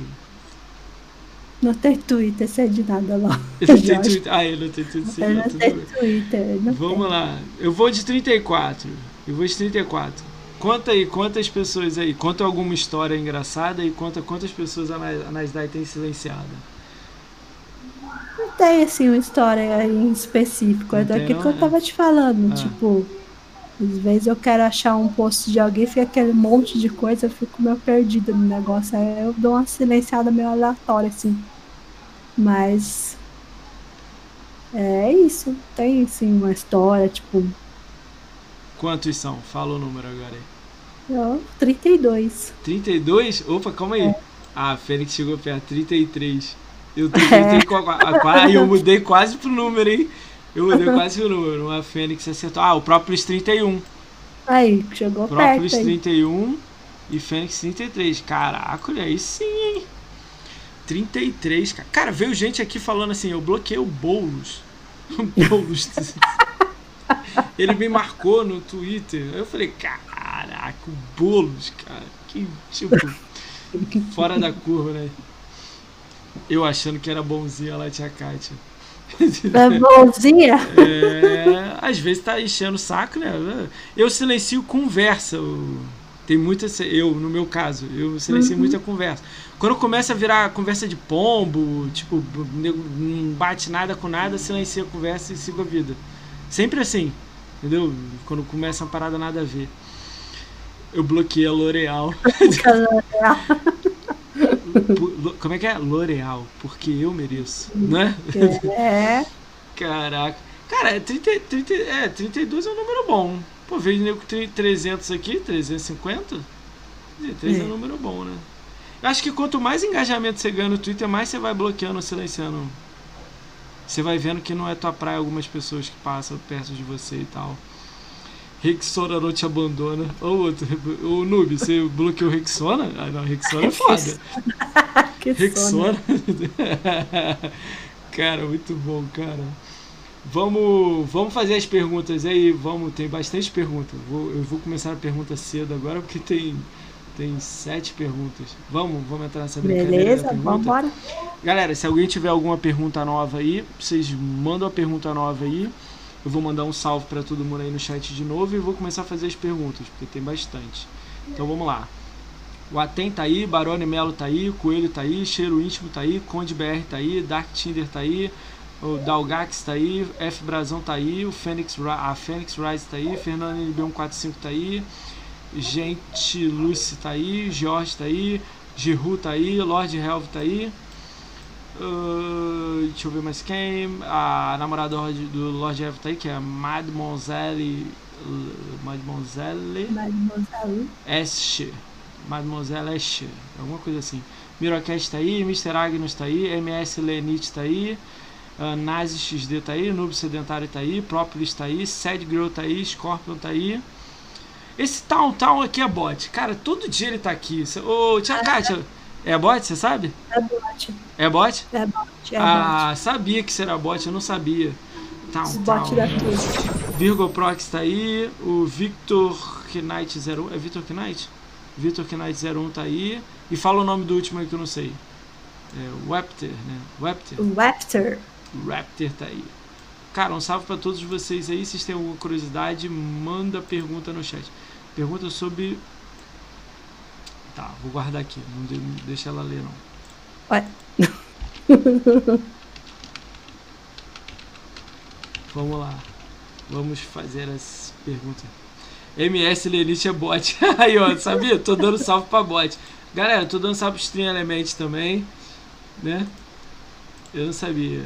[1.62, 3.40] Não tem Twitter, sei de nada lá.
[3.66, 4.00] Não Jorge.
[4.02, 4.32] Twitter.
[4.34, 5.24] Ah, eu não tenho Twitter.
[5.24, 5.86] Eu não tudo tenho.
[5.86, 6.60] Twitter.
[6.62, 7.08] Não Vamos tem.
[7.08, 7.38] lá.
[7.58, 8.90] Eu vou de 34.
[9.26, 10.22] Eu vou de 34.
[10.58, 12.12] Conta aí, quantas pessoas aí.
[12.12, 16.44] Conta alguma história engraçada e conta quantas pessoas a Nasdaq tem silenciada.
[18.58, 20.94] Não tem, assim, uma história em específico.
[20.96, 21.42] Não É daquilo não?
[21.42, 22.52] que eu tava te falando.
[22.52, 22.54] Ah.
[22.54, 23.06] Tipo,
[23.80, 27.30] às vezes eu quero achar um post de alguém, fica aquele monte de coisa, eu
[27.30, 28.96] fico meio perdida no negócio.
[28.96, 31.38] Aí eu dou uma silenciada meio aleatória, assim.
[32.36, 33.16] Mas.
[34.74, 35.54] É isso.
[35.74, 37.46] Tem, sim, uma história, tipo.
[38.78, 39.36] Quantos são?
[39.52, 41.16] Fala o número agora aí.
[41.16, 42.52] ó, 32.
[42.64, 43.44] 32?
[43.48, 44.02] Opa, calma aí.
[44.02, 44.14] É.
[44.54, 45.64] Ah, a Fênix chegou perto.
[45.68, 46.56] 33.
[46.96, 47.90] Eu tenho 34.
[48.08, 50.08] a- qua- Aí eu mudei quase pro número, hein?
[50.54, 51.70] Eu mudei quase pro número.
[51.70, 52.62] A Fênix acertou.
[52.62, 53.80] Ah, o Própolis 31.
[54.46, 55.98] Aí, chegou Própolis perto aí.
[55.98, 56.58] 31
[57.10, 58.20] e Fênix 33.
[58.22, 59.82] Caraca, olha aí sim, hein?
[60.86, 61.88] 33, cara.
[61.90, 64.62] Cara, veio gente aqui falando assim, eu bloqueei o Boulos.
[65.18, 65.88] O Boulos.
[67.58, 69.22] Ele me marcou no Twitter.
[69.32, 72.02] Aí eu falei, caraca, o Boulos, cara.
[72.28, 72.96] Que tipo.
[74.14, 75.08] Fora da curva, né?
[76.48, 78.56] Eu achando que era bonzinha lá, tia Kátia.
[79.54, 80.56] É bonzinha?
[80.76, 83.68] É, às vezes tá enchendo o saco, né?
[83.96, 85.38] Eu silencio conversa.
[86.26, 86.66] Tem muita.
[86.82, 88.58] Eu, no meu caso, eu silencio uhum.
[88.58, 89.22] muita conversa.
[89.58, 94.86] Quando começa a virar conversa de pombo, tipo, não bate nada com nada, silencia a
[94.86, 95.94] conversa e sigo a vida.
[96.50, 97.12] Sempre assim,
[97.58, 97.92] entendeu?
[98.26, 99.68] Quando começa uma parada nada a ver.
[100.92, 102.12] Eu bloqueei a L'Oreal.
[105.40, 105.78] Como é que é?
[105.78, 108.16] L'Oreal, porque eu mereço, né?
[108.64, 109.24] É.
[109.74, 110.38] Caraca.
[110.68, 113.38] Cara, 30, 30, é, 32 é um número bom.
[113.68, 114.20] Pô, vejo nego
[114.54, 116.40] 300 aqui, 350.
[117.40, 117.60] 3 é.
[117.60, 118.36] é um número bom, né?
[119.02, 122.02] Eu acho que quanto mais engajamento você ganha no Twitter, mais você vai bloqueando ou
[122.02, 122.66] silenciando.
[123.86, 127.16] Você vai vendo que não é tua praia algumas pessoas que passam perto de você
[127.16, 127.56] e tal.
[128.66, 130.06] Rexona não te abandona.
[130.20, 130.66] Ou outro,
[131.02, 132.90] o Noob, você bloqueou Rexona?
[132.98, 134.20] Ah, não, Rexona é foda.
[135.24, 135.96] Rexona.
[138.10, 139.44] cara, muito bom, cara.
[140.24, 142.50] Vamos, vamos fazer as perguntas aí.
[142.50, 143.98] Vamos, tem bastante perguntas.
[144.10, 146.56] Vou, eu vou começar a pergunta cedo agora porque tem
[147.16, 148.48] tem sete perguntas.
[148.70, 150.04] Vamos, vamos entrar nessa brincadeira.
[150.04, 150.90] Beleza, vamos embora.
[151.42, 155.70] Galera, se alguém tiver alguma pergunta nova aí, vocês mandam a pergunta nova aí.
[156.26, 158.74] Eu vou mandar um salve para todo mundo aí no chat de novo e vou
[158.74, 160.88] começar a fazer as perguntas, porque tem bastante.
[161.28, 161.86] Então vamos lá.
[162.72, 166.18] O Atem tá aí, Barone Melo tá aí, Coelho tá aí, Cheiro Íntimo tá aí,
[166.18, 168.28] Conde BR tá aí, Dark Tinder tá aí,
[168.82, 173.16] o Dalgax tá aí, F Brasão tá aí, o Fênix, a Fênix Rise tá aí,
[173.16, 174.82] Fernando NB145 tá aí,
[175.56, 178.40] Gente Lucy tá aí, Jorge tá aí,
[178.74, 180.72] Giru tá aí, Lord Helv tá aí.
[181.80, 183.98] Uh, deixa eu ver mais quem.
[184.02, 187.86] A namorada do Lord Helv tá aí, que é Mademoiselle.
[188.82, 189.88] Mademoiselle.
[189.90, 190.88] Mademoiselle.
[191.06, 191.72] Esche.
[192.28, 193.28] Mademoiselle Esche.
[193.58, 194.22] Alguma coisa assim.
[194.58, 195.76] Mirocast tá aí, Mr.
[195.76, 197.98] Agnus tá aí, MS Lenit tá aí.
[198.58, 202.62] Uh, Nazi XD tá aí, Noob Sedentário tá aí, Propolis tá aí, Sad Girl tá
[202.62, 203.82] aí, Scorpion tá aí.
[204.78, 206.30] Esse Town Town aqui é bot.
[206.30, 207.64] Cara, todo dia ele tá aqui.
[207.84, 208.82] Ô, tia Kátia,
[209.26, 210.12] é bot, você sabe?
[210.30, 210.94] É bot.
[211.18, 211.66] É bot?
[211.72, 212.98] É bot, é ah, bot.
[212.98, 214.72] sabia que será bot, eu não sabia.
[215.32, 216.06] Town Bot da.
[216.96, 218.30] Virgo Prox tá aí.
[218.40, 219.36] O Victor
[219.74, 220.54] Knight 01.
[220.54, 221.28] É Victor Knight?
[221.76, 223.20] Victor Knight 01 tá aí.
[223.50, 224.92] E fala o nome do último aí que eu não sei.
[225.76, 226.80] É Wapter, né?
[227.00, 227.38] Wapter.
[227.54, 228.18] Wapter.
[228.66, 229.44] Raptor tá aí.
[230.14, 231.66] Cara, um salve para todos vocês aí.
[231.66, 234.44] Se tem alguma curiosidade, manda pergunta no chat.
[234.94, 235.78] Pergunta sobre.
[237.56, 238.38] Tá, vou guardar aqui.
[238.54, 238.66] Não
[239.06, 239.72] deixa ela ler, não.
[240.50, 240.64] Ué.
[245.54, 245.98] Vamos lá.
[246.68, 248.44] Vamos fazer as perguntas.
[249.16, 250.58] MS Lenite é bot.
[250.76, 251.58] Aí, ó, sabia?
[251.58, 252.76] Tô dando salve pra bot.
[253.14, 255.26] Galera, tô dando salve pro Stream Element também.
[256.02, 256.26] Né?
[257.32, 258.04] Eu não sabia.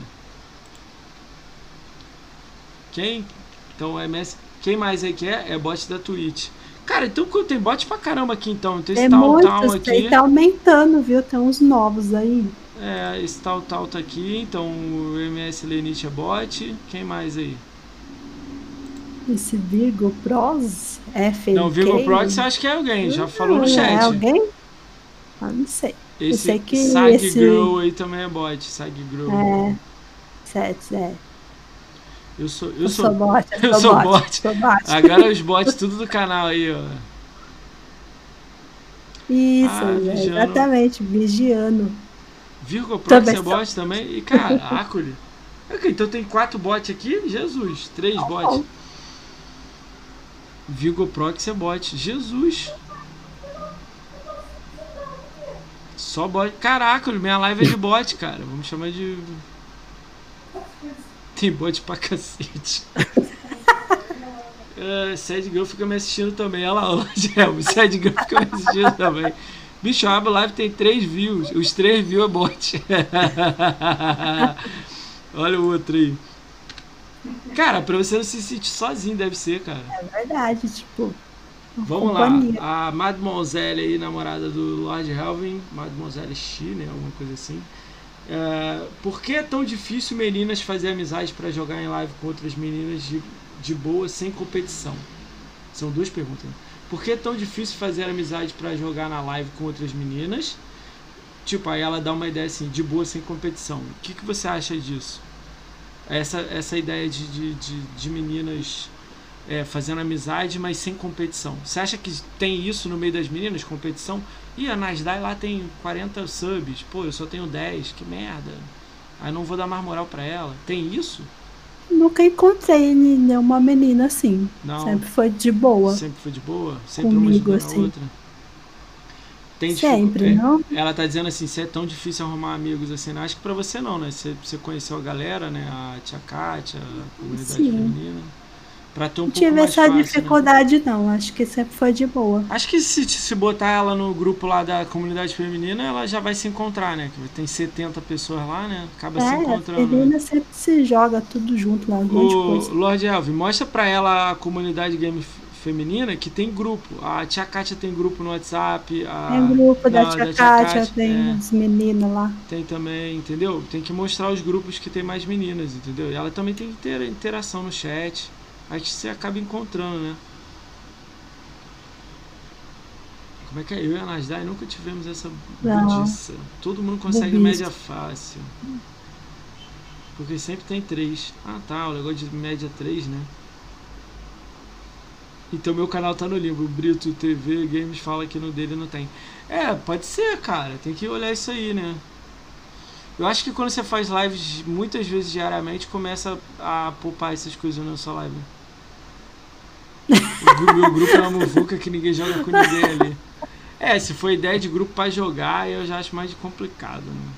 [2.93, 3.27] Quem?
[3.75, 4.37] Então, MS.
[4.63, 5.51] Quem mais aí quer?
[5.51, 6.51] É bot da Twitch.
[6.87, 8.83] Cara, então tem bot pra caramba aqui então.
[8.83, 9.37] Tem esse é tal
[9.73, 10.09] aqui.
[10.09, 11.23] Tá aumentando, viu?
[11.23, 12.45] Tem uns novos aí.
[12.81, 14.39] É, esse tal tal tá aqui.
[14.39, 16.75] Então o MS Lenite é bot.
[16.89, 17.57] Quem mais aí?
[19.29, 21.57] Esse Virgo Pros é fake.
[21.57, 23.11] Não, Virgo Pros eu acho que é alguém.
[23.11, 23.91] Já falou no chat.
[23.91, 24.43] É alguém?
[25.41, 25.95] Ah, não sei.
[26.21, 27.31] Esse eu sei que Sag esse...
[27.31, 28.63] Girl aí também é bot.
[28.65, 29.31] Sag Girl.
[29.31, 29.77] É.
[30.45, 31.15] Sete, é.
[32.41, 33.47] Eu sou, eu, eu sou, sou bot.
[33.63, 34.05] Eu, sou, sou bot.
[34.05, 34.37] bot.
[34.37, 34.83] Sou bot.
[34.87, 36.83] Agora os bots tudo do canal aí, ó.
[39.29, 41.93] Isso, ah, exatamente, vigiando.
[42.63, 44.17] Virgo Prox é bot também?
[44.17, 44.99] E caraca,
[45.71, 47.29] okay, então tem quatro bots aqui?
[47.29, 48.65] Jesus, três oh, bots.
[50.67, 51.95] Virgo Prox é bot.
[51.95, 52.73] Jesus.
[55.95, 56.53] Só bot.
[56.59, 58.39] Caraca, minha live é de bot, cara.
[58.39, 59.19] Vamos chamar de
[61.41, 62.83] tem bot pra cacete.
[64.77, 66.69] uh, Sad Girl fica me assistindo também.
[66.69, 69.33] Olha lá, o Sad Girl fica me assistindo também.
[69.83, 71.51] Bicho, a live tem 3 views.
[71.53, 72.85] Os 3 views é bot.
[75.33, 76.15] Olha o outro aí.
[77.57, 79.83] Cara, pra você não se sentir sozinho, deve ser, cara.
[79.91, 81.15] É verdade, tipo.
[81.75, 82.61] Vamos companhia.
[82.61, 82.89] lá.
[82.89, 85.63] A Mademoiselle aí, namorada do Lord Helvin.
[85.73, 86.87] Mademoiselle X, né?
[86.91, 87.63] Alguma coisa assim.
[88.31, 92.55] É, por que é tão difícil meninas fazer amizade para jogar em live com outras
[92.55, 93.21] meninas de,
[93.61, 94.95] de boa sem competição?
[95.75, 96.45] São duas perguntas.
[96.45, 96.53] Né?
[96.89, 100.57] Por que é tão difícil fazer amizade para jogar na live com outras meninas?
[101.45, 103.79] Tipo, aí ela dá uma ideia assim, de boa sem competição.
[103.79, 105.21] O que, que você acha disso?
[106.09, 108.89] Essa, essa ideia de, de, de, de meninas
[109.49, 111.57] é, fazendo amizade, mas sem competição.
[111.65, 114.23] Você acha que tem isso no meio das meninas, competição?
[114.61, 116.85] E a Nasdaq lá tem 40 subs.
[116.93, 117.93] Pô, eu só tenho 10.
[117.93, 118.53] Que merda.
[119.19, 120.55] Aí não vou dar mais moral pra ela.
[120.67, 121.23] Tem isso?
[121.91, 124.51] Nunca encontrei nenhuma menina assim.
[124.63, 124.85] Não.
[124.85, 125.95] Sempre foi de boa.
[125.95, 126.77] Sempre foi de boa?
[126.87, 127.85] Sempre Comigo, uma assim.
[127.85, 128.03] outra?
[129.59, 130.63] Tem Sempre, é, não?
[130.71, 133.23] Ela tá dizendo assim, se é tão difícil arrumar amigos assim, né?
[133.23, 134.11] acho que pra você não, né?
[134.11, 135.69] Você, você conheceu a galera, né?
[135.71, 137.71] A tia Kátia, a comunidade Sim.
[137.71, 138.21] feminina.
[138.95, 140.03] Pra ter um não tive essa fácil, né?
[140.03, 140.83] dificuldade, né?
[140.87, 141.09] não.
[141.11, 142.45] Acho que sempre foi de boa.
[142.51, 146.35] Acho que se, se botar ela no grupo lá da comunidade feminina, ela já vai
[146.35, 147.11] se encontrar, né?
[147.35, 148.89] Tem 70 pessoas lá, né?
[148.97, 149.83] Acaba é, se encontrando.
[149.83, 150.19] A menina né?
[150.19, 152.73] sempre se joga tudo junto lá, um monte de coisa.
[152.73, 155.23] Lord Elvin, mostra pra ela a comunidade game
[155.63, 156.89] feminina que tem grupo.
[157.03, 159.07] A tia Kátia tem grupo no WhatsApp.
[159.07, 162.33] A, tem grupo da, tia, da tia Kátia, tem é, as meninas lá.
[162.49, 163.63] Tem também, entendeu?
[163.71, 166.11] Tem que mostrar os grupos que tem mais meninas, entendeu?
[166.11, 168.31] E ela também tem que ter interação no chat.
[168.71, 170.17] Aí você acaba encontrando, né?
[173.49, 173.85] Como é que é?
[173.85, 175.29] Eu e a Nasdaq nunca tivemos essa
[175.61, 176.33] budiça.
[176.63, 178.41] Todo mundo consegue média fácil.
[180.17, 181.33] Porque sempre tem três.
[181.45, 183.19] Ah tá, o negócio de média 3, né?
[185.53, 186.69] Então meu canal tá no limbo.
[186.69, 189.09] Brito TV Games fala que no dele não tem.
[189.49, 190.79] É, pode ser, cara.
[190.85, 191.97] Tem que olhar isso aí, né?
[193.19, 197.85] Eu acho que quando você faz lives muitas vezes diariamente, começa a poupar essas coisas
[197.85, 198.37] na sua live.
[200.11, 203.17] O meu grupo é uma muvuca que ninguém joga com ninguém ali.
[203.79, 207.33] É, se for ideia de grupo para jogar, eu já acho mais complicado, né?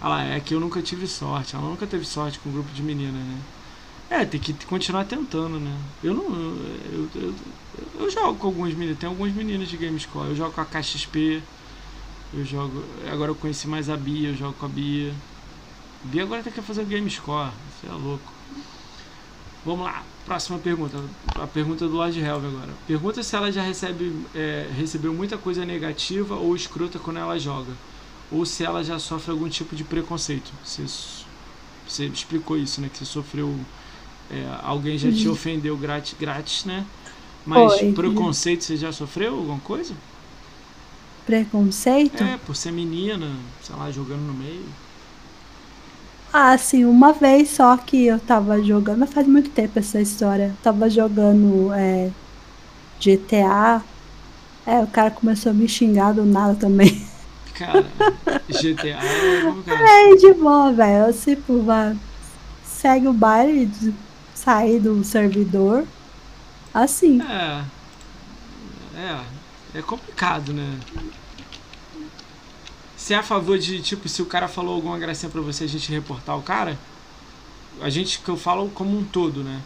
[0.00, 1.56] Ah lá, é que eu nunca tive sorte.
[1.56, 3.38] Ela nunca teve sorte com um grupo de meninas, né?
[4.08, 5.74] É, tem que continuar tentando, né?
[6.02, 6.24] Eu não.
[6.24, 7.34] Eu, eu, eu,
[8.00, 8.98] eu jogo com alguns meninos.
[8.98, 10.28] Tem alguns meninos de Game Score.
[10.28, 11.42] Eu jogo com a KXP.
[12.34, 12.84] Eu jogo.
[13.10, 15.12] Agora eu conheci mais a Bia, eu jogo com a Bia.
[16.04, 17.50] Bia agora tem que fazer Game Score.
[17.80, 18.32] Você é louco.
[19.64, 20.04] Vamos lá.
[20.26, 20.98] Próxima pergunta.
[21.36, 22.70] A pergunta do Lord Helve agora.
[22.84, 27.72] Pergunta se ela já recebe, é, recebeu muita coisa negativa ou escrota quando ela joga.
[28.30, 30.50] Ou se ela já sofre algum tipo de preconceito.
[30.64, 30.84] Você,
[31.86, 32.90] você explicou isso, né?
[32.92, 33.54] Que você sofreu.
[34.28, 35.34] É, alguém já te uhum.
[35.34, 36.84] ofendeu grátis, grátis né?
[37.46, 39.94] Mas preconceito você já sofreu alguma coisa?
[41.24, 42.20] Preconceito?
[42.24, 43.32] É, por ser menina,
[43.62, 44.64] sei lá, jogando no meio.
[46.38, 50.54] Ah, sim, uma vez só que eu tava jogando, faz muito tempo essa história.
[50.62, 52.10] tava jogando é,
[53.00, 53.82] GTA.
[54.66, 57.02] É, o cara começou a me xingar do nada também.
[57.54, 57.86] Cara,
[58.50, 59.00] GTA
[59.66, 61.10] é, é de boa, velho.
[61.14, 61.96] Tipo, vai,
[62.62, 63.70] segue o baile,
[64.34, 65.86] sair do servidor.
[66.74, 67.18] Assim.
[67.22, 67.64] É.
[68.94, 69.78] É.
[69.78, 70.78] É complicado, né?
[73.06, 75.68] Você é a favor de, tipo, se o cara falou alguma gracinha pra você, a
[75.68, 76.76] gente reportar o cara?
[77.80, 79.60] A gente, que eu falo como um todo, né?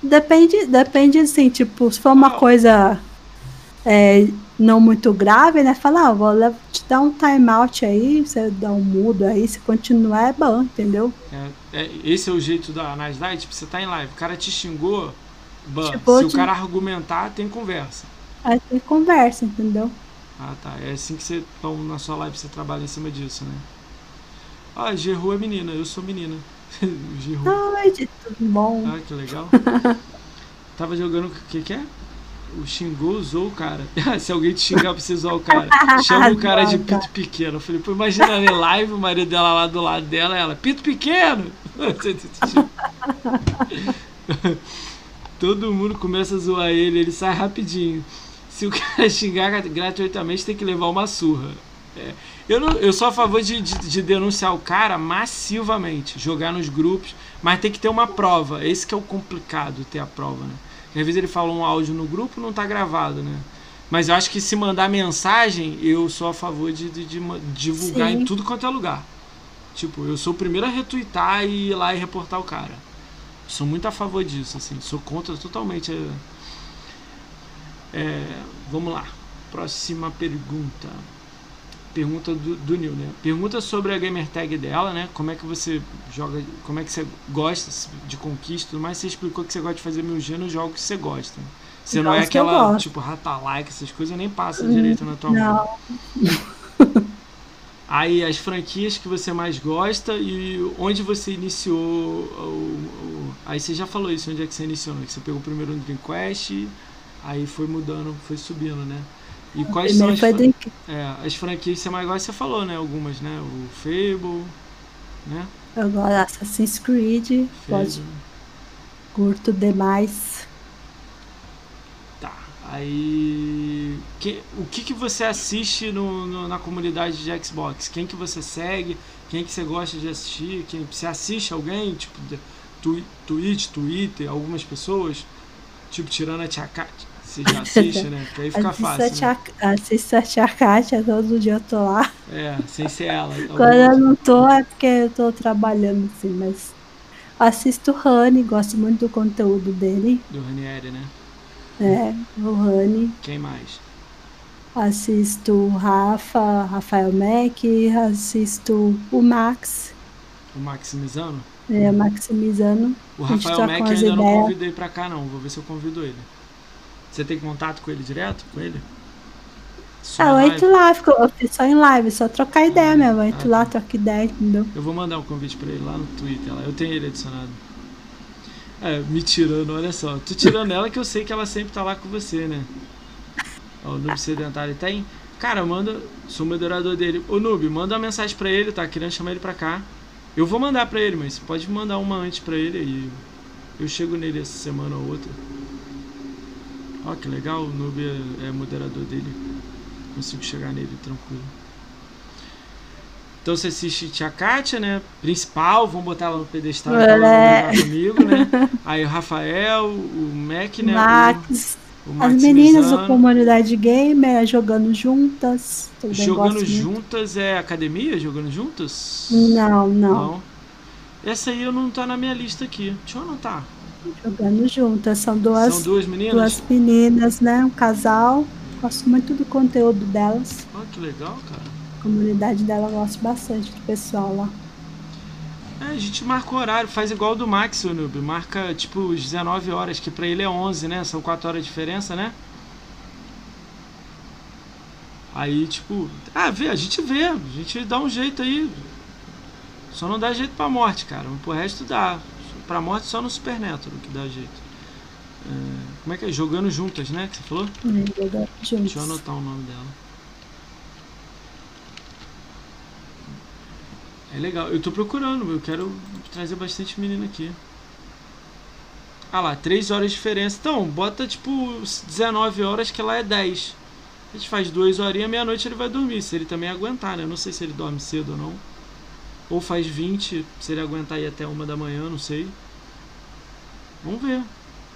[0.00, 2.38] Depende, depende assim, tipo, se for uma ah.
[2.38, 3.00] coisa
[3.84, 5.74] é, não muito grave, né?
[5.74, 10.28] Falar, ah, vou te dar um timeout aí, você dá um mudo aí, se continuar
[10.28, 11.12] é bom, entendeu?
[11.32, 14.36] É, é, esse é o jeito da Nasdaq, tipo, você tá em live, o cara
[14.36, 15.12] te xingou,
[15.66, 15.90] ban.
[15.90, 18.04] Tipo, se o cara argumentar, tem conversa.
[18.44, 19.90] Aí tem conversa, entendeu?
[20.38, 20.74] Ah, tá.
[20.82, 23.54] É assim que você, então, na sua live você trabalha em cima disso, né?
[24.74, 26.36] Ah, Geru é menina, eu sou menina.
[27.20, 27.42] Geru.
[27.76, 28.84] Ai, de tudo bom.
[28.86, 29.48] Ah, que legal.
[30.76, 31.82] Tava jogando, o que que é?
[32.58, 33.82] O xingou, usou o cara.
[34.20, 35.68] Se alguém te xingar pra você usar o cara,
[36.02, 37.56] chama o cara de pito pequeno.
[37.56, 40.54] Eu falei, pô, imagina ela em live, o marido dela lá do lado dela, ela,
[40.54, 41.50] pito pequeno!
[45.40, 48.04] Todo mundo começa a zoar ele, ele sai rapidinho
[48.56, 51.50] se o cara xingar gratuitamente, tem que levar uma surra.
[51.94, 52.14] É.
[52.48, 56.68] Eu, não, eu sou a favor de, de, de, denunciar o cara massivamente, jogar nos
[56.68, 58.64] grupos, mas tem que ter uma prova.
[58.66, 60.54] Esse que é o complicado, ter a prova, né?
[60.88, 63.38] Às vezes ele fala um áudio no grupo não está gravado, né?
[63.90, 67.20] Mas eu acho que se mandar mensagem, eu sou a favor de, de, de
[67.54, 68.22] divulgar Sim.
[68.22, 69.04] em tudo quanto é lugar.
[69.74, 72.74] Tipo, eu sou o primeiro a retweetar e ir lá e reportar o cara.
[73.46, 74.80] Sou muito a favor disso, assim.
[74.80, 75.92] Sou contra totalmente
[77.96, 79.06] é, vamos lá.
[79.50, 80.88] Próxima pergunta.
[81.94, 83.08] Pergunta do, do Nil, né?
[83.22, 85.08] Pergunta sobre a gamer tag dela, né?
[85.14, 85.80] Como é que você
[86.12, 87.70] joga, como é que você gosta
[88.06, 88.98] de conquista, tudo mais.
[88.98, 91.40] Você explicou que você gosta de fazer mil nos jogos que você gosta.
[91.82, 95.30] Você não é aquela, tipo, rata like, essas coisas nem passa hum, direito na tua
[95.30, 95.54] não.
[95.54, 95.78] mão.
[97.88, 103.72] Aí as franquias que você mais gosta e onde você iniciou o, o, aí você
[103.72, 105.06] já falou isso, onde é que você iniciou, né?
[105.06, 106.50] Que você pegou primeiro no Dream Quest,
[107.26, 109.02] Aí foi mudando, foi subindo, né?
[109.52, 112.30] E quais são as, é, as franquias que você mais gosta?
[112.30, 112.76] Você falou, né?
[112.76, 113.40] Algumas, né?
[113.40, 114.44] O Fable,
[115.26, 115.44] né?
[115.74, 118.00] Gosto Assassin's Creed, pode.
[119.12, 120.46] Curto demais.
[122.20, 122.32] Tá.
[122.70, 123.98] Aí.
[124.20, 127.88] Que, o que, que você assiste no, no, na comunidade de Xbox?
[127.88, 128.96] Quem que você segue?
[129.28, 130.64] Quem que você gosta de assistir?
[130.68, 131.92] Quem, você assiste alguém?
[131.94, 132.20] Tipo,
[132.80, 135.26] tu, Twitch, Twitter, algumas pessoas?
[135.90, 136.70] Tipo, tirando a Tia.
[137.36, 138.26] Você já assiste, né?
[138.34, 139.26] Que aí fica fácil.
[139.26, 139.38] Né?
[139.60, 142.10] Assisto a Tia Kátia, todo dia eu tô lá.
[142.32, 143.34] É, sem ser ela.
[143.54, 146.74] Quando eu não tô é porque eu tô trabalhando, assim, mas.
[147.38, 150.22] Assisto o Rani, gosto muito do conteúdo dele.
[150.30, 151.04] Do Ranieri, né?
[151.78, 153.12] É, o Rani.
[153.20, 153.78] Quem mais?
[154.74, 157.58] Assisto o Rafa, Rafael Mac,
[158.10, 159.92] assisto o Max.
[160.54, 161.42] O Maximizano?
[161.68, 162.96] É, Maximizano.
[163.18, 164.16] O Rafael Mac ainda ideias.
[164.16, 166.16] não convidei pra cá não, vou ver se eu convido ele.
[167.16, 168.44] Você tem contato com ele direto?
[168.52, 168.78] Com ele?
[170.02, 171.12] Só ah, eu entro lá, fico,
[171.50, 173.22] só em live, só trocar ideia ah, mesmo.
[173.22, 174.66] Eu entro ah, lá, troco ideia, entendeu?
[174.74, 176.52] Eu vou mandar um convite pra ele lá no Twitter.
[176.66, 177.48] Eu tenho ele adicionado.
[178.82, 180.18] É, me tirando, olha só.
[180.18, 182.62] Tô tirando ela que eu sei que ela sempre tá lá com você, né?
[183.82, 185.06] Ó, o Noob Sedentário tem.
[185.38, 185.98] Cara, manda.
[186.28, 187.24] Sou moderador dele.
[187.30, 188.86] Ô Noob, manda uma mensagem pra ele, tá?
[188.86, 189.80] Querendo chamar ele pra cá.
[190.36, 193.10] Eu vou mandar pra ele, mas pode mandar uma antes pra ele aí.
[193.80, 195.30] Eu chego nele essa semana ou outra.
[197.06, 199.32] Ó, que legal, o Noob é, é moderador dele.
[200.14, 201.42] Consigo chegar nele tranquilo.
[203.46, 205.00] Então você assiste Tia Kátia, né?
[205.22, 207.70] Principal, vamos botar ela no pedestal é.
[207.80, 208.48] comigo, né?
[208.84, 210.94] Aí o Rafael, o Mac, né?
[210.94, 211.78] Max.
[212.04, 215.90] O, o As meninas da comunidade gamer jogando juntas.
[216.10, 218.18] Jogando juntas é academia?
[218.18, 219.28] Jogando juntas?
[219.30, 220.42] Não, não, não.
[221.24, 222.96] Essa aí eu não tá na minha lista aqui.
[223.04, 223.62] Deixa eu anotar.
[224.24, 225.18] Jogando juntas.
[225.18, 226.34] São duas, São duas meninas?
[226.34, 227.64] Duas meninas, né?
[227.64, 228.46] Um casal.
[228.80, 230.66] Gosto muito do conteúdo delas.
[230.74, 231.76] Ah, que legal, cara
[232.06, 234.48] comunidade dela gosta bastante do pessoal lá.
[235.80, 238.18] É, a gente marca o horário, faz igual do Max, o Noob.
[238.18, 241.04] Marca tipo 19 horas, que pra ele é 11, né?
[241.04, 242.32] São 4 horas de diferença, né?
[245.34, 248.70] Aí, tipo, ah, vê, a gente vê, a gente dá um jeito aí.
[249.92, 251.26] Só não dá jeito pra morte, cara.
[251.42, 252.18] Pro resto dá.
[252.66, 253.56] Pra morte só no Super
[254.02, 254.66] que dá jeito.
[255.48, 256.32] É, como é que é?
[256.32, 257.28] Jogando juntas, né?
[257.30, 257.68] Que você falou?
[257.84, 258.80] Jogando juntas.
[258.80, 259.86] Deixa eu anotar o nome dela.
[264.34, 264.68] É legal.
[264.68, 265.92] Eu tô procurando, eu quero
[266.32, 267.50] trazer bastante menina aqui.
[269.32, 270.58] Ah lá, 3 horas de diferença.
[270.60, 273.74] Então, bota tipo 19 horas que lá é 10.
[274.34, 276.20] A gente faz 2 horinhas, meia-noite ele vai dormir.
[276.22, 277.22] Se ele também aguentar, né?
[277.22, 278.54] Eu não sei se ele dorme cedo ou não.
[279.48, 282.48] Ou faz 20, se ele aguentar ir até uma da manhã, não sei.
[284.04, 284.42] Vamos ver.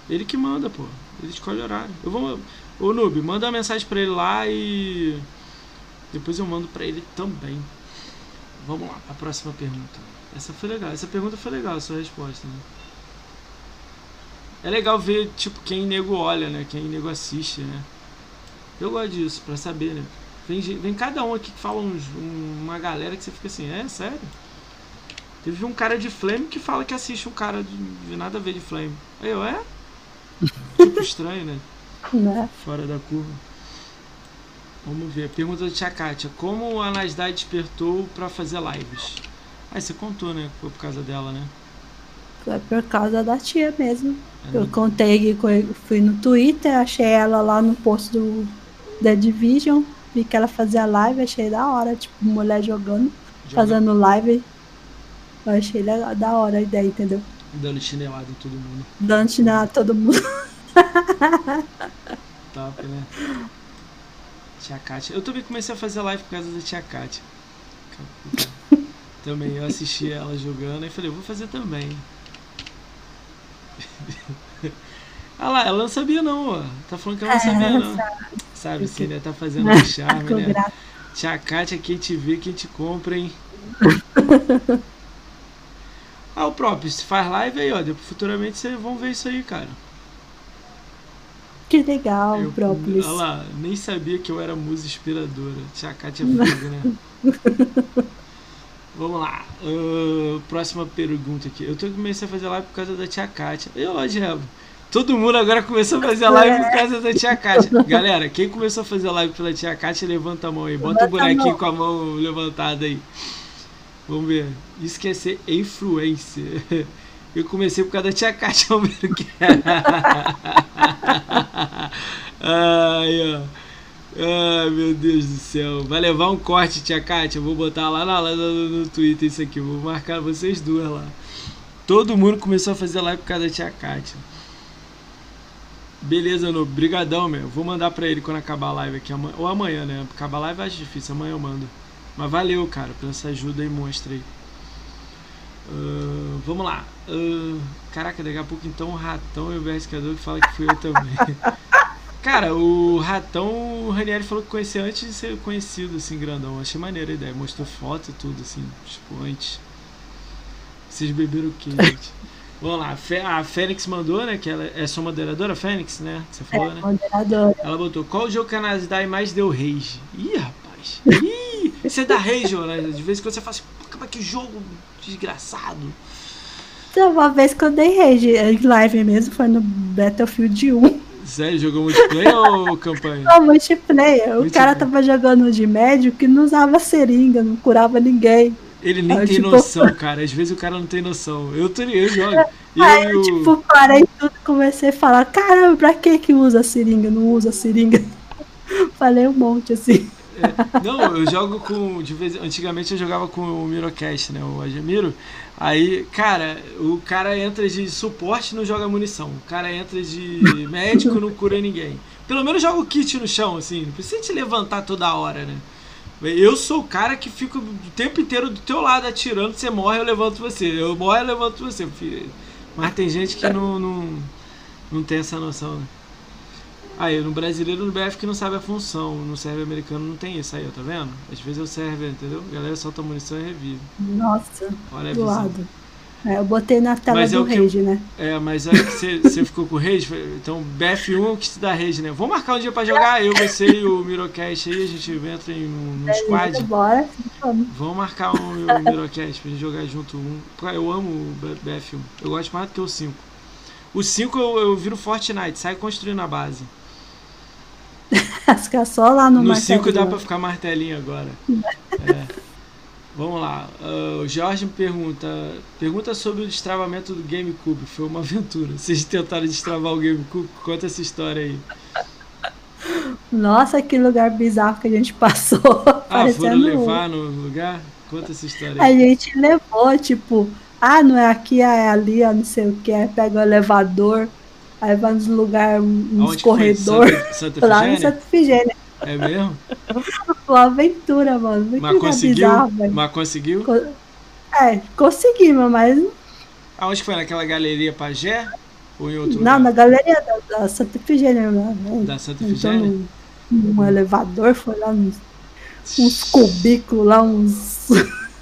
[0.09, 0.85] Ele que manda, pô.
[1.21, 1.93] Ele escolhe horário.
[2.03, 2.39] Eu vou.
[2.79, 5.19] Ô Noob, manda uma mensagem pra ele lá e.
[6.11, 7.61] Depois eu mando pra ele também.
[8.67, 9.99] Vamos lá, a próxima pergunta.
[10.35, 10.91] Essa foi legal.
[10.91, 12.59] Essa pergunta foi legal, a sua resposta, né?
[14.63, 16.65] É legal ver, tipo, quem nego olha, né?
[16.69, 17.83] Quem nego assiste, né?
[18.79, 20.05] Eu gosto disso, pra saber, né?
[20.47, 23.87] Vem, vem cada um aqui que fala uns, uma galera que você fica assim, é
[23.87, 24.19] sério?
[25.43, 27.75] Teve um cara de Flame que fala que assiste um cara de,
[28.09, 28.93] de nada a ver de Flame.
[29.21, 29.59] Aí eu, é?
[30.77, 31.59] tipo estranho, né?
[32.13, 32.49] Né?
[32.63, 33.31] Fora da curva.
[34.85, 35.29] Vamos ver.
[35.29, 36.29] Pergunta da tia Kátia.
[36.37, 39.15] Como a Nasdaq despertou para fazer lives?
[39.71, 40.49] Ah, você contou, né?
[40.59, 41.43] Foi por causa dela, né?
[42.43, 44.17] Foi por causa da tia mesmo.
[44.51, 45.37] É, eu contei que
[45.87, 48.47] fui no Twitter, achei ela lá no post do
[49.01, 53.11] The Division, vi que ela fazia live, achei da hora, tipo, mulher jogando,
[53.47, 53.53] jogando.
[53.53, 54.43] fazendo live.
[55.45, 57.21] Eu achei legal, da hora a ideia, entendeu?
[57.53, 58.85] Dando chinelada em todo mundo.
[58.99, 60.21] Dando chinelada em todo mundo.
[62.53, 63.03] Top, né?
[64.61, 65.13] Tia Kátia.
[65.13, 67.23] Eu também comecei a fazer live por causa da tia Kátia.
[69.23, 71.97] também eu assisti ela jogando e falei, vou fazer também.
[75.39, 76.63] ah lá, ela não sabia não, ó.
[76.89, 77.97] Tá falando que ela não sabia não.
[78.53, 79.19] Sabe, sim, né?
[79.21, 80.53] Tá fazendo um charme, né?
[81.15, 83.31] Tia Kátia, quem te vê, quem te compra, hein?
[86.35, 87.83] Ah, o próprio, se faz live aí, ó.
[87.95, 89.67] Futuramente vocês vão ver isso aí, cara.
[91.67, 93.05] Que legal, eu, própolis.
[93.05, 95.55] Olha lá, nem sabia que eu era musa inspiradora.
[95.73, 96.93] Tia Kátia Fogo, né?
[98.95, 99.45] Vamos lá.
[99.63, 101.63] Uh, próxima pergunta aqui.
[101.63, 103.71] Eu tô comecei a fazer live por causa da tia Kátia.
[103.75, 104.41] E ó, Diabo.
[104.91, 107.71] Todo mundo agora começou a fazer live por causa da tia Kátia.
[107.87, 110.77] Galera, quem começou a fazer live pela tia Kátia, levanta a mão aí.
[110.77, 112.99] Bota o bonequinho com a mão levantada aí.
[114.11, 114.45] Vamos ver.
[115.15, 116.61] Ser influencer.
[117.33, 119.25] Eu comecei por causa da tia Kátia Albuquerque.
[122.41, 123.41] Ai, ó.
[124.17, 125.85] Ai, meu Deus do céu.
[125.85, 127.39] Vai levar um corte, tia Kátia.
[127.39, 129.61] Eu vou botar lá, na, lá no, no Twitter isso aqui.
[129.61, 131.07] vou marcar vocês duas lá.
[131.87, 134.17] Todo mundo começou a fazer live por causa da tia Kátia.
[136.01, 137.47] Beleza, no brigadão, meu.
[137.47, 139.13] Vou mandar pra ele quando acabar a live aqui.
[139.37, 140.05] Ou amanhã, né?
[140.13, 141.65] Acabar a live eu acho difícil, amanhã eu mando.
[142.17, 144.21] Mas valeu, cara, pela essa ajuda aí, monstra aí.
[145.69, 146.83] Uh, vamos lá.
[147.07, 147.59] Uh,
[147.93, 150.75] caraca, daqui a pouco então o Ratão e o Berriscador que fala que fui eu
[150.75, 151.15] também.
[152.21, 156.59] Cara, o Ratão, o Ranieri falou que conhecia antes de ser conhecido, assim, grandão.
[156.59, 157.33] Achei maneira a ideia.
[157.33, 159.59] Mostrou foto e tudo, assim, tipo, antes.
[160.87, 162.11] Vocês beberam o quê, gente?
[162.61, 164.37] Vamos lá, a Fênix mandou, né?
[164.37, 166.23] Que ela é sua moderadora, Fênix, né?
[166.31, 166.81] Você falou, é, né?
[166.81, 167.55] Moderadora.
[167.57, 169.99] Ela botou: Qual jogo que a Nasdaq mais deu rage?
[170.15, 171.01] Ih, rapaz.
[171.09, 171.50] Ih,
[171.91, 172.81] você dá rage, né?
[172.81, 173.63] De vez em quando você fala assim:
[174.03, 174.61] é que jogo
[175.05, 175.93] desgraçado.
[176.91, 180.99] Então, uma vez que eu dei rage em live mesmo foi no Battlefield 1.
[181.25, 183.23] Sério, jogou multiplayer ou campanha?
[183.23, 184.39] Não, multiplayer.
[184.39, 188.55] O cara tava jogando de médio que não usava seringa, não curava ninguém.
[188.83, 189.49] Ele nem tem tipo...
[189.49, 190.23] noção, cara.
[190.23, 191.53] Às vezes o cara não tem noção.
[191.55, 192.35] Eu, tô, eu jogo.
[192.79, 197.09] Aí eu, tipo, parei tudo e comecei a falar: caramba, pra que que usa seringa?
[197.09, 198.01] Não usa seringa.
[198.97, 200.09] Falei um monte assim.
[200.41, 202.01] É, não, eu jogo com.
[202.01, 204.43] De vez, antigamente eu jogava com o Mirocast, né?
[204.43, 205.13] O Agemiro.
[205.57, 209.27] Aí, cara, o cara entra de suporte e não joga munição.
[209.27, 211.99] O cara entra de médico não cura ninguém.
[212.27, 213.85] Pelo menos joga o kit no chão, assim.
[213.85, 215.55] Não precisa te levantar toda hora, né?
[216.23, 219.53] Eu sou o cara que fica o tempo inteiro do teu lado atirando.
[219.53, 220.65] Você morre, eu levanto você.
[220.65, 221.87] Eu morro, eu levanto você.
[222.75, 224.19] Mas tem gente que não, não,
[224.91, 225.85] não tem essa noção, né?
[226.97, 230.37] Aí, no brasileiro no BF que não sabe a função, no server americano não tem
[230.37, 231.09] isso aí, tá vendo?
[231.31, 232.43] Às vezes é o server, entendeu?
[232.51, 233.79] A galera solta munição e revive.
[233.99, 235.67] Nossa, Olha do lado.
[236.23, 237.99] É, eu botei na tela mas do é Rage, né?
[238.17, 241.59] É, mas aí que você ficou com o Rage, então BF1 é o que te
[241.59, 242.11] dá Rage, né?
[242.11, 245.51] Vamos marcar um dia pra jogar, eu, você e o Mirocast aí, a gente entra
[245.51, 246.63] em um, um squad.
[246.63, 247.09] Bora,
[247.41, 247.67] vamos.
[247.75, 250.15] Vamos marcar um, um Mirocast pra gente jogar junto.
[250.15, 250.39] Um.
[250.71, 251.35] Eu amo o
[251.65, 253.13] BF1, eu gosto mais do que o 5.
[253.91, 256.63] O 5 eu, eu viro Fortnite, sai construindo a base.
[258.63, 261.29] Ficar só lá no No 5 dá pra ficar martelinho agora.
[261.49, 262.25] é.
[263.15, 263.67] Vamos lá.
[263.81, 265.27] Uh, o Jorge me pergunta.
[265.79, 267.85] Pergunta sobre o destravamento do GameCube.
[267.85, 268.77] Foi uma aventura.
[268.77, 270.49] Vocês tentaram destravar o GameCube?
[270.63, 271.59] Conta essa história aí.
[273.31, 275.61] Nossa, que lugar bizarro que a gente passou.
[276.09, 277.79] Ah, foram levar no lugar?
[278.09, 279.03] Conta essa história aí.
[279.03, 282.91] A gente levou, tipo, ah, não é aqui, é ali, não sei o que.
[283.15, 284.27] pega o elevador.
[284.81, 287.13] Aí vai nos lugares, uns corredores.
[287.35, 288.75] Santa, Santa lá em Santa Figênia.
[289.01, 289.55] É mesmo?
[290.47, 291.65] Uma aventura, mano.
[291.65, 292.49] Muito mas conseguiu?
[292.49, 293.65] Bizarro, mas conseguiu?
[294.59, 296.03] É, conseguimos, mas.
[296.77, 297.15] Aonde foi?
[297.15, 298.47] Naquela galeria Pajé?
[298.99, 299.59] Ou em outro Não, lugar?
[299.59, 301.49] na galeria da, da Santa Figênia.
[301.51, 301.75] Né?
[302.05, 302.99] Da Santa Figênia?
[303.51, 305.15] Um, um elevador, foi lá nos,
[305.97, 307.87] uns cubículos lá, uns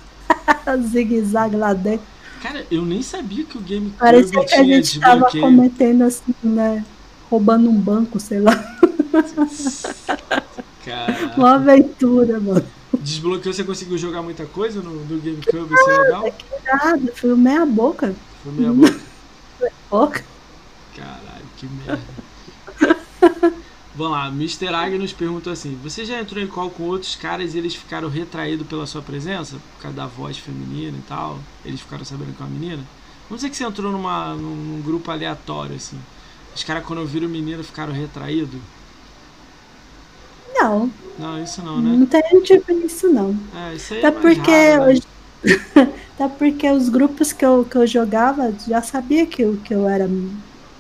[0.92, 2.06] zigue-zague lá dentro.
[2.42, 6.86] Cara, eu nem sabia que o GameCube Parecia que a gente tava cometendo assim, né?
[7.30, 8.54] Roubando um banco, sei lá.
[10.86, 11.38] Caraca.
[11.38, 12.66] Uma aventura, mano.
[12.94, 16.24] Desbloqueou, você conseguiu jogar muita coisa no, no GameCube, isso é legal?
[16.32, 18.16] Que nada, foi meia boca.
[18.44, 19.00] Foi meia boca?
[19.60, 20.24] Foi boca.
[20.96, 22.00] Caralho, que merda.
[24.00, 24.70] Vamos lá, Mr.
[24.74, 28.66] Agnes perguntou assim: Você já entrou em call com outros caras e eles ficaram retraídos
[28.66, 29.58] pela sua presença?
[29.76, 31.38] Por causa da voz feminina e tal?
[31.66, 32.82] Eles ficaram sabendo que é uma menina?
[33.28, 36.00] Vamos dizer que você entrou numa, num, grupo aleatório, assim.
[36.56, 38.62] Os caras, quando viram menina, ficaram retraídos?
[40.56, 40.90] Não.
[41.20, 41.98] Não, isso não, né?
[41.98, 43.38] Não tem tipo isso, não.
[43.54, 44.72] É, isso aí Até é porque.
[44.78, 45.00] raro, né?
[45.44, 46.00] eu...
[46.16, 49.90] Até porque os grupos que eu, que eu jogava já sabia que eu, que eu
[49.90, 50.08] era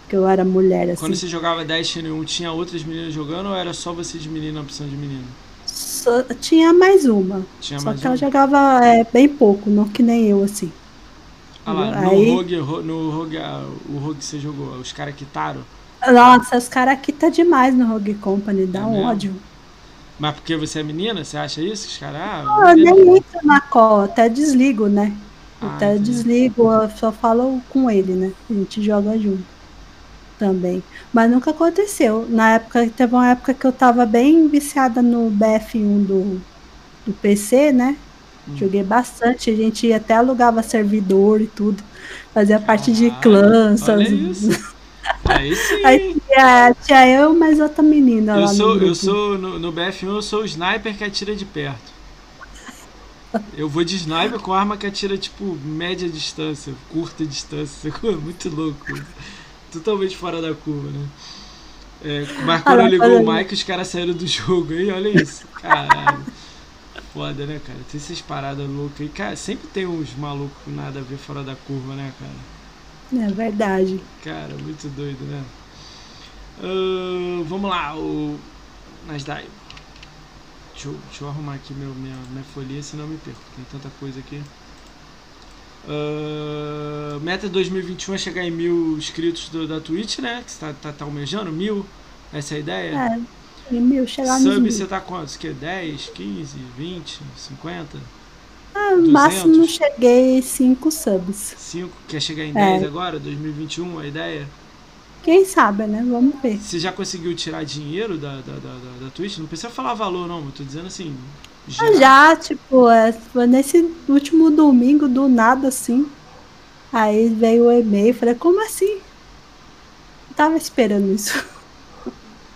[0.09, 0.99] que eu era mulher, assim.
[0.99, 4.61] Quando você jogava Destiny 1, tinha outras meninas jogando ou era só você de menina,
[4.61, 5.25] opção de menina?
[5.65, 7.47] Só, tinha mais uma.
[7.59, 8.07] Tinha só mais que uma?
[8.07, 10.71] ela jogava é, bem pouco, não que nem eu, assim.
[11.65, 15.15] Ah lá, no Aí- Rogue, no Rogue, ah, o Rogue que você jogou, os caras
[15.15, 15.65] quitaram?
[16.07, 19.41] Nossa, os caras aqui tá demais no Rogue Company, dá É um ódio.
[20.17, 21.87] Mas porque você é menina, você acha isso?
[21.87, 22.95] Os caras, ah, Eu menina.
[22.95, 25.17] nem entro na call, até desligo, né?
[25.61, 25.99] Ah, até entendi.
[25.99, 28.33] desligo, eu só falo com ele, né?
[28.49, 29.58] A gente joga junto
[30.39, 30.81] também.
[31.13, 32.25] Mas nunca aconteceu.
[32.29, 36.41] Na época, teve uma época que eu tava bem viciada no BF1 do,
[37.05, 37.97] do PC, né?
[38.47, 38.55] Hum.
[38.57, 41.83] Joguei bastante, a gente até alugava servidor e tudo.
[42.33, 43.75] Fazia parte de Caralho, clã.
[45.25, 45.85] Aí sim.
[45.85, 49.73] Aí tinha, tinha eu mais outra menina Eu lá sou, no eu sou no, no
[49.73, 51.99] BF1 eu sou o sniper que atira de perto.
[53.55, 57.93] Eu vou de sniper com arma que atira tipo média distância, curta distância,
[58.23, 58.85] muito louco.
[59.71, 61.09] Totalmente fora da curva, né?
[62.01, 63.33] É, mas quando Ah, ligou o aí.
[63.33, 65.47] mic, os caras saíram do jogo aí, olha isso.
[65.57, 66.25] Caralho.
[67.13, 67.83] Foda, né, cara?
[67.85, 69.09] Tem essas paradas loucas aí.
[69.09, 72.45] Cara, sempre tem uns malucos com nada a ver fora da curva, né, cara?
[73.11, 74.09] É verdade.
[74.21, 75.51] Cara, muito doido, né?
[76.57, 78.43] Uh, vamos lá, o
[79.01, 79.49] Nasdaq.
[80.73, 83.51] Deixa eu, deixa eu arrumar aqui meu, minha, minha folhinha, senão eu me perco.
[83.51, 84.43] Tem tanta coisa aqui.
[85.87, 90.43] Uh, meta 2021 é chegar em mil inscritos do, da Twitch, né?
[90.45, 91.51] Que você tá, tá, tá almejando?
[91.51, 91.85] Mil?
[92.33, 93.19] Essa é a ideia?
[93.71, 94.71] É, em mil, chegar Sub, nos mil.
[94.71, 95.35] você tá quantos?
[95.35, 97.97] Que 10, 15, 20, 50?
[98.75, 101.55] Ah, máximo cheguei 5 subs.
[101.57, 101.91] 5?
[102.07, 102.85] Quer chegar em 10 é.
[102.85, 103.19] agora?
[103.19, 104.47] 2021, a ideia?
[105.23, 106.05] Quem sabe, né?
[106.09, 106.57] Vamos ver.
[106.57, 109.37] Você já conseguiu tirar dinheiro da, da, da, da Twitch?
[109.37, 110.45] Não precisa falar valor, não.
[110.45, 111.15] Eu tô dizendo assim.
[111.69, 116.09] Já, já tipo, é, foi nesse último domingo, do nada, assim.
[116.91, 118.13] Aí veio o e-mail.
[118.13, 118.95] Falei, como assim?
[120.29, 121.45] Eu tava esperando isso.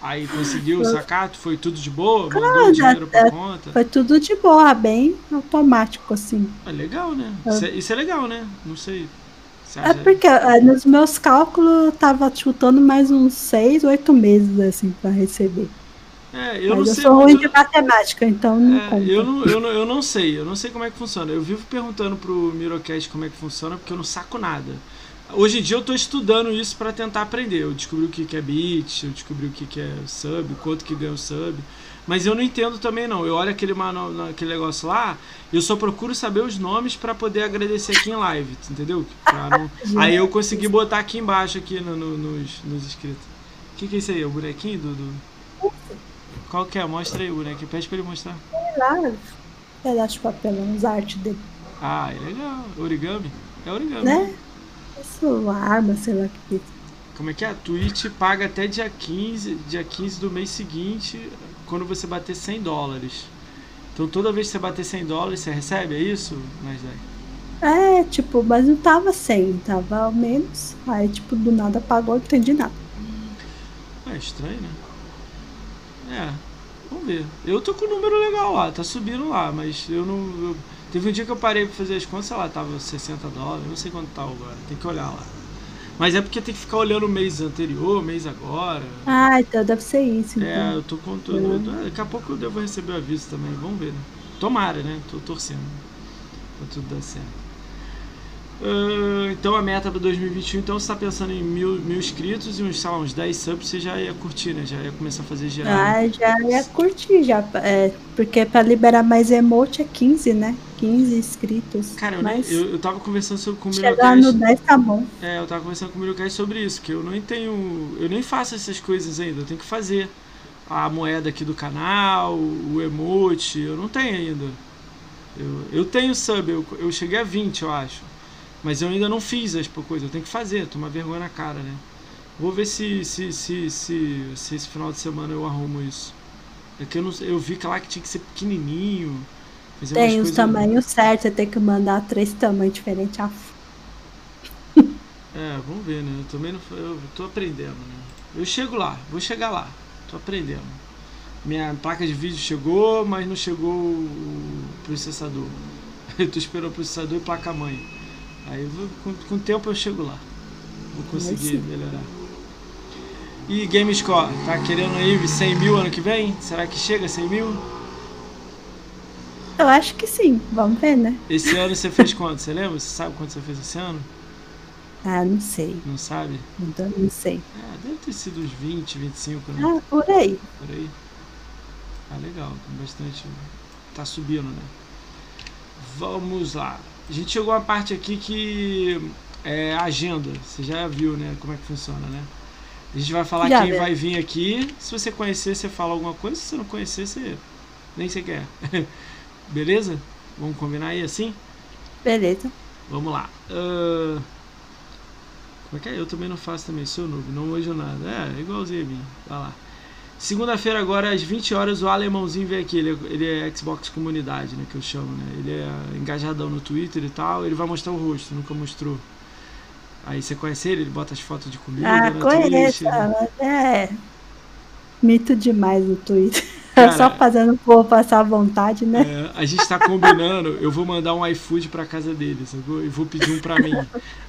[0.02, 1.38] Aí conseguiu o sacato?
[1.38, 2.30] Foi tudo de boa?
[2.30, 3.72] Claro, Mandou dinheiro pra conta?
[3.72, 6.50] Foi tudo de boa, bem automático, assim.
[6.66, 7.34] É legal, né?
[7.48, 8.46] Isso é, isso é legal, né?
[8.66, 9.08] Não sei.
[9.78, 14.94] É porque é, nos meus cálculos eu tava chutando mais uns seis, oito meses assim
[15.02, 15.68] para receber.
[16.34, 17.04] É, eu Mas não eu sei.
[17.04, 19.04] sou ruim de matemática, então não é.
[19.08, 21.32] Eu não, eu, não, eu não sei, eu não sei como é que funciona.
[21.32, 24.74] Eu vivo perguntando pro Mirocast como é que funciona, porque eu não saco nada.
[25.32, 27.60] Hoje em dia eu estou estudando isso para tentar aprender.
[27.62, 31.12] Eu descobri o que é bit, eu descobri o que é sub, quanto que ganha
[31.12, 31.56] o sub.
[32.06, 33.26] Mas eu não entendo também não.
[33.26, 33.74] Eu olho aquele,
[34.30, 35.18] aquele negócio lá,
[35.52, 39.06] eu só procuro saber os nomes para poder agradecer aqui em live, entendeu?
[39.32, 39.72] Não...
[40.02, 43.24] Aí eu consegui botar aqui embaixo aqui no, no, nos, nos inscritos.
[43.74, 44.24] O que, que é isso aí?
[44.24, 45.14] O bonequinho do, do...
[46.54, 46.86] Qual que é?
[46.86, 47.68] Mostra aí o bonequinho.
[47.68, 48.38] Pede pra ele mostrar.
[48.52, 49.12] Sei lá.
[49.82, 51.40] Pedaço de papelão, as artes dele.
[51.82, 52.66] Ah, é legal.
[52.78, 53.32] Origami?
[53.66, 54.06] É origami.
[54.06, 54.36] Né?
[55.02, 56.62] Isso, arma, sei lá que
[57.18, 57.50] Como é que é?
[57.50, 61.28] A Twitch paga até dia 15, dia 15 do mês seguinte
[61.66, 63.26] quando você bater 100 dólares.
[63.92, 66.40] Então toda vez que você bater 100 dólares, você recebe, é isso,
[67.64, 70.76] É, tipo, mas não tava 100, tava menos.
[70.86, 72.72] Aí, tipo, do nada pagou, não entendi nada.
[74.06, 74.70] É estranho, né?
[76.14, 76.32] É,
[76.90, 77.26] vamos ver.
[77.46, 80.18] Eu tô com o um número legal lá, tá subindo lá, mas eu não.
[80.50, 80.56] Eu...
[80.92, 83.66] Teve um dia que eu parei pra fazer as contas, sei lá, tava 60 dólares,
[83.68, 85.24] não sei quanto tá agora, tem que olhar lá.
[85.98, 88.84] Mas é porque tem que ficar olhando o mês anterior, mês agora.
[89.06, 90.42] Ah, então deve ser isso.
[90.42, 90.72] É, então.
[90.72, 91.82] É, eu tô contando.
[91.82, 91.84] É.
[91.86, 93.52] Daqui a pouco eu devo receber o aviso também.
[93.54, 94.00] Vamos ver, né?
[94.40, 95.00] Tomara, né?
[95.10, 95.60] Tô torcendo.
[96.58, 97.43] Pra tudo dar certo.
[98.64, 102.64] Uh, então a meta para 2021, então você está pensando em mil, mil inscritos e
[102.64, 104.66] uns, sei lá, uns 10 subs, você já ia curtir, né?
[104.66, 105.74] Já ia começar a fazer geral.
[105.74, 107.44] Ah, já ia curtir, já.
[107.56, 110.56] É, porque para liberar mais emote é 15, né?
[110.78, 111.92] 15 inscritos.
[111.98, 115.06] Cara, eu, Mas eu, eu tava conversando sobre, com o Chegar no 10 tá bom.
[115.22, 117.98] É, eu tava conversando com o Mirocast sobre isso, que eu não tenho.
[118.00, 120.10] Eu nem faço essas coisas ainda, eu tenho que fazer.
[120.70, 124.46] A moeda aqui do canal, o emote, eu não tenho ainda.
[125.38, 128.13] Eu, eu tenho sub, eu, eu cheguei a 20, eu acho.
[128.64, 131.64] Mas eu ainda não fiz as coisas, eu tenho que fazer, tomar vergonha na cara,
[131.64, 131.80] né?
[132.38, 136.16] Vou ver se, se, se, se, se esse final de semana eu arrumo isso.
[136.80, 139.28] É que eu, não, eu vi que lá que tinha que ser pequenininho.
[139.94, 143.20] Tem os tamanhos certos, você tem que mandar três tamanhos diferentes.
[143.20, 143.32] Ah.
[145.32, 146.20] É, vamos ver, né?
[146.22, 148.06] Eu também não, eu tô aprendendo, né?
[148.34, 149.76] Eu chego lá, vou chegar lá,
[150.06, 150.80] tô aprendendo.
[151.44, 155.52] Minha placa de vídeo chegou, mas não chegou o processador.
[156.20, 157.88] Eu tô esperando o processador e placa mãe.
[158.50, 160.18] Aí vou, com, com o tempo eu chego lá.
[160.96, 162.02] Vou conseguir melhorar.
[163.48, 166.36] E GameScore, tá querendo aí 100 mil ano que vem?
[166.42, 167.54] Será que chega a 100 mil?
[169.58, 171.20] Eu acho que sim, vamos ver, né?
[171.30, 172.42] Esse ano você fez quanto?
[172.42, 172.80] Você lembra?
[172.80, 174.00] Você sabe quanto você fez esse ano?
[175.06, 175.82] Ah, não sei.
[175.86, 176.40] Não sabe?
[176.60, 177.42] Então, não sei.
[177.56, 179.62] É, deve ter sido uns 20, 25, né?
[179.64, 180.40] Ah, por aí.
[180.58, 180.90] Por aí.
[182.10, 183.26] Ah, legal, bastante.
[183.94, 184.64] Tá subindo, né?
[185.98, 186.80] Vamos lá.
[187.10, 189.12] A gente chegou a parte aqui que
[189.44, 190.30] é agenda.
[190.46, 191.36] Você já viu, né?
[191.40, 192.24] Como é que funciona, né?
[192.96, 194.74] A gente vai falar já quem vai vir aqui.
[194.80, 196.36] Se você conhecer, você fala alguma coisa.
[196.36, 197.38] Se você não conhecer, você
[197.98, 198.46] nem você quer.
[199.50, 200.00] Beleza?
[200.38, 201.34] Vamos combinar aí assim?
[202.04, 202.52] Beleza.
[202.90, 203.30] Vamos lá.
[203.50, 204.22] Uh...
[205.74, 206.00] Como é que é?
[206.00, 207.98] Eu também não faço também, sou novo, não manjo nada.
[208.08, 209.02] É, igualzinho a mim.
[209.26, 209.54] Vai lá.
[210.24, 212.78] Segunda-feira, agora às 20 horas, o alemãozinho vem aqui.
[212.78, 214.66] Ele, é, ele é Xbox Comunidade, né?
[214.72, 215.26] Que eu chamo, né?
[215.38, 217.46] Ele é engajadão no Twitter e tal.
[217.46, 218.98] Ele vai mostrar o rosto, nunca mostrou.
[220.06, 220.84] Aí você conhece ele?
[220.84, 221.90] Ele bota as fotos de comida.
[221.90, 222.86] Ah, conheço.
[222.86, 223.28] Né?
[223.38, 223.90] É.
[225.02, 226.42] Mito demais no Twitter.
[226.74, 229.02] Cara, Só fazendo o povo passar vontade, né?
[229.02, 232.84] É, a gente tá combinando, eu vou mandar um iFood pra casa dele, sacou?
[232.84, 233.74] E vou pedir um pra mim.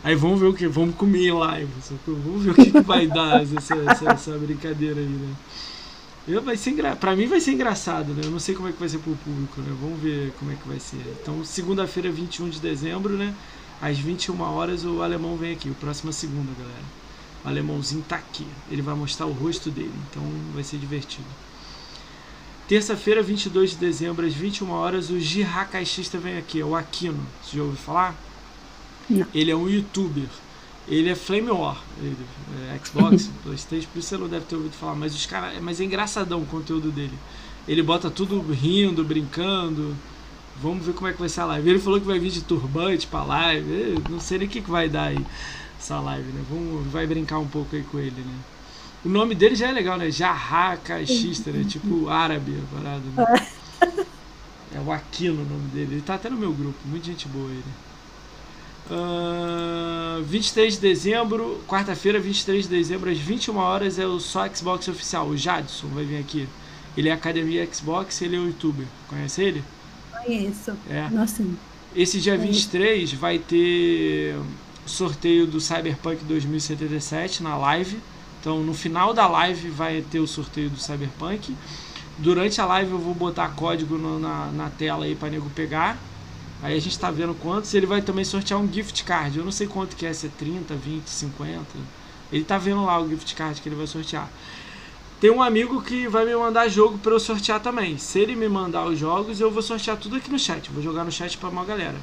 [0.03, 0.67] Aí vamos ver o que?
[0.67, 2.15] Vamos comer em live, sacou?
[2.17, 5.35] Vamos ver o que, que vai dar essa, essa, essa brincadeira aí, né?
[6.27, 6.97] Eu, vai ser engra...
[6.97, 8.23] Pra mim vai ser engraçado, né?
[8.25, 9.77] Eu não sei como é que vai ser pro público, né?
[9.81, 11.03] Vamos ver como é que vai ser.
[11.21, 13.35] Então, segunda-feira, 21 de dezembro, né?
[13.81, 15.69] Às 21 horas, o alemão vem aqui.
[15.69, 16.85] O próximo segunda, galera.
[17.45, 18.47] O alemãozinho tá aqui.
[18.71, 20.23] Ele vai mostrar o rosto dele, então
[20.55, 21.27] vai ser divertido.
[22.67, 27.23] Terça-feira, 22 de dezembro, às 21 horas, o Jihá Caixista vem aqui, é o Aquino.
[27.43, 28.19] Você já ouviu falar?
[29.11, 29.27] Não.
[29.35, 30.29] Ele é um youtuber.
[30.87, 32.17] Ele é Flame War, ele,
[32.71, 35.81] é Xbox, Playstation, por isso você não deve ter ouvido falar, mas os cara, mas
[35.81, 37.15] é engraçadão o conteúdo dele.
[37.67, 39.97] Ele bota tudo rindo, brincando.
[40.61, 41.71] Vamos ver como é que vai ser a live.
[41.71, 43.71] Ele falou que vai vir de turbante pra live.
[43.73, 45.27] Eu não sei nem o que, que vai dar aí
[45.81, 46.45] essa live, né?
[46.49, 48.35] Vamos, vai brincar um pouco aí com ele, né?
[49.05, 50.11] O nome dele já é legal, né?
[50.11, 51.65] Jarra Caixista, né?
[51.65, 53.49] Tipo árabe a parada, né?
[54.75, 55.95] É o Aquino o nome dele.
[55.95, 57.65] Ele tá até no meu grupo, muita gente boa ele.
[58.91, 64.89] Uh, 23 de dezembro, quarta-feira, 23 de dezembro, às 21 horas, é o Só Xbox
[64.89, 65.27] Oficial.
[65.29, 66.49] O Jadson vai vir aqui.
[66.97, 68.87] Ele é Academia Xbox, ele é o youtuber.
[69.09, 69.65] Conhece ele?
[70.13, 70.73] Conheço.
[70.89, 71.09] É.
[71.11, 71.45] Nossa,
[71.97, 74.37] Esse dia 23 vai ter
[74.87, 77.99] sorteio do Cyberpunk 2077 na live.
[78.41, 81.55] Então, no final da live vai ter o sorteio do Cyberpunk.
[82.19, 85.99] Durante a live eu vou botar código no- na, na tela aí para nego pegar.
[86.65, 87.75] Aí a gente tá vendo quantos.
[87.75, 89.37] Ele vai também sortear um gift card.
[89.37, 91.61] Eu não sei quanto que é, se é 30, 20, 50.
[92.33, 94.31] Ele tá vendo lá o gift card que ele vai sortear.
[95.21, 97.99] Tem um amigo que vai me mandar jogo para eu sortear também.
[97.99, 100.71] Se ele me mandar os jogos, eu vou sortear tudo aqui no chat.
[100.71, 101.97] Vou jogar no chat pra uma galera.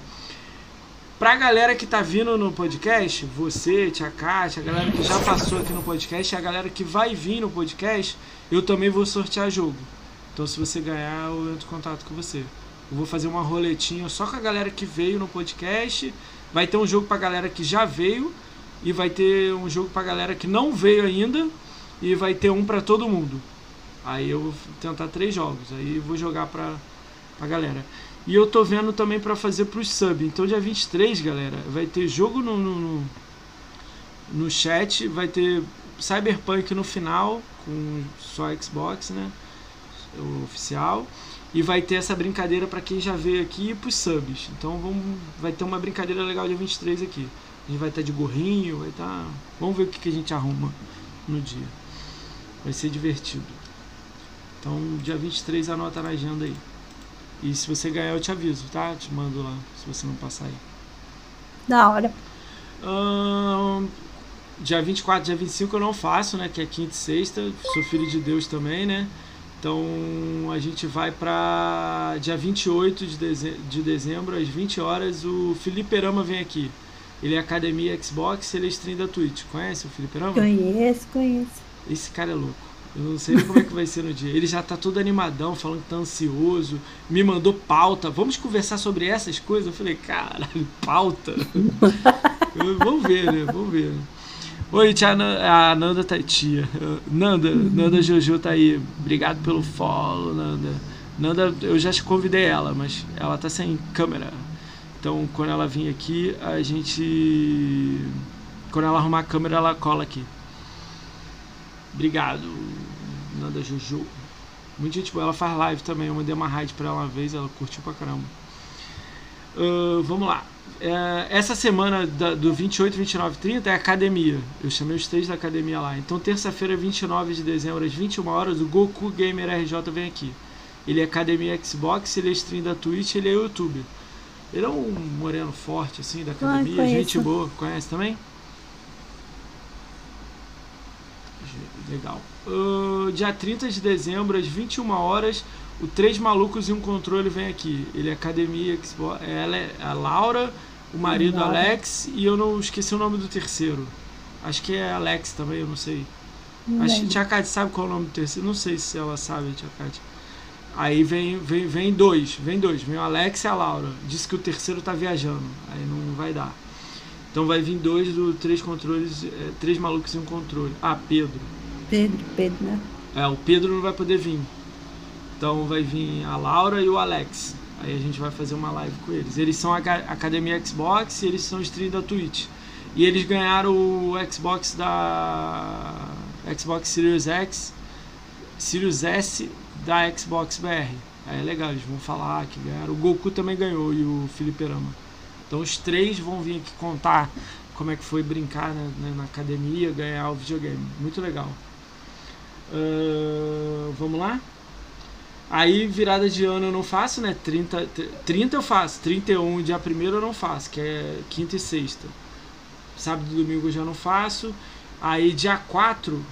[1.17, 5.57] Pra galera que tá vindo no podcast, você, Tia Kátia, a galera que já passou
[5.57, 8.15] aqui no podcast a galera que vai vir no podcast,
[8.51, 9.77] eu também vou sortear jogo.
[10.33, 12.43] Então se você ganhar, eu entro em contato com você.
[12.91, 16.13] Eu vou fazer uma roletinha só com a galera que veio no podcast.
[16.53, 18.33] Vai ter um jogo pra galera que já veio
[18.83, 21.47] e vai ter um jogo pra galera que não veio ainda
[22.01, 23.41] e vai ter um pra todo mundo.
[24.03, 25.71] Aí eu vou tentar três jogos.
[25.71, 26.75] Aí eu vou jogar pra,
[27.37, 27.85] pra galera.
[28.27, 30.25] E eu tô vendo também pra fazer pros sub.
[30.25, 33.05] Então dia 23, galera, vai ter jogo no, no, no,
[34.33, 35.63] no chat, vai ter
[35.97, 39.31] Cyberpunk no final, com só Xbox, né?
[40.17, 41.07] O oficial.
[41.53, 44.49] E vai ter essa brincadeira pra quem já veio aqui e pros subs.
[44.57, 45.03] Então vamos,
[45.39, 47.27] vai ter uma brincadeira legal dia 23 aqui.
[47.67, 49.25] A gente vai estar de gorrinho, vai estar.
[49.59, 50.73] Vamos ver o que, que a gente arruma
[51.27, 51.67] no dia.
[52.63, 53.43] Vai ser divertido.
[54.59, 56.55] Então, dia 23 anota na agenda aí.
[57.43, 58.95] E se você ganhar, eu te aviso, tá?
[58.95, 60.53] Te mando lá, se você não passar aí.
[61.67, 62.13] da hora.
[62.83, 63.87] Ahn,
[64.59, 66.49] dia 24, dia 25 eu não faço, né?
[66.49, 67.51] Que é quinta e sexta.
[67.73, 69.07] Sou filho de Deus também, né?
[69.61, 75.23] Então a gente vai pra dia 28 de, deze de dezembro, às 20 horas.
[75.23, 76.71] O Felipe Rama vem aqui.
[77.21, 79.43] Ele é Academia Xbox, ele é stream da Twitch.
[79.51, 80.33] Conhece o Felipe Rama?
[80.33, 81.61] Conheço, conheço.
[81.87, 82.55] Esse cara é louco.
[82.95, 84.31] Eu não sei como é que vai ser no dia.
[84.35, 86.81] Ele já tá todo animadão, falando que tá ansioso.
[87.07, 88.09] Me mandou pauta.
[88.09, 89.67] Vamos conversar sobre essas coisas?
[89.67, 91.35] Eu falei, caralho, pauta?
[92.79, 93.45] Vamos ver, né?
[93.45, 93.93] Vamos ver.
[94.71, 96.67] Oi, tia Nan- a Nanda tá tia.
[97.11, 98.81] Nanda, Nanda Jojo tá aí.
[98.99, 100.69] Obrigado pelo follow, Nanda.
[101.19, 104.31] Nanda, eu já te convidei ela, mas ela tá sem câmera.
[104.99, 107.99] Então, quando ela vir aqui, a gente.
[108.71, 110.23] Quando ela arrumar a câmera, ela cola aqui.
[111.93, 112.47] Obrigado,
[113.39, 114.05] Nanda Jojo.
[114.79, 115.23] Muita gente boa.
[115.25, 116.07] Ela faz live também.
[116.07, 118.23] Eu mandei uma raid pra ela uma vez, ela curtiu pra caramba.
[119.57, 120.45] Ah, vamos lá.
[120.79, 124.39] É, essa semana da- do 28, 29 e 30 é academia.
[124.63, 125.95] Eu chamei os três da academia lá.
[125.97, 130.33] Então, terça-feira, 29 de dezembro, às 21 horas, o Goku Gamer RJ vem aqui.
[130.87, 133.83] Ele é academia Xbox, ele é stream da Twitch, ele é youtuber.
[134.51, 136.93] Ele é um moreno forte, assim, da academia, conheço.
[136.95, 137.47] gente boa.
[137.57, 138.17] Conhece também?
[141.89, 142.21] Legal.
[142.47, 145.43] Ah, dia 30 de dezembro, às 21 horas,
[145.81, 147.87] o Três Malucos e um Controle vem aqui.
[147.93, 149.21] Ele é Academia Xbox.
[149.23, 150.53] Ela é a Laura,
[150.93, 151.57] o marido Laura.
[151.57, 153.87] Alex e eu não esqueci o nome do terceiro.
[154.43, 156.05] Acho que é Alex também, eu não sei.
[156.67, 157.07] Não Acho que.
[157.07, 158.47] Tia Kate sabe qual é o nome do terceiro.
[158.47, 159.99] Não sei se ela sabe, Tia Kate.
[160.77, 163.89] Aí vem, vem, vem dois, vem dois, vem o Alex e a Laura.
[164.07, 166.53] Disse que o terceiro tá viajando, aí não vai dar.
[167.31, 170.73] Então vai vir dois do três controles, é, três malucos e um controle.
[170.81, 171.39] Ah, Pedro.
[171.89, 172.79] Pedro, Pedro, né?
[173.15, 174.39] É, o Pedro não vai poder vir.
[175.41, 177.55] Então vai vir a Laura e o Alex.
[177.81, 179.39] Aí a gente vai fazer uma live com eles.
[179.39, 182.45] Eles são a Aca- Academia Xbox e eles são stream da Twitch.
[182.95, 186.09] E eles ganharam o Xbox da
[186.55, 187.73] Xbox Series X,
[188.59, 189.49] Series S
[189.83, 190.93] da Xbox BR.
[191.25, 192.93] Aí é legal, eles vão falar que ganharam.
[192.93, 194.93] O Goku também ganhou e o Felipe Rama.
[195.47, 197.27] Então os três vão vir aqui contar
[197.73, 200.85] como é que foi brincar né, na academia, ganhar o videogame.
[200.99, 201.49] Muito legal.
[202.71, 204.39] Ahn, vamos lá?
[205.53, 207.35] Aí, virada de ano eu não faço, né?
[207.43, 207.85] 30,
[208.25, 212.07] 30 eu faço, 31, dia 1 eu não faço, que é quinta e sexta.
[212.95, 214.55] Sábado e domingo eu já não faço.
[215.01, 216.23] Aí dia 4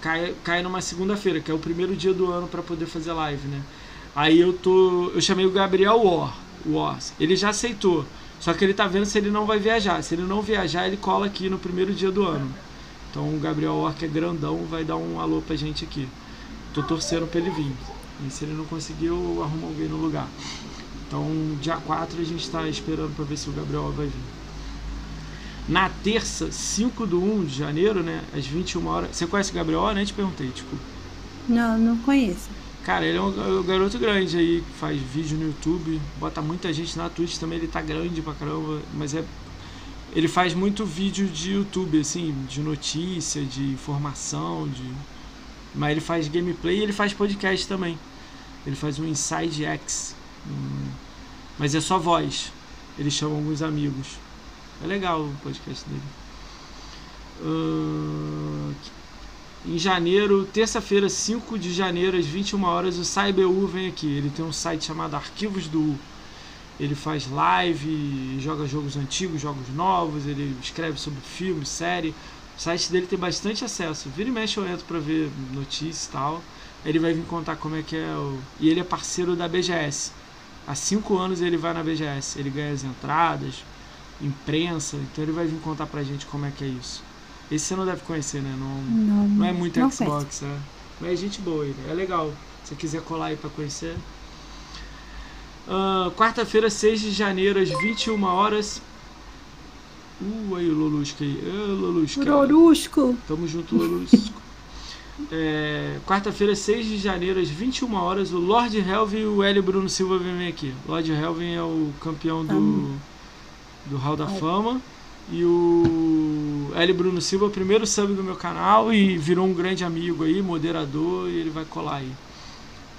[0.00, 3.48] cai, cai numa segunda-feira, que é o primeiro dia do ano para poder fazer live,
[3.48, 3.60] né?
[4.14, 5.10] Aí eu tô.
[5.14, 6.36] Eu chamei o Gabriel War,
[6.66, 6.98] War.
[7.18, 8.04] Ele já aceitou.
[8.38, 10.00] Só que ele tá vendo se ele não vai viajar.
[10.02, 12.52] Se ele não viajar, ele cola aqui no primeiro dia do ano.
[13.10, 16.08] Então o Gabriel War, que é grandão, vai dar um alô pra gente aqui.
[16.72, 17.72] Tô torcendo pra ele vir.
[18.26, 20.28] E se ele não conseguir, eu arrumo alguém no lugar.
[21.06, 21.26] Então,
[21.60, 24.42] dia 4 a gente está esperando para ver se o Gabriel vai vir.
[25.68, 28.22] Na terça, 5 do 1 de janeiro, né?
[28.36, 29.16] Às 21 horas.
[29.16, 29.92] Você conhece o Gabriel?
[29.94, 30.76] Nem te perguntei, tipo.
[31.48, 32.48] Não, não conheço.
[32.84, 36.98] Cara, ele é um, um garoto grande aí, faz vídeo no YouTube, bota muita gente
[36.98, 39.24] na Twitch também, ele tá grande pra caramba, mas é.
[40.14, 44.82] Ele faz muito vídeo de YouTube, assim, de notícia, de informação, de.
[45.74, 47.96] Mas ele faz gameplay e ele faz podcast também.
[48.66, 50.14] Ele faz um Inside X.
[50.48, 50.90] Um...
[51.58, 52.52] Mas é só voz.
[52.98, 54.18] Ele chama alguns amigos.
[54.82, 56.02] É legal o podcast dele.
[57.40, 58.74] Uh,
[59.64, 64.06] em janeiro, terça-feira, 5 de janeiro, às 21 horas, o CyberU vem aqui.
[64.06, 65.98] Ele tem um site chamado Arquivos do U.
[66.80, 72.14] Ele faz live, joga jogos antigos, jogos novos, ele escreve sobre filme, série.
[72.58, 74.08] O site dele tem bastante acesso.
[74.08, 76.42] Vira e mexe eu entro pra ver notícias e tal.
[76.84, 78.38] Ele vai vir contar como é que é o.
[78.58, 80.12] E ele é parceiro da BGS.
[80.66, 82.38] Há cinco anos ele vai na BGS.
[82.38, 83.64] Ele ganha as entradas,
[84.20, 87.02] imprensa, então ele vai vir contar pra gente como é que é isso.
[87.50, 88.54] Esse você não deve conhecer, né?
[88.58, 90.58] Não, não, não é muito Xbox, é.
[91.00, 92.32] Mas é gente boa ele, é legal.
[92.64, 93.96] Se quiser colar aí pra conhecer.
[95.66, 98.80] Uh, Quarta-feira, 6 de janeiro, às 21 horas.
[100.20, 101.42] Uh, aí o Lolusco aí.
[101.44, 102.24] Uh, Lolusco.
[102.24, 103.16] Lolusco.
[103.26, 104.41] Tamo junto, Lolusco.
[105.30, 109.88] É, Quarta-feira, 6 de janeiro, às 21 horas, o Lord Helvin e o Hélio Bruno
[109.88, 110.74] Silva vêm aqui.
[110.86, 112.98] Lord Helvin é o campeão do
[113.86, 114.80] do Hall da Fama.
[115.30, 116.92] E o L.
[116.92, 121.34] Bruno Silva, primeiro sub do meu canal e virou um grande amigo aí, moderador, e
[121.34, 122.10] ele vai colar aí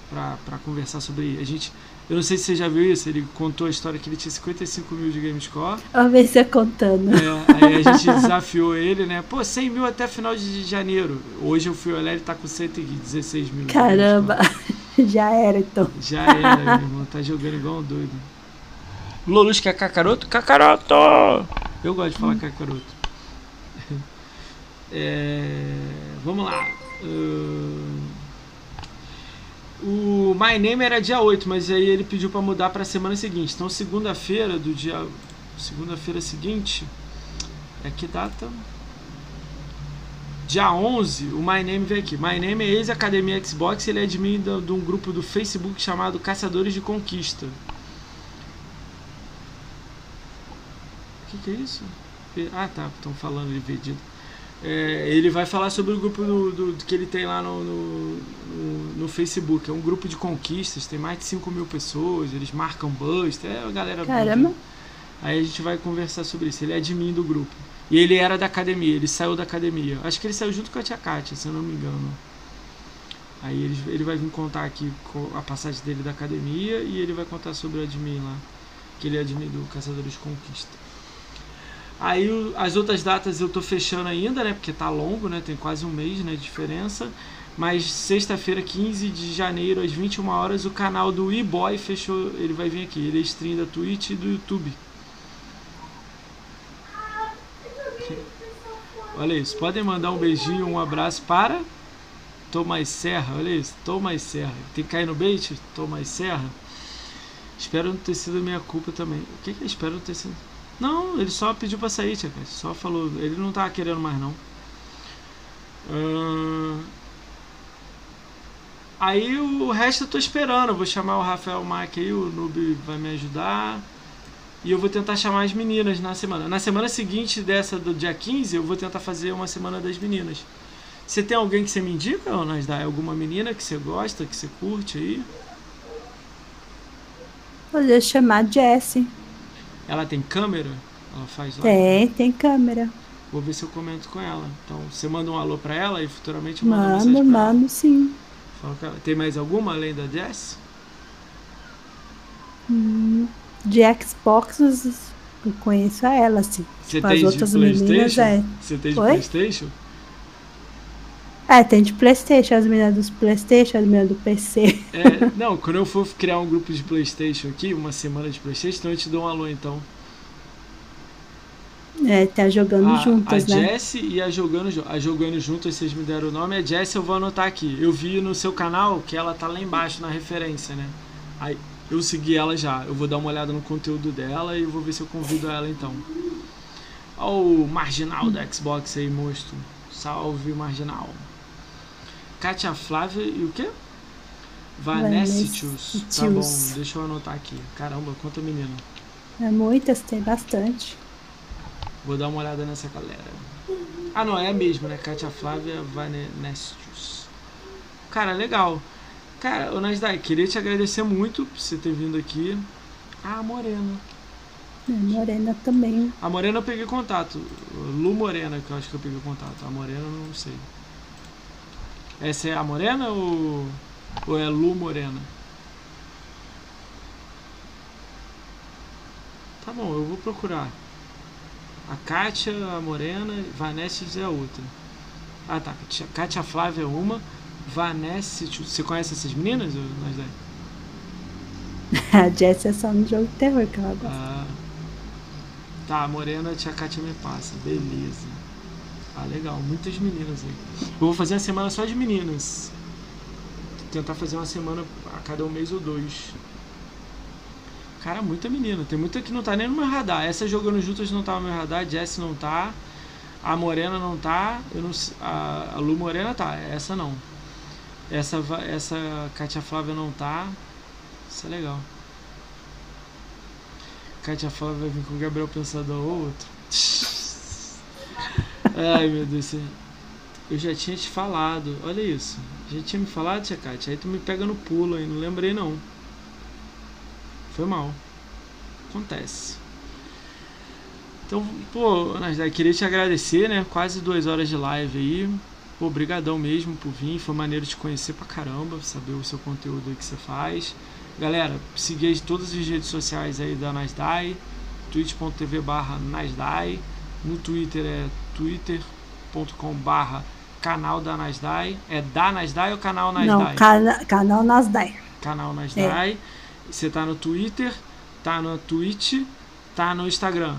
[0.10, 1.38] pra conversar sobre.
[1.40, 1.72] A gente.
[2.09, 4.31] Eu não sei se você já viu isso, ele contou a história que ele tinha
[4.31, 5.80] 55 mil de Gamescore.
[5.93, 7.09] A ver se é contando.
[7.13, 9.23] É, aí a gente desafiou ele, né?
[9.30, 11.21] Pô, 100 mil até final de janeiro.
[11.41, 13.67] Hoje eu fui olhar, ele tá com 116 mil.
[13.67, 14.38] Caramba,
[14.99, 15.89] já era então.
[16.01, 17.05] Já era, meu irmão.
[17.05, 18.11] Tá jogando igual um doido.
[19.25, 20.27] Lolus que é cacaroto?
[20.27, 20.93] Cacaroto!
[21.81, 22.39] Eu gosto de falar hum.
[22.39, 23.03] cacaroto.
[24.95, 25.73] É,
[26.23, 26.67] vamos lá.
[27.01, 27.82] Uh,
[29.84, 33.15] o My Name era dia 8, mas aí ele pediu para mudar para a semana
[33.15, 33.53] seguinte.
[33.53, 35.05] Então, segunda-feira do dia.
[35.57, 36.85] Segunda-feira seguinte.
[37.84, 38.49] É que data?
[40.47, 42.18] Dia 11, o My Name veio aqui.
[42.18, 43.88] My Name é ex-academia Xbox.
[43.88, 47.47] Ele é admin de um grupo do Facebook chamado Caçadores de Conquista.
[51.34, 51.84] que, que é isso?
[52.53, 53.97] Ah, tá, estão falando de pedido.
[54.64, 58.15] É, ele vai falar sobre o grupo do, do, que ele tem lá no, no,
[58.15, 59.69] no, no, Facebook.
[59.69, 63.61] É um grupo de conquistas, tem mais de 5 mil pessoas, eles marcam bust, é
[63.68, 64.06] a galera.
[64.06, 64.53] Caramba!
[65.22, 66.64] Aí a gente vai conversar sobre isso.
[66.64, 67.53] Ele é admin do grupo.
[67.91, 69.99] E ele era da academia, ele saiu da academia.
[70.03, 72.14] Acho que ele saiu junto com a tia Kátia, se eu não me engano.
[73.41, 74.91] Aí ele, ele vai vir contar aqui
[75.35, 78.38] a passagem dele da academia e ele vai contar sobre o admin lá.
[78.99, 80.82] Que ele é admin do Caçadores de Conquista.
[82.03, 84.51] Aí as outras datas eu tô fechando ainda, né?
[84.51, 85.41] Porque tá longo, né?
[85.43, 86.35] Tem quase um mês, né?
[86.35, 87.09] Diferença.
[87.57, 92.27] Mas sexta-feira, 15 de janeiro, às 21 horas, o canal do e-boy fechou.
[92.38, 92.99] Ele vai vir aqui.
[92.99, 94.73] Ele é stream da Twitch e do YouTube.
[99.17, 99.55] Olha isso.
[99.55, 101.61] Podem mandar um beijinho, um abraço para
[102.51, 103.35] Tomás Serra.
[103.38, 103.75] Olha isso.
[103.85, 104.53] Tomás Serra.
[104.75, 105.57] Tem que cair no bait?
[105.73, 106.49] Tomás Serra.
[107.57, 109.19] Espero não ter sido minha culpa também.
[109.19, 110.35] O que, que é espero não ter sido?
[110.84, 113.07] Não, ele só pediu pra sair, tia Só falou.
[113.18, 114.34] Ele não tava querendo mais, não.
[115.89, 116.84] Uh...
[118.99, 120.72] Aí o resto eu tô esperando.
[120.72, 123.80] Eu vou chamar o Rafael Mack aí, o Noob vai me ajudar.
[124.65, 126.49] E eu vou tentar chamar as meninas na semana.
[126.49, 130.45] Na semana seguinte dessa do dia 15, eu vou tentar fazer uma semana das meninas.
[131.07, 132.84] Você tem alguém que você me indica, nós dá?
[132.84, 135.23] Alguma menina que você gosta, que você curte aí?
[137.72, 139.07] Podia chamar Jessie.
[139.88, 140.69] Ela tem câmera?
[141.15, 141.64] Ela faz lá?
[141.64, 142.89] Tem, tem câmera.
[143.31, 144.45] Vou ver se eu comento com ela.
[144.65, 147.69] Então, você manda um alô pra ela e futuramente eu mando mensagem pra mando, ela.
[147.69, 148.14] sim.
[149.03, 150.57] Tem mais alguma além da Jess?
[152.69, 153.27] Hum,
[153.65, 154.60] de Xbox,
[155.45, 156.65] eu conheço a ela, sim.
[156.84, 158.22] Você tipo, tem as outras de Playstation?
[158.22, 158.43] É.
[158.61, 159.07] Você tem de Oi?
[159.07, 159.68] Playstation?
[161.48, 164.80] É, tem de Playstation, as meninas do Playstation, as meninas do PC.
[164.94, 168.78] É, não, quando eu for criar um grupo de Playstation aqui, uma semana de Playstation,
[168.80, 169.80] então eu te dou um alô então.
[172.06, 173.70] É, tá jogando a, juntas, a né?
[173.70, 176.56] Jessie e a jogando, a jogando juntas, vocês me deram o nome.
[176.56, 177.78] A Jessie eu vou anotar aqui.
[177.80, 180.88] Eu vi no seu canal que ela tá lá embaixo na referência, né?
[181.40, 181.57] Aí
[181.91, 182.84] eu segui ela já.
[182.86, 185.70] Eu vou dar uma olhada no conteúdo dela e vou ver se eu convido ela
[185.70, 185.94] então.
[187.18, 189.56] Ó o marginal da Xbox aí, monstro.
[189.91, 191.10] Salve, marginal.
[192.44, 193.70] Kátia Flávia e o quê?
[194.80, 196.03] Vanessitius.
[196.14, 196.41] Tá bom,
[196.76, 197.57] deixa eu anotar aqui.
[197.74, 198.76] Caramba, quanta menina.
[199.40, 200.98] É muitas, tem bastante.
[202.03, 203.32] Vou dar uma olhada nessa galera.
[204.14, 204.98] Ah, não, é a mesma, né?
[204.98, 207.28] Kátia Flávia Vanestius.
[208.11, 208.82] Cara, legal.
[209.40, 212.57] Cara, ô Nasdaq, queria te agradecer muito por você ter vindo aqui.
[213.24, 213.98] Ah, a Morena.
[214.90, 216.11] É, Morena também.
[216.22, 217.41] A Morena eu peguei contato.
[217.74, 219.65] Lu Morena, que eu acho que eu peguei contato.
[219.65, 220.52] A Morena eu não sei.
[222.24, 223.68] Essa é a Morena ou,
[224.26, 225.20] ou é Lu Morena?
[229.66, 230.70] Tá bom, eu vou procurar.
[231.91, 234.64] A Kátia, a Morena, Vanessa é a outra.
[235.50, 235.74] Ah tá,
[236.14, 237.22] Kátia Flávia é uma,
[237.68, 238.45] Vanessa.
[238.45, 239.74] Você conhece essas meninas?
[242.14, 244.08] a Jessie é só no jogo de terror que ela gosta.
[244.08, 244.48] Ah,
[245.90, 247.54] tá, a Morena, a tia Kátia me passa.
[247.66, 248.32] Beleza.
[249.15, 250.53] Ah, legal, muitas meninas aí.
[250.81, 252.72] Eu vou fazer uma semana só de meninas.
[253.91, 254.84] Tentar fazer uma semana
[255.15, 256.34] a cada um mês ou dois.
[258.03, 258.84] Cara, muita menina.
[258.84, 260.26] Tem muita que não tá nem no meu radar.
[260.26, 261.88] Essa jogando juntas não tá no meu radar.
[261.88, 262.73] Jess não tá.
[263.44, 264.60] A Morena não tá.
[264.73, 264.91] Eu não,
[265.22, 266.56] a, a Lu Morena tá.
[266.56, 267.14] Essa não.
[268.11, 270.48] Essa, essa Katia Flávia não tá.
[271.30, 271.80] Isso é legal.
[274.23, 276.48] Katia Flávia vai vir com o Gabriel Pensador ou outro.
[278.76, 279.56] Ai meu Deus.
[280.49, 281.76] Eu já tinha te falado.
[281.84, 282.38] Olha isso.
[282.72, 283.91] Já tinha me falado, tia Katia.
[283.91, 285.06] Aí tu me pega no pulo aí.
[285.06, 285.77] Não lembrei não.
[287.56, 287.94] Foi mal.
[288.90, 289.57] Acontece.
[291.26, 293.65] Então, pô, Nasdaq, queria te agradecer, né?
[293.72, 295.35] Quase duas horas de live aí.
[295.80, 297.19] Pô, brigadão mesmo por vir.
[297.19, 300.76] Foi maneiro te conhecer pra caramba, saber o seu conteúdo aí que você faz.
[301.19, 304.35] Galera, seguir todas as redes sociais aí da Nasdaq,
[304.91, 306.80] twitch.tv barra Nasdaq.
[307.23, 310.23] No Twitter é twitter.com barra
[310.64, 311.77] canal da Nasdaq.
[311.89, 313.49] É da Nasdaq ou canal Nasdaq?
[313.49, 314.95] Não, cana canal Nasdaq.
[315.22, 316.11] Canal Nasdaq.
[316.11, 316.18] É.
[316.72, 317.73] Você tá no Twitter,
[318.23, 319.26] tá no Twitch,
[319.76, 320.55] tá no Instagram.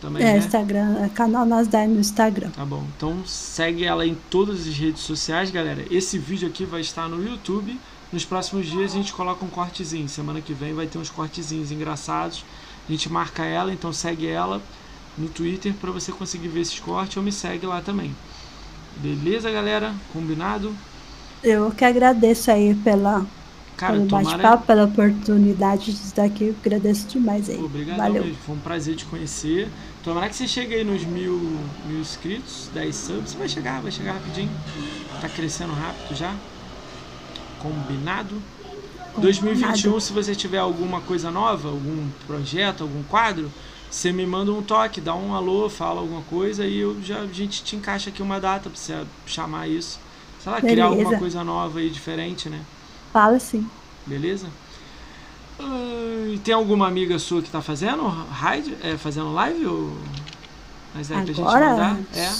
[0.00, 0.38] Também, é, né?
[0.38, 2.50] Instagram, é canal Nasdaq no Instagram.
[2.50, 2.84] Tá bom.
[2.96, 5.84] Então segue ela em todas as redes sociais, galera.
[5.90, 7.78] Esse vídeo aqui vai estar no YouTube.
[8.12, 10.08] Nos próximos dias a gente coloca um cortezinho.
[10.08, 12.44] Semana que vem vai ter uns cortezinhos engraçados.
[12.88, 14.60] A gente marca ela, então segue ela
[15.16, 18.14] no Twitter para você conseguir ver esses cortes ou me segue lá também.
[18.96, 19.94] Beleza, galera?
[20.12, 20.74] Combinado?
[21.42, 23.26] Eu que agradeço aí pela
[23.76, 24.28] Cara, pelo tomara...
[24.28, 26.44] bate-papo, pela oportunidade de estar aqui.
[26.44, 27.58] Eu agradeço demais aí.
[27.58, 28.24] Obrigado Valeu.
[28.24, 28.38] Mesmo.
[28.46, 29.68] Foi um prazer te conhecer.
[30.04, 33.30] Tomara que você chegue aí nos mil, mil inscritos, 10 subs.
[33.30, 34.50] Você vai chegar, vai chegar rapidinho.
[35.20, 36.34] Tá crescendo rápido já.
[37.60, 38.40] Combinado?
[39.14, 39.20] Combinado.
[39.20, 43.50] 2021, se você tiver alguma coisa nova, algum projeto, algum quadro,
[43.92, 47.26] você me manda um toque, dá um alô, fala alguma coisa e eu já, a
[47.26, 50.00] gente te encaixa aqui uma data pra você chamar isso.
[50.40, 50.74] Sei lá, Beleza.
[50.74, 52.62] criar alguma coisa nova e diferente, né?
[53.12, 53.68] Fala sim.
[54.06, 54.48] Beleza?
[55.60, 59.66] Uh, tem alguma amiga sua que tá fazendo raid, é, fazendo live?
[59.66, 59.98] Ou...
[60.94, 61.98] Mas é Agora, pra gente mandar?
[62.14, 62.32] É.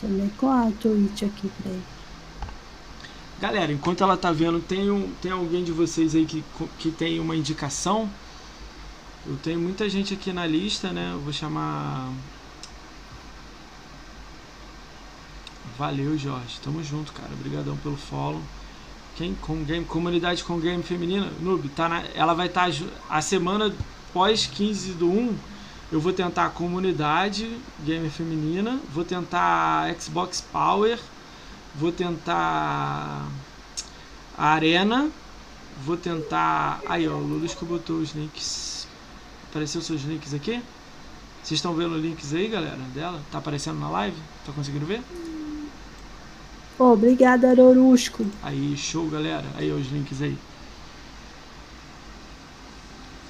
[0.00, 1.82] Também com a Twitch aqui pra ele.
[3.38, 6.42] Galera, enquanto ela tá vendo, tem, um, tem alguém de vocês aí que,
[6.78, 8.08] que tem uma indicação?
[9.28, 11.10] Eu tenho muita gente aqui na lista, né?
[11.12, 12.12] Eu vou chamar.
[15.76, 16.60] Valeu, Jorge.
[16.62, 17.32] Tamo junto, cara.
[17.32, 18.40] Obrigadão pelo follow.
[19.16, 23.22] Quem com game, comunidade com game feminina, noob, tá na, ela vai estar tá, a
[23.22, 23.74] semana
[24.12, 25.34] pós 15 do 1,
[25.90, 30.98] eu vou tentar comunidade game feminina, vou tentar Xbox Power,
[31.74, 33.26] vou tentar
[34.36, 35.10] a Arena,
[35.82, 38.75] vou tentar, aí ó, o Lulus que botou os links.
[39.56, 40.62] Apareceu seus links aqui?
[41.42, 43.18] Vocês estão vendo os links aí, galera, dela?
[43.32, 44.16] Tá aparecendo na live?
[44.44, 45.00] Tá conseguindo ver?
[46.78, 48.26] Obrigada, Arorusco.
[48.42, 49.46] Aí, show, galera.
[49.56, 50.36] Aí, os links aí.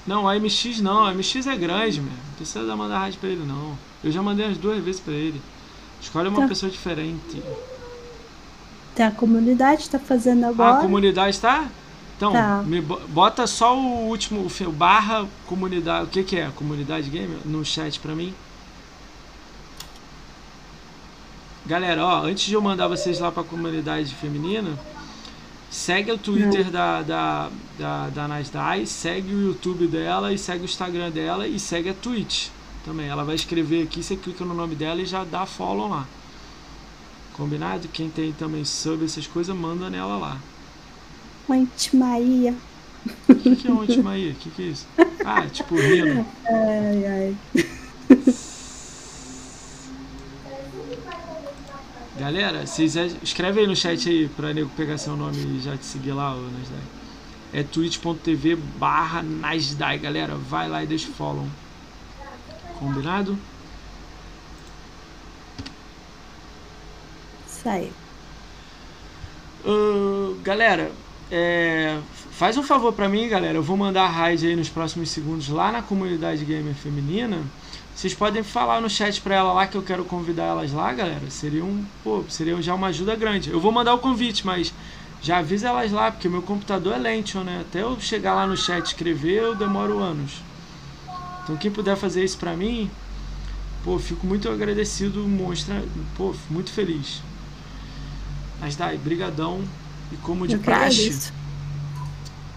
[0.05, 1.07] Não, a MX não.
[1.07, 2.11] A MX é grande, meu.
[2.11, 3.79] Não precisa mandar rádio pra ele, não.
[4.03, 5.41] Eu já mandei as duas vezes pra ele.
[6.01, 6.49] Escolhe uma tá.
[6.49, 7.41] pessoa diferente.
[8.97, 10.71] Tem a comunidade tá fazendo agora.
[10.71, 11.69] Ah, a comunidade tá?
[12.17, 12.63] Então, tá.
[12.65, 16.07] me bota só o último, o barra comunidade.
[16.07, 16.51] O que que é?
[16.55, 17.39] Comunidade Gamer?
[17.45, 18.35] No chat pra mim.
[21.67, 24.79] Galera, ó, antes de eu mandar vocês lá para a comunidade feminina,
[25.69, 30.65] segue o Twitter da, da, da, da Nasdaq, segue o YouTube dela e segue o
[30.65, 32.49] Instagram dela e segue a Twitch,
[32.85, 33.09] também.
[33.09, 36.07] Ela vai escrever aqui, você clica no nome dela e já dá follow lá.
[37.35, 37.89] Combinado?
[37.89, 40.39] Quem tem também sub, essas coisas, manda nela lá.
[41.49, 42.55] Monte Maria.
[43.29, 44.33] O que, que é Monte Maria?
[44.33, 44.87] O que, que é isso?
[45.25, 46.27] Ah, tipo rindo.
[46.45, 47.37] Ai, ai.
[52.19, 55.85] Galera, vocês escreve aí no chat aí pra nego pegar seu nome e já te
[55.85, 56.83] seguir lá, ô Nasdaq.
[57.53, 60.35] É twitch.tv barra Nasdaq, galera.
[60.35, 61.47] Vai lá e deixa o follow.
[62.79, 63.39] Combinado?
[67.47, 67.93] Isso aí.
[69.65, 70.91] Uh, galera,
[71.31, 71.99] é,
[72.31, 73.59] faz um favor pra mim, galera.
[73.59, 77.43] Eu vou mandar a raid aí nos próximos segundos lá na comunidade gamer feminina.
[77.95, 81.31] Vocês podem falar no chat pra ela lá que eu quero convidar elas lá, galera.
[81.31, 83.51] Seria um, pô, seria já uma ajuda grande.
[83.51, 84.73] Eu vou mandar o convite, mas
[85.23, 87.63] já avisa elas lá, porque meu computador é lento, né?
[87.63, 90.43] Até eu chegar lá no chat escrever, eu demoro anos.
[91.43, 92.91] Então quem puder fazer isso pra mim,
[93.83, 95.83] pô, fico muito agradecido, mostra,
[96.17, 97.23] pô, muito feliz.
[98.61, 99.63] Mas daí, brigadão.
[100.13, 101.33] E como de Eu praxe.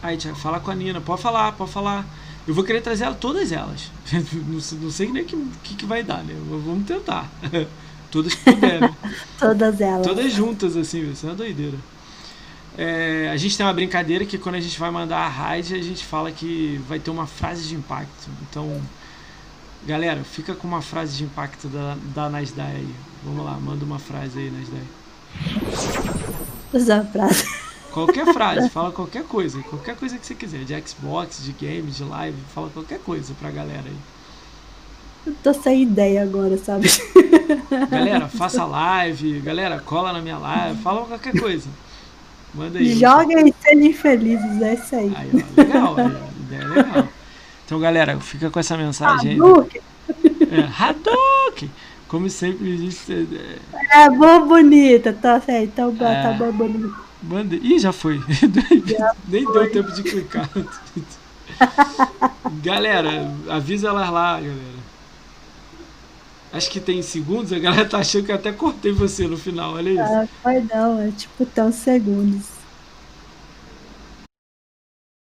[0.02, 1.02] Aí, Tia, fala com a Nina.
[1.02, 2.06] Pode falar, pode falar.
[2.48, 3.92] Eu vou querer trazer ela, todas elas.
[4.48, 6.36] não, sei- não sei nem o que, que, que vai dar, né?
[6.50, 7.30] Vamos tentar.
[8.10, 8.90] todas que puderem.
[9.38, 10.08] Todas elas.
[10.08, 11.78] Todas juntas, assim, isso é uma doideira.
[12.78, 15.82] É, a gente tem uma brincadeira que quando a gente vai mandar a raid, a
[15.82, 18.30] gente fala que vai ter uma frase de impacto.
[18.50, 18.82] Então,
[19.86, 22.96] galera, fica com uma frase de impacto da, da Nasdaq aí.
[23.24, 24.86] Vamos lá, manda uma frase aí, Nasdaq.
[26.74, 27.46] Essa frase.
[27.92, 32.04] Qualquer frase, fala qualquer coisa, qualquer coisa que você quiser, de Xbox, de games, de
[32.04, 33.98] live, fala qualquer coisa pra galera aí.
[35.26, 36.88] Eu tô sem ideia agora, sabe?
[37.92, 41.68] Galera, faça live, galera, cola na minha live, fala qualquer coisa.
[42.54, 42.96] Manda aí.
[42.96, 45.14] Joguem e sejam felizes, é isso aí.
[45.16, 47.08] Aí, ó, legal, aí, ó, ideia legal.
[47.66, 49.38] Então, galera, fica com essa mensagem aí.
[49.38, 49.82] Hadouken.
[50.52, 51.70] É, Hadouken!
[52.10, 53.26] Como sempre existe.
[53.94, 55.70] É, É boa bonita, tá certo.
[55.70, 56.24] Então, É.
[56.24, 56.90] tá boa bonita.
[57.24, 57.56] manda...
[57.56, 58.20] Ih, já foi.
[59.30, 60.50] Nem deu tempo de clicar.
[62.64, 64.80] galera, avisa elas lá, galera.
[66.52, 69.74] Acho que tem segundos, a galera tá achando que eu até cortei você no final,
[69.76, 70.02] olha isso.
[70.02, 72.46] Ah, foi não, é tipo tão segundos.